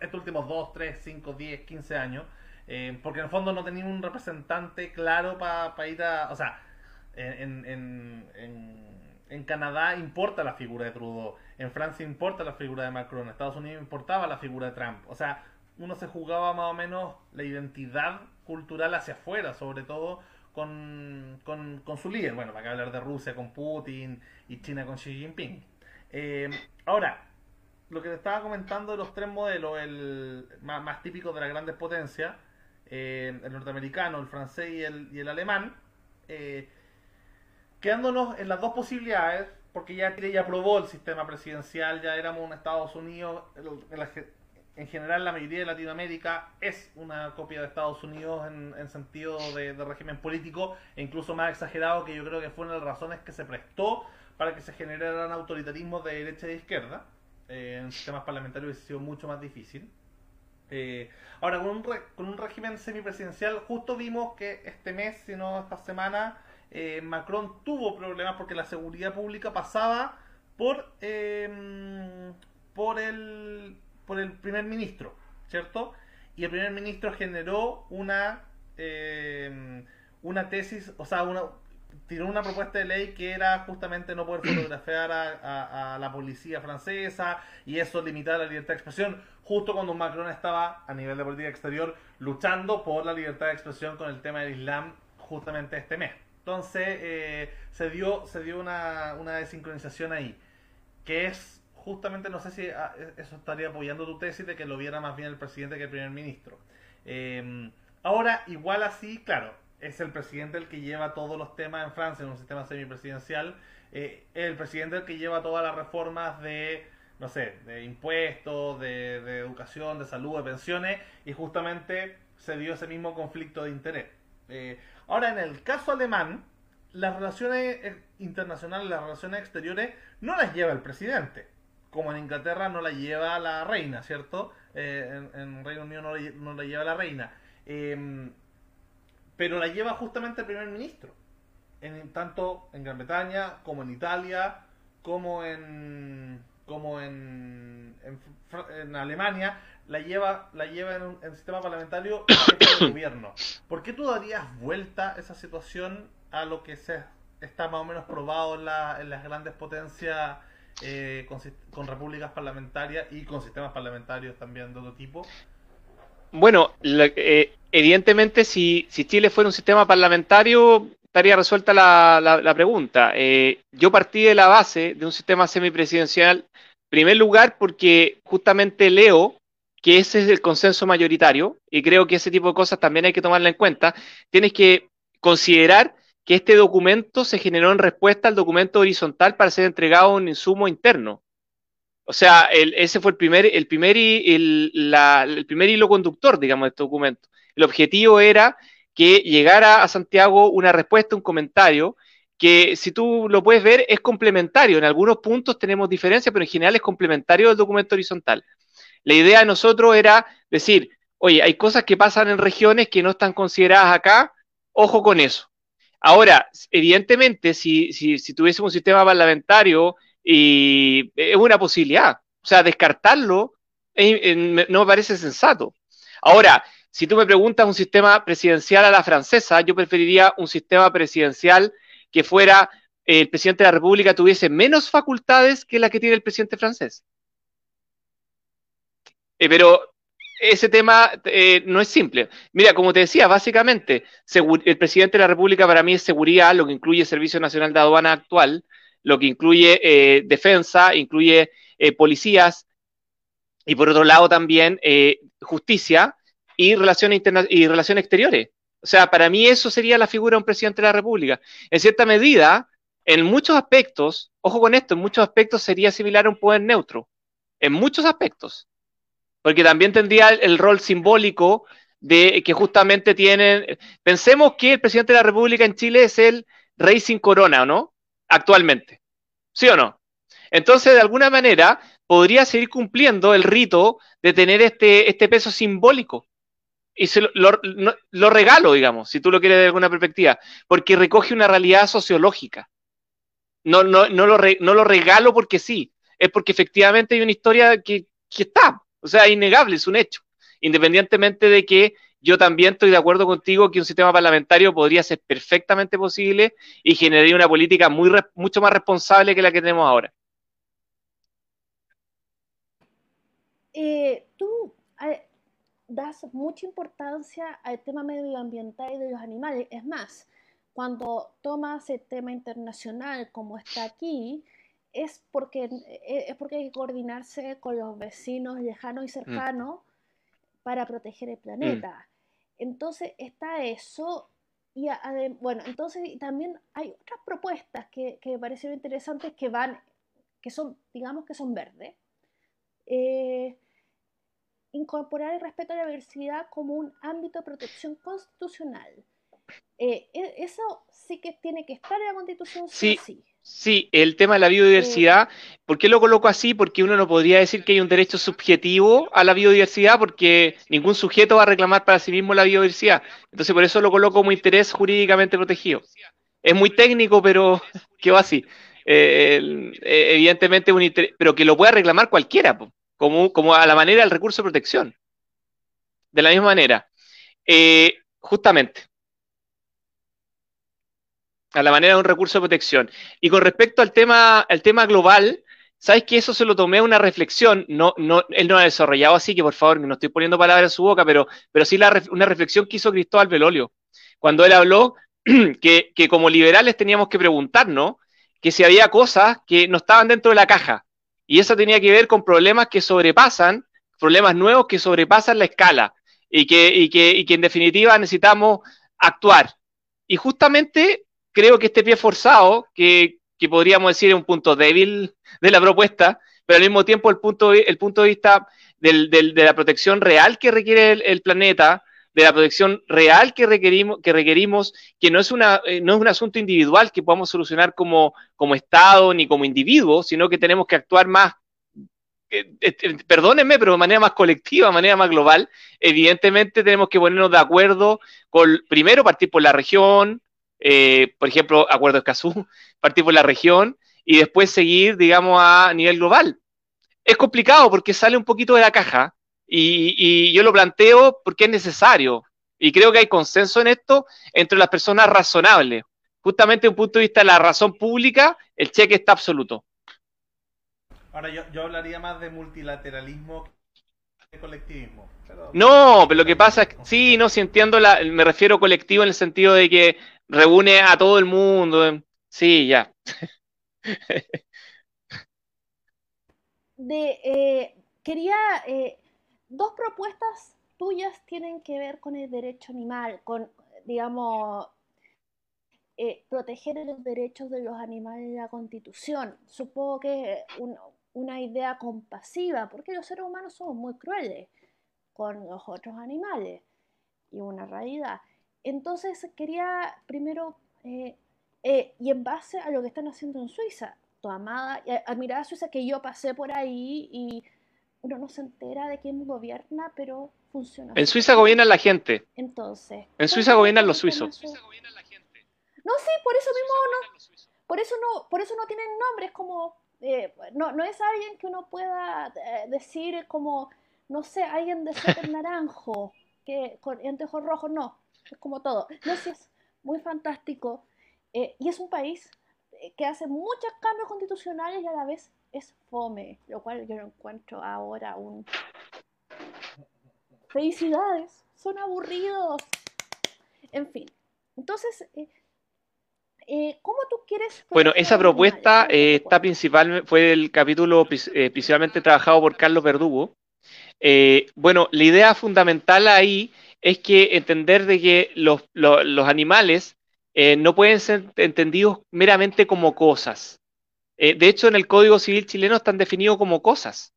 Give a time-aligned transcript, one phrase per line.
[0.00, 2.24] estos últimos 2, 3, 5, 10, 15 años.
[2.66, 6.30] Eh, porque en el fondo no tenía un representante claro para ir a.
[6.30, 6.60] O sea,
[7.14, 8.94] en, en, en
[9.34, 13.30] en Canadá importa la figura de Trudeau, en Francia importa la figura de Macron, en
[13.30, 14.98] Estados Unidos importaba la figura de Trump.
[15.08, 15.42] O sea,
[15.78, 20.20] uno se jugaba más o menos la identidad cultural hacia afuera, sobre todo
[20.54, 22.32] con, con, su líder.
[22.32, 25.62] Bueno, para hablar de Rusia con Putin y China con Xi Jinping.
[26.10, 26.48] Eh,
[26.86, 27.26] ahora,
[27.90, 31.74] lo que te estaba comentando de los tres modelos, el más, típico de las grandes
[31.74, 32.36] potencias,
[32.86, 35.74] eh, el norteamericano, el francés y el, y el alemán,
[36.28, 36.68] eh,
[37.80, 42.94] quedándonos en las dos posibilidades, porque ya aprobó el sistema presidencial, ya éramos un Estados
[42.94, 43.42] Unidos,
[44.76, 49.72] en general la mayoría de Latinoamérica es una copia de Estados Unidos en, sentido de,
[49.72, 53.20] régimen político, e incluso más exagerado que yo creo que fue una de las razones
[53.20, 54.04] que se prestó
[54.36, 57.04] para que se generaran autoritarismos de derecha y de izquierda.
[57.48, 59.88] Eh, en sistemas parlamentarios hubiese sido mucho más difícil.
[60.70, 61.10] Eh,
[61.40, 65.76] ahora, con un, con un régimen semipresidencial, justo vimos que este mes, si no esta
[65.76, 66.38] semana,
[66.70, 70.18] eh, Macron tuvo problemas porque la seguridad pública pasaba
[70.56, 70.92] por,
[72.74, 73.76] por, el,
[74.06, 75.14] por el primer ministro,
[75.48, 75.92] ¿cierto?
[76.36, 78.42] Y el primer ministro generó una,
[78.76, 79.84] em,
[80.22, 81.42] una tesis, o sea, una,
[82.06, 87.40] tiró una propuesta de ley que era justamente no poder fotografiar a, la policía francesa
[87.64, 91.48] y eso limitar la libertad de expresión, justo cuando Macron estaba a nivel de política
[91.48, 96.12] exterior luchando por la libertad de expresión con el tema del Islam justamente este mes.
[96.40, 100.36] Entonces eh, se dio, se dio una, una desincronización ahí,
[101.04, 104.64] que es justamente, no sé si ah, e, eso estaría apoyando tu tesis de que
[104.64, 106.58] lo viera más bien el presidente que el primer ministro.
[107.04, 107.70] Em,
[108.02, 112.24] ahora, igual así, claro, es el presidente el que lleva todos los temas en Francia
[112.24, 113.56] en un sistema semipresidencial,
[113.92, 116.86] eh, el presidente el que lleva todas las reformas de,
[117.18, 122.86] no sé, de impuestos, de, educación, de salud, de pensiones, y justamente se dio ese
[122.86, 124.06] mismo conflicto de interés.
[124.48, 126.44] Eh, ahora, en el caso alemán,
[126.92, 131.53] las relaciones eh, internacionales, las relaciones exteriores, no las lleva el presidente.
[131.94, 134.52] Como en Inglaterra no la lleva la reina, ¿cierto?
[134.74, 137.32] Eh, en, Reino Unido no, no, la lleva la reina.
[137.64, 138.32] Em,
[139.36, 141.14] pero la lleva justamente el primer ministro.
[141.80, 144.66] En, tanto en Gran Bretaña como en Italia,
[145.02, 152.24] como en como en, en Alemania, la lleva, la lleva en, un, el sistema parlamentario
[152.80, 153.34] el gobierno.
[153.68, 157.04] ¿Por qué tú darías vuelta esa situación a lo que se
[157.40, 160.38] está más o menos probado en, las grandes potencias
[160.82, 161.26] eh,
[161.70, 165.26] con, repúblicas parlamentarias y con sistemas parlamentarios también de otro tipo?
[166.32, 173.12] Bueno, eh, evidentemente si, si, Chile fuera un sistema parlamentario estaría resuelta la, la, pregunta.
[173.14, 176.44] Eh, yo partí de la base de un sistema semipresidencial, en
[176.90, 179.36] primer lugar porque justamente leo
[179.80, 183.12] que ese es el consenso mayoritario, y creo que ese tipo de cosas también hay
[183.12, 183.94] que tomarla en cuenta,
[184.28, 184.88] tienes que
[185.20, 185.94] considerar
[186.24, 190.28] que este documento se generó en respuesta al documento horizontal para ser entregado a un
[190.28, 191.22] insumo interno.
[192.04, 196.68] O sea, ese fue el primer, el, primer, el, el primer hilo conductor, digamos, de
[196.68, 197.28] este documento.
[197.56, 198.56] El objetivo era
[198.94, 201.96] que llegara a Santiago una respuesta, un comentario,
[202.38, 204.78] que si tú lo puedes ver es complementario.
[204.78, 208.44] En algunos puntos tenemos diferencias, pero en general es complementario del documento horizontal.
[209.04, 213.10] La idea de nosotros era decir, oye, hay cosas que pasan en regiones que no
[213.10, 214.32] están consideradas acá,
[214.72, 215.48] ojo con eso.
[216.06, 222.62] Ahora, evidentemente, si, si, si tuviésemos un sistema parlamentario, y es una posibilidad, o sea,
[222.62, 223.54] descartarlo
[223.96, 225.74] no me parece sensato.
[226.20, 230.92] Ahora, si tú me preguntas un sistema presidencial a la francesa, yo preferiría un sistema
[230.92, 231.72] presidencial
[232.10, 232.68] que fuera
[233.06, 237.02] el presidente de la República tuviese menos facultades que la que tiene el presidente francés.
[239.38, 239.93] Eh, pero
[240.50, 242.28] ese tema eh, no es simple.
[242.52, 244.04] Mira, como te decía, básicamente,
[244.64, 247.80] el presidente de la República para mí es seguridad, lo que incluye Servicio Nacional de
[247.80, 248.64] Aduana actual,
[249.02, 251.50] lo que incluye eh, defensa, incluye
[251.98, 252.66] policías,
[253.66, 254.80] y por otro lado también
[255.40, 256.16] justicia
[256.56, 257.20] y relaciones,
[257.50, 258.48] y relaciones exteriores.
[258.80, 261.40] O sea, para mí eso sería la figura de un presidente de la República.
[261.70, 262.68] En cierta medida,
[263.04, 267.08] en muchos aspectos, ojo con esto, en muchos aspectos sería similar a un poder neutro.
[267.60, 268.68] En muchos aspectos
[269.44, 271.66] porque también tendría el, rol simbólico
[272.00, 276.46] de que justamente tienen, pensemos que el presidente de la República en Chile es el
[276.78, 277.92] rey sin corona, ¿no?
[278.26, 279.02] Actualmente,
[279.52, 280.00] ¿sí o no?
[280.50, 286.26] Entonces, de alguna manera, podría seguir cumpliendo el rito de tener este, este peso simbólico.
[286.94, 291.48] Y se lo, regalo, digamos, si tú lo quieres de alguna perspectiva, porque recoge una
[291.48, 292.70] realidad sociológica.
[293.62, 297.82] No, no, no, lo, no lo regalo porque sí, es porque efectivamente hay una historia
[297.82, 300.22] que, que está, o sea, innegable, es un hecho.
[300.62, 305.20] Independientemente de que yo también estoy de acuerdo contigo que un sistema parlamentario podría ser
[305.26, 310.10] perfectamente posible y generaría una política mucho más responsable que la que tenemos ahora.
[313.74, 314.72] Eh, tú
[315.06, 315.26] eh,
[315.86, 319.68] das mucha importancia al tema medioambiental y de los animales.
[319.70, 320.26] Es más,
[320.72, 324.42] cuando tomas el tema internacional como está aquí,
[324.94, 329.10] es porque, eh, es porque hay que coordinarse con los vecinos lejanos y mm.
[329.10, 329.80] cercanos
[330.62, 332.08] para proteger el planeta.
[332.58, 334.30] Entonces está eso.
[334.74, 334.88] Y
[335.40, 339.78] bueno, entonces también hay otras propuestas que, que me parecieron interesantes que van,
[340.40, 341.94] que son, digamos que son verdes.
[342.86, 343.56] Eh,
[344.72, 348.92] incorporar el respeto a la diversidad como un ámbito de protección constitucional.
[349.78, 352.98] Eh, e, eso sí que tiene que estar en la constitución, sí.
[353.02, 353.24] sí.
[353.46, 355.28] Sí, el tema de la biodiversidad,
[355.66, 356.54] ¿por qué lo coloco así?
[356.54, 360.94] Porque uno no podría decir que hay un derecho subjetivo a la biodiversidad porque ningún
[360.94, 363.02] sujeto va a reclamar para sí mismo la biodiversidad.
[363.30, 365.82] Entonces por eso lo coloco como interés jurídicamente protegido.
[366.42, 367.60] Es muy técnico, pero
[367.98, 368.46] quedó así.
[368.86, 372.58] eh, evidentemente, un pero que lo pueda reclamar cualquiera,
[372.96, 374.94] como, como a la manera del recurso de protección.
[376.12, 376.88] De la misma manera.
[377.46, 378.84] Eh, justamente.
[381.54, 382.90] A la manera de un recurso de protección.
[383.20, 385.44] Y con respecto al tema, al tema global,
[385.84, 387.66] ¿Sabes que eso se lo tomé a una reflexión?
[387.68, 390.74] No, no, él no ha desarrollado así, que por favor, no estoy poniendo palabras en
[390.74, 391.78] su boca, pero, pero sí
[392.10, 393.70] una reflexión que hizo Cristóbal Belolio.
[394.18, 394.94] Cuando él habló
[395.60, 397.96] que, que como liberales teníamos que preguntarnos
[398.40, 400.86] que si había cosas que no estaban dentro de la caja.
[401.26, 403.66] Y eso tenía que ver con problemas que sobrepasan,
[404.00, 405.94] problemas nuevos que sobrepasan la escala
[406.30, 408.60] y que, y que, y que en definitiva necesitamos
[408.96, 409.54] actuar.
[410.06, 411.03] Y justamente
[411.34, 413.18] creo que este pie forzado, que,
[413.50, 417.52] podríamos decir es un punto débil de la propuesta, pero al mismo tiempo el punto,
[417.52, 418.48] el punto de vista
[418.80, 424.14] de la protección real que requiere el, planeta, de la protección real que requerimos, que
[424.14, 428.14] requerimos, que no es, una, eh, no es un asunto individual que podamos solucionar como,
[428.34, 431.34] como Estado ni como individuo, sino que tenemos que actuar más,
[432.30, 435.50] eh, eh, perdónenme, pero de manera más colectiva, de manera más global.
[435.78, 440.22] Evidentemente tenemos que ponernos de acuerdo con, primero, partir por la región,
[441.18, 442.46] por ejemplo, Acuerdo Escazú,
[442.80, 446.38] partir por la región, y después seguir, digamos, a nivel global.
[447.04, 449.14] Es complicado porque sale un poquito de la caja
[449.46, 452.22] y, yo lo planteo porque es necesario
[452.58, 455.82] y creo que hay consenso en esto entre las personas razonables.
[456.20, 459.64] Justamente desde un punto de vista de la razón pública, el cheque está absoluto.
[461.12, 463.52] Ahora yo, hablaría más de multilateralismo que
[464.32, 465.08] de colectivismo.
[465.52, 469.02] No, pero lo que pasa es que sí, no, si entiendo, la, me refiero colectivo
[469.02, 469.98] en el sentido de que
[470.28, 472.00] reúne a todo el mundo.
[472.28, 472.92] Sí, ya.
[476.76, 478.98] de, eh, quería, eh,
[479.48, 483.50] dos propuestas tuyas tienen que ver con el derecho animal, con,
[483.84, 484.68] digamos,
[485.96, 489.38] eh, proteger los derechos de los animales en la constitución.
[489.46, 490.44] Supongo que es
[491.12, 494.48] una idea compasiva, porque los seres humanos somos muy crueles
[495.12, 496.62] con los otros animales
[497.30, 498.20] y una realidad.
[498.64, 501.16] Entonces quería primero eh,
[501.98, 505.86] y en base a lo que están haciendo en Suiza, tu amada, admirada Suiza que
[505.86, 507.44] yo pasé por ahí y
[508.02, 510.92] uno no se entera de quién gobierna, pero funciona.
[510.94, 512.26] En Suiza gobierna la gente.
[512.36, 513.06] Entonces.
[513.18, 514.42] En Suiza gobiernan los suizos.
[514.42, 519.32] No, sí, por eso mismo no, por eso no, por eso no tienen nombre, es
[519.32, 523.70] como, eh, no, no es alguien que uno pueda eh, decir como,
[524.08, 526.12] no sé, alguien de ser naranjo,
[526.44, 527.98] que con anteojos rojos, no,
[528.30, 528.86] es como todo.
[529.04, 529.50] No sé, es
[529.82, 530.84] muy fantástico
[531.32, 532.30] eh, y es un país
[532.72, 536.96] eh, que hace muchos cambios constitucionales y a la vez es fome, lo cual yo
[536.96, 538.44] no encuentro ahora un...
[540.48, 542.62] Felicidades, son aburridos.
[543.72, 544.06] En fin,
[544.56, 545.08] entonces,
[546.46, 547.64] eh, ¿cómo tú quieres...
[547.70, 553.34] Bueno, esa propuesta está principal, fue el capítulo principalmente trabajado por Carlos Verdugo.
[554.54, 556.52] bueno, la idea fundamental ahí
[556.84, 559.96] es que entender de que los, los animales
[560.34, 563.58] eh, no pueden ser entendidos meramente como cosas.
[564.18, 567.14] Eh, de hecho, en el Código Civil chileno están definidos como cosas.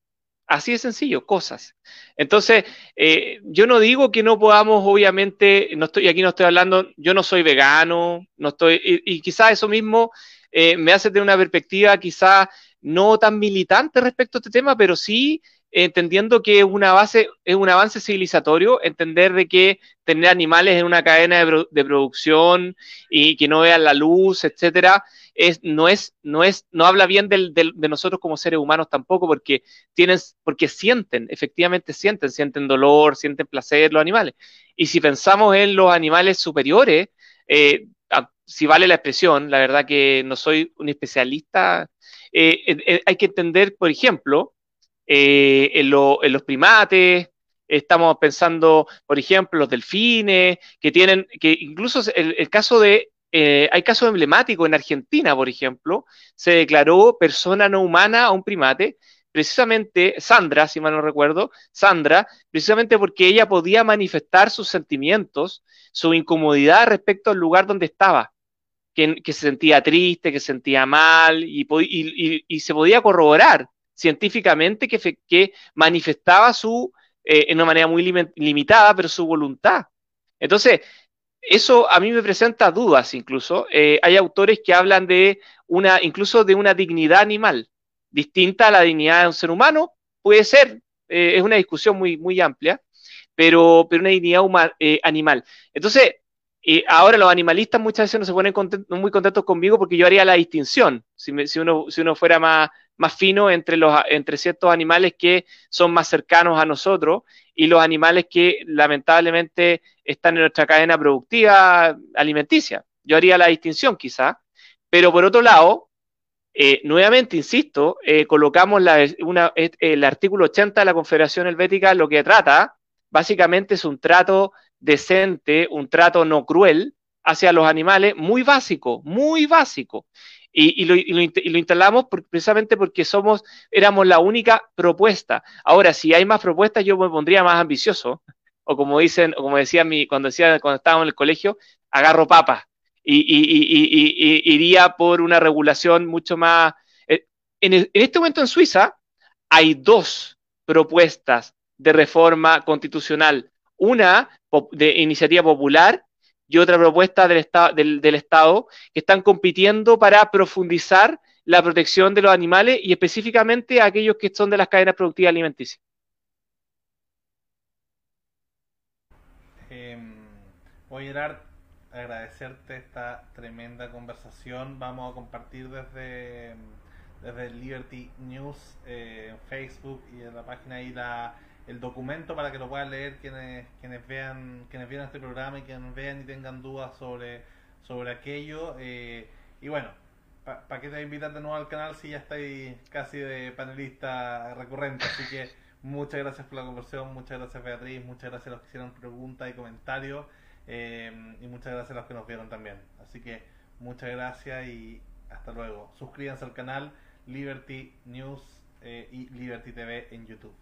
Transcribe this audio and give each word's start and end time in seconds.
Así 0.48 0.72
de 0.72 0.78
sencillo, 0.78 1.26
cosas. 1.26 1.76
Entonces, 2.16 2.64
eh, 2.96 3.42
yo 3.44 3.68
no 3.68 3.82
digo 3.82 4.10
que 4.10 4.24
no 4.24 4.40
podamos, 4.40 4.84
obviamente, 4.86 5.70
no 5.76 5.88
estoy 5.88 6.08
aquí 6.08 6.22
no 6.22 6.30
estoy 6.30 6.46
hablando, 6.46 6.88
yo 6.96 7.14
no 7.14 7.22
soy 7.22 7.44
vegano, 7.44 8.26
no 8.38 8.50
estoy, 8.50 8.80
y, 8.82 9.20
quizás 9.20 9.52
eso 9.52 9.68
mismo 9.68 10.12
me 10.78 10.94
hace 10.94 11.10
tener 11.10 11.24
una 11.24 11.38
perspectiva 11.38 11.98
quizás 12.00 12.48
no 12.82 13.20
tan 13.20 13.38
militante 13.38 14.00
respecto 14.00 14.38
a 14.38 14.40
este 14.40 14.50
tema, 14.50 14.78
pero 14.78 14.96
sí 14.96 15.42
entendiendo 15.84 16.42
que 16.42 16.60
es 16.60 16.64
una 16.64 16.92
base, 16.94 17.30
es 17.46 17.56
un 17.56 17.70
avance 17.70 18.00
civilizatorio, 18.00 18.82
entender 18.84 19.34
de 19.34 19.48
que 19.48 19.80
tener 20.04 20.30
animales 20.30 20.80
en 20.80 20.86
una 20.86 21.04
cadena 21.04 21.46
de, 21.46 21.86
producción 21.86 22.76
y 23.12 23.38
que 23.38 23.48
no 23.48 23.62
vean 23.62 23.84
la 23.84 23.94
luz, 23.94 24.44
etcétera, 24.44 25.04
es, 25.36 25.60
no 25.62 25.88
es, 25.88 26.16
no 26.24 26.44
es, 26.44 26.66
no 26.72 26.86
habla 26.86 27.06
bien 27.06 27.30
del, 27.30 27.54
de 27.54 27.90
nosotros 27.90 28.20
como 28.20 28.38
seres 28.38 28.60
humanos 28.60 28.88
tampoco, 28.90 29.28
porque 29.28 29.62
tienen, 29.94 30.18
porque 30.44 30.68
sienten, 30.68 31.28
efectivamente 31.30 31.94
sienten, 31.94 32.32
sienten 32.32 32.68
dolor, 32.68 33.16
sienten 33.16 33.46
placer 33.46 33.94
los 33.94 34.02
animales. 34.02 34.34
Y 34.76 34.88
si 34.88 35.00
pensamos 35.00 35.56
en 35.56 35.76
los 35.76 35.94
animales 35.94 36.40
superiores, 36.40 37.10
eh, 37.48 37.86
si 38.46 38.66
vale 38.66 38.88
la 38.88 38.96
expresión, 38.96 39.52
la 39.52 39.60
verdad 39.60 39.86
que 39.86 40.24
no 40.26 40.36
soy 40.36 40.74
un 40.78 40.90
especialista, 40.90 41.88
eh, 42.32 43.02
hay 43.06 43.16
que 43.16 43.26
entender, 43.26 43.76
por 43.78 43.92
ejemplo, 43.92 44.56
eh, 45.08 45.72
en, 45.74 45.90
los 45.90 46.44
primates, 46.44 47.30
estamos 47.68 48.18
pensando, 48.20 48.88
por 49.06 49.18
ejemplo, 49.18 49.60
los 49.60 49.70
delfines, 49.70 50.58
que 50.80 50.92
tienen, 50.92 51.28
que 51.40 51.58
incluso 51.60 52.02
el, 52.14 52.50
caso 52.50 52.80
de, 52.80 53.10
eh, 53.32 53.70
hay 53.72 53.84
casos 53.84 54.10
emblemáticos 54.10 54.68
en 54.68 54.74
Argentina, 54.74 55.36
por 55.36 55.48
ejemplo, 55.50 56.06
se 56.36 56.52
declaró 56.52 57.18
persona 57.18 57.70
no 57.70 57.82
humana 57.82 58.26
a 58.26 58.32
un 58.32 58.44
primate, 58.44 58.98
precisamente 59.32 60.16
Sandra, 60.18 60.68
si 60.68 60.82
mal 60.82 60.94
no 60.94 61.02
recuerdo, 61.02 61.52
Sandra, 61.72 62.28
precisamente 62.52 62.98
porque 62.98 63.28
ella 63.28 63.48
podía 63.48 63.84
manifestar 63.84 64.50
sus 64.50 64.68
sentimientos, 64.68 65.64
su 65.94 66.14
incomodidad 66.14 66.88
respecto 66.88 67.32
al 67.32 67.38
lugar 67.38 67.66
donde 67.66 67.86
estaba. 67.86 68.34
Que, 68.94 69.22
se 69.28 69.34
sentía 69.34 69.84
triste, 69.84 70.32
que 70.32 70.40
se 70.40 70.48
sentía 70.48 70.88
mal 70.88 71.44
y 71.44 72.60
se 72.60 72.74
podía 72.74 73.00
corroborar 73.02 73.70
científicamente 73.98 74.88
que, 74.88 75.54
manifestaba 75.74 76.54
su, 76.54 76.94
eh, 77.24 77.48
en 77.50 77.58
una 77.58 77.66
manera 77.66 77.88
muy 77.88 78.04
limitada, 78.36 78.96
pero 78.96 79.10
su 79.10 79.26
voluntad. 79.26 79.86
Entonces, 80.40 80.82
eso 81.42 81.90
a 81.90 82.00
mí 82.00 82.12
me 82.12 82.24
presenta 82.24 82.72
dudas 82.72 83.14
incluso. 83.14 83.68
Eh, 83.72 84.00
hay 84.04 84.18
autores 84.18 84.62
que 84.64 84.74
hablan 84.74 85.08
de 85.08 85.42
una, 85.68 86.00
incluso 86.02 86.44
de 86.44 86.56
una 86.56 86.74
dignidad 86.74 87.22
animal, 87.22 87.70
distinta 88.10 88.68
a 88.68 88.72
la 88.72 88.82
dignidad 88.82 89.22
de 89.22 89.28
un 89.28 89.34
ser 89.34 89.52
humano, 89.52 89.94
puede 90.22 90.44
ser, 90.44 90.82
eh, 91.10 91.34
es 91.38 91.42
una 91.42 91.56
discusión 91.56 91.98
muy, 91.98 92.18
muy 92.18 92.40
amplia, 92.40 92.82
pero, 93.36 93.88
pero 93.90 94.02
una 94.02 94.10
dignidad 94.10 94.44
animal. 95.04 95.44
Entonces, 95.74 96.16
ahora 96.88 97.18
los 97.18 97.32
animalistas 97.32 97.80
muchas 97.80 98.06
veces 98.06 98.20
no 98.20 98.26
se 98.26 98.34
ponen 98.34 98.54
muy 98.90 99.12
contentos 99.12 99.44
conmigo 99.46 99.78
porque 99.78 99.98
yo 99.98 100.06
haría 100.06 100.26
la 100.26 100.34
distinción 100.34 101.06
Si, 101.16 101.32
uno, 101.60 101.86
si 101.90 102.02
uno 102.02 102.16
fuera 102.16 102.40
más, 102.40 102.70
más 102.98 103.16
fino 103.16 103.50
entre, 103.50 103.78
los, 103.78 103.94
entre 104.10 104.38
ciertos 104.38 104.72
animales 104.72 105.14
que 105.18 105.46
son 105.70 105.92
más 105.92 106.08
cercanos 106.08 106.60
a 106.60 106.66
nosotros 106.66 107.24
y 107.56 107.68
los 107.68 107.82
animales 107.82 108.26
que 108.30 108.60
lamentablemente 108.66 109.82
están 110.04 110.36
en 110.36 110.42
nuestra 110.42 110.66
cadena 110.66 110.98
productiva 110.98 111.98
alimenticia. 112.16 112.84
Yo 113.04 113.18
haría 113.18 113.38
la 113.38 113.48
distinción 113.48 113.96
quizá, 113.96 114.42
pero 114.90 115.12
por 115.12 115.24
otro 115.26 115.42
lado, 115.42 115.90
eh, 116.54 116.82
nuevamente, 116.84 117.38
insisto, 117.38 117.98
eh, 118.04 118.26
colocamos 118.26 118.82
el 119.80 120.04
artículo 120.04 120.46
80 120.46 120.82
de 120.82 120.86
la 120.86 120.94
Confederación 120.94 121.48
Helvética, 121.48 121.94
lo 121.94 122.10
que 122.10 122.24
trata, 122.24 122.76
básicamente 123.10 123.76
es 123.76 123.86
un 123.86 124.00
trato 124.00 124.54
decente, 124.80 125.68
un 125.70 125.90
trato 125.90 126.26
no 126.26 126.46
cruel 126.46 126.96
hacia 127.24 127.52
los 127.52 127.68
animales, 127.68 128.16
muy 128.16 128.44
básico, 128.44 129.02
muy 129.04 129.46
básico. 129.46 130.06
Y, 130.60 130.86
lo, 130.86 130.96
instalamos 130.96 132.06
precisamente 132.32 132.78
porque 132.78 133.06
somos, 133.06 133.44
éramos 133.70 134.08
la 134.08 134.18
única 134.18 134.64
propuesta. 134.74 135.44
Ahora, 135.64 135.94
si 135.94 136.16
hay 136.16 136.26
más 136.26 136.42
propuestas, 136.42 136.84
yo 136.84 136.98
me 136.98 137.10
pondría 137.10 137.44
más 137.44 137.56
ambicioso. 137.56 138.24
O 138.64 138.76
como 138.76 139.00
dicen, 139.00 139.34
o 139.38 139.44
como 139.44 139.58
decía 139.58 139.84
mi, 139.84 140.08
cuando 140.08 140.30
decía 140.30 140.60
cuando 140.60 140.78
estábamos 140.78 141.04
en 141.04 141.10
el 141.10 141.16
colegio, 141.16 141.58
agarro 141.92 142.28
papas. 142.28 142.64
Y, 143.04 143.24
iría 144.52 144.90
por 144.98 145.22
una 145.22 145.40
regulación 145.40 146.08
mucho 146.08 146.38
más. 146.38 146.74
Eh, 147.08 147.28
en, 147.62 147.74
en 147.74 147.90
este 147.94 148.20
momento 148.20 148.42
en 148.42 148.48
Suiza 148.48 148.98
hay 149.50 149.76
dos 149.76 150.38
propuestas 150.66 151.54
de 151.78 151.94
reforma 151.94 152.62
constitucional. 152.62 153.52
Una 153.78 154.30
de 154.72 154.98
iniciativa 154.98 155.44
popular 155.44 156.04
y 156.48 156.58
otra 156.58 156.78
propuesta 156.78 157.28
del, 157.28 158.02
del, 158.02 158.16
Estado 158.16 158.68
que 158.94 159.00
están 159.00 159.22
compitiendo 159.22 160.00
para 160.00 160.32
profundizar 160.32 161.20
la 161.46 161.62
protección 161.62 162.14
de 162.14 162.22
los 162.22 162.32
animales 162.32 162.80
y 162.82 162.92
específicamente 162.92 163.82
aquellos 163.82 164.18
que 164.18 164.34
son 164.34 164.50
de 164.50 164.58
las 164.58 164.68
cadenas 164.68 164.96
productivas 164.96 165.30
alimenticias. 165.30 165.82
Eh, 169.70 169.98
voy 170.90 171.06
Gerard, 171.06 171.38
agradecerte 171.92 172.78
esta 172.78 173.24
tremenda 173.34 173.92
conversación. 173.92 174.80
Vamos 174.80 175.12
a 175.12 175.16
compartir 175.16 175.70
desde, 175.70 176.56
desde 177.22 177.50
Liberty 177.50 178.10
News 178.20 178.58
eh, 178.86 179.36
Facebook 179.50 180.02
y 180.18 180.22
en 180.22 180.36
la 180.36 180.46
página 180.46 180.76
ahí 180.76 180.92
la 180.94 181.36
el 181.68 181.80
documento 181.80 182.36
para 182.36 182.52
que 182.52 182.58
lo 182.58 182.70
puedan 182.70 182.90
leer 182.90 183.18
quienes 183.18 183.68
quienes 183.80 184.06
vean 184.08 184.66
quienes 184.70 184.90
vean 184.90 185.06
este 185.06 185.20
programa 185.20 185.60
y 185.60 185.64
quienes 185.64 185.94
vean 185.94 186.22
y 186.22 186.24
tengan 186.24 186.62
dudas 186.62 186.98
sobre 186.98 187.44
sobre 187.84 188.12
aquello 188.12 188.76
eh, 188.80 189.30
y 189.62 189.68
bueno 189.68 189.90
¿para 190.46 190.80
qué 190.80 190.90
te 190.90 191.02
invitar 191.02 191.34
de 191.34 191.42
nuevo 191.42 191.56
al 191.56 191.68
canal 191.68 191.96
si 191.96 192.10
ya 192.10 192.18
estáis 192.18 192.76
casi 192.90 193.18
de 193.18 193.52
panelista 193.52 194.54
recurrente? 194.54 195.04
Así 195.04 195.28
que 195.30 195.50
muchas 195.84 196.22
gracias 196.22 196.48
por 196.48 196.60
la 196.60 196.66
conversación, 196.66 197.14
muchas 197.14 197.40
gracias 197.40 197.64
Beatriz, 197.64 198.06
muchas 198.06 198.30
gracias 198.30 198.48
a 198.48 198.50
los 198.52 198.62
que 198.62 198.68
hicieron 198.68 198.92
preguntas 198.94 199.50
y 199.50 199.54
comentarios 199.54 200.26
eh, 200.68 201.36
y 201.42 201.48
muchas 201.48 201.74
gracias 201.74 201.92
a 201.92 201.96
los 201.96 202.06
que 202.06 202.14
nos 202.14 202.26
vieron 202.28 202.48
también. 202.48 202.78
Así 203.02 203.20
que 203.20 203.44
muchas 203.80 204.10
gracias 204.10 204.68
y 204.68 205.02
hasta 205.30 205.52
luego. 205.52 205.92
Suscríbanse 205.96 206.46
al 206.46 206.54
canal 206.54 206.94
Liberty 207.26 207.94
News 208.06 208.42
eh, 208.82 209.10
y 209.12 209.28
Liberty 209.30 209.74
TV 209.74 210.08
en 210.12 210.28
YouTube. 210.28 210.56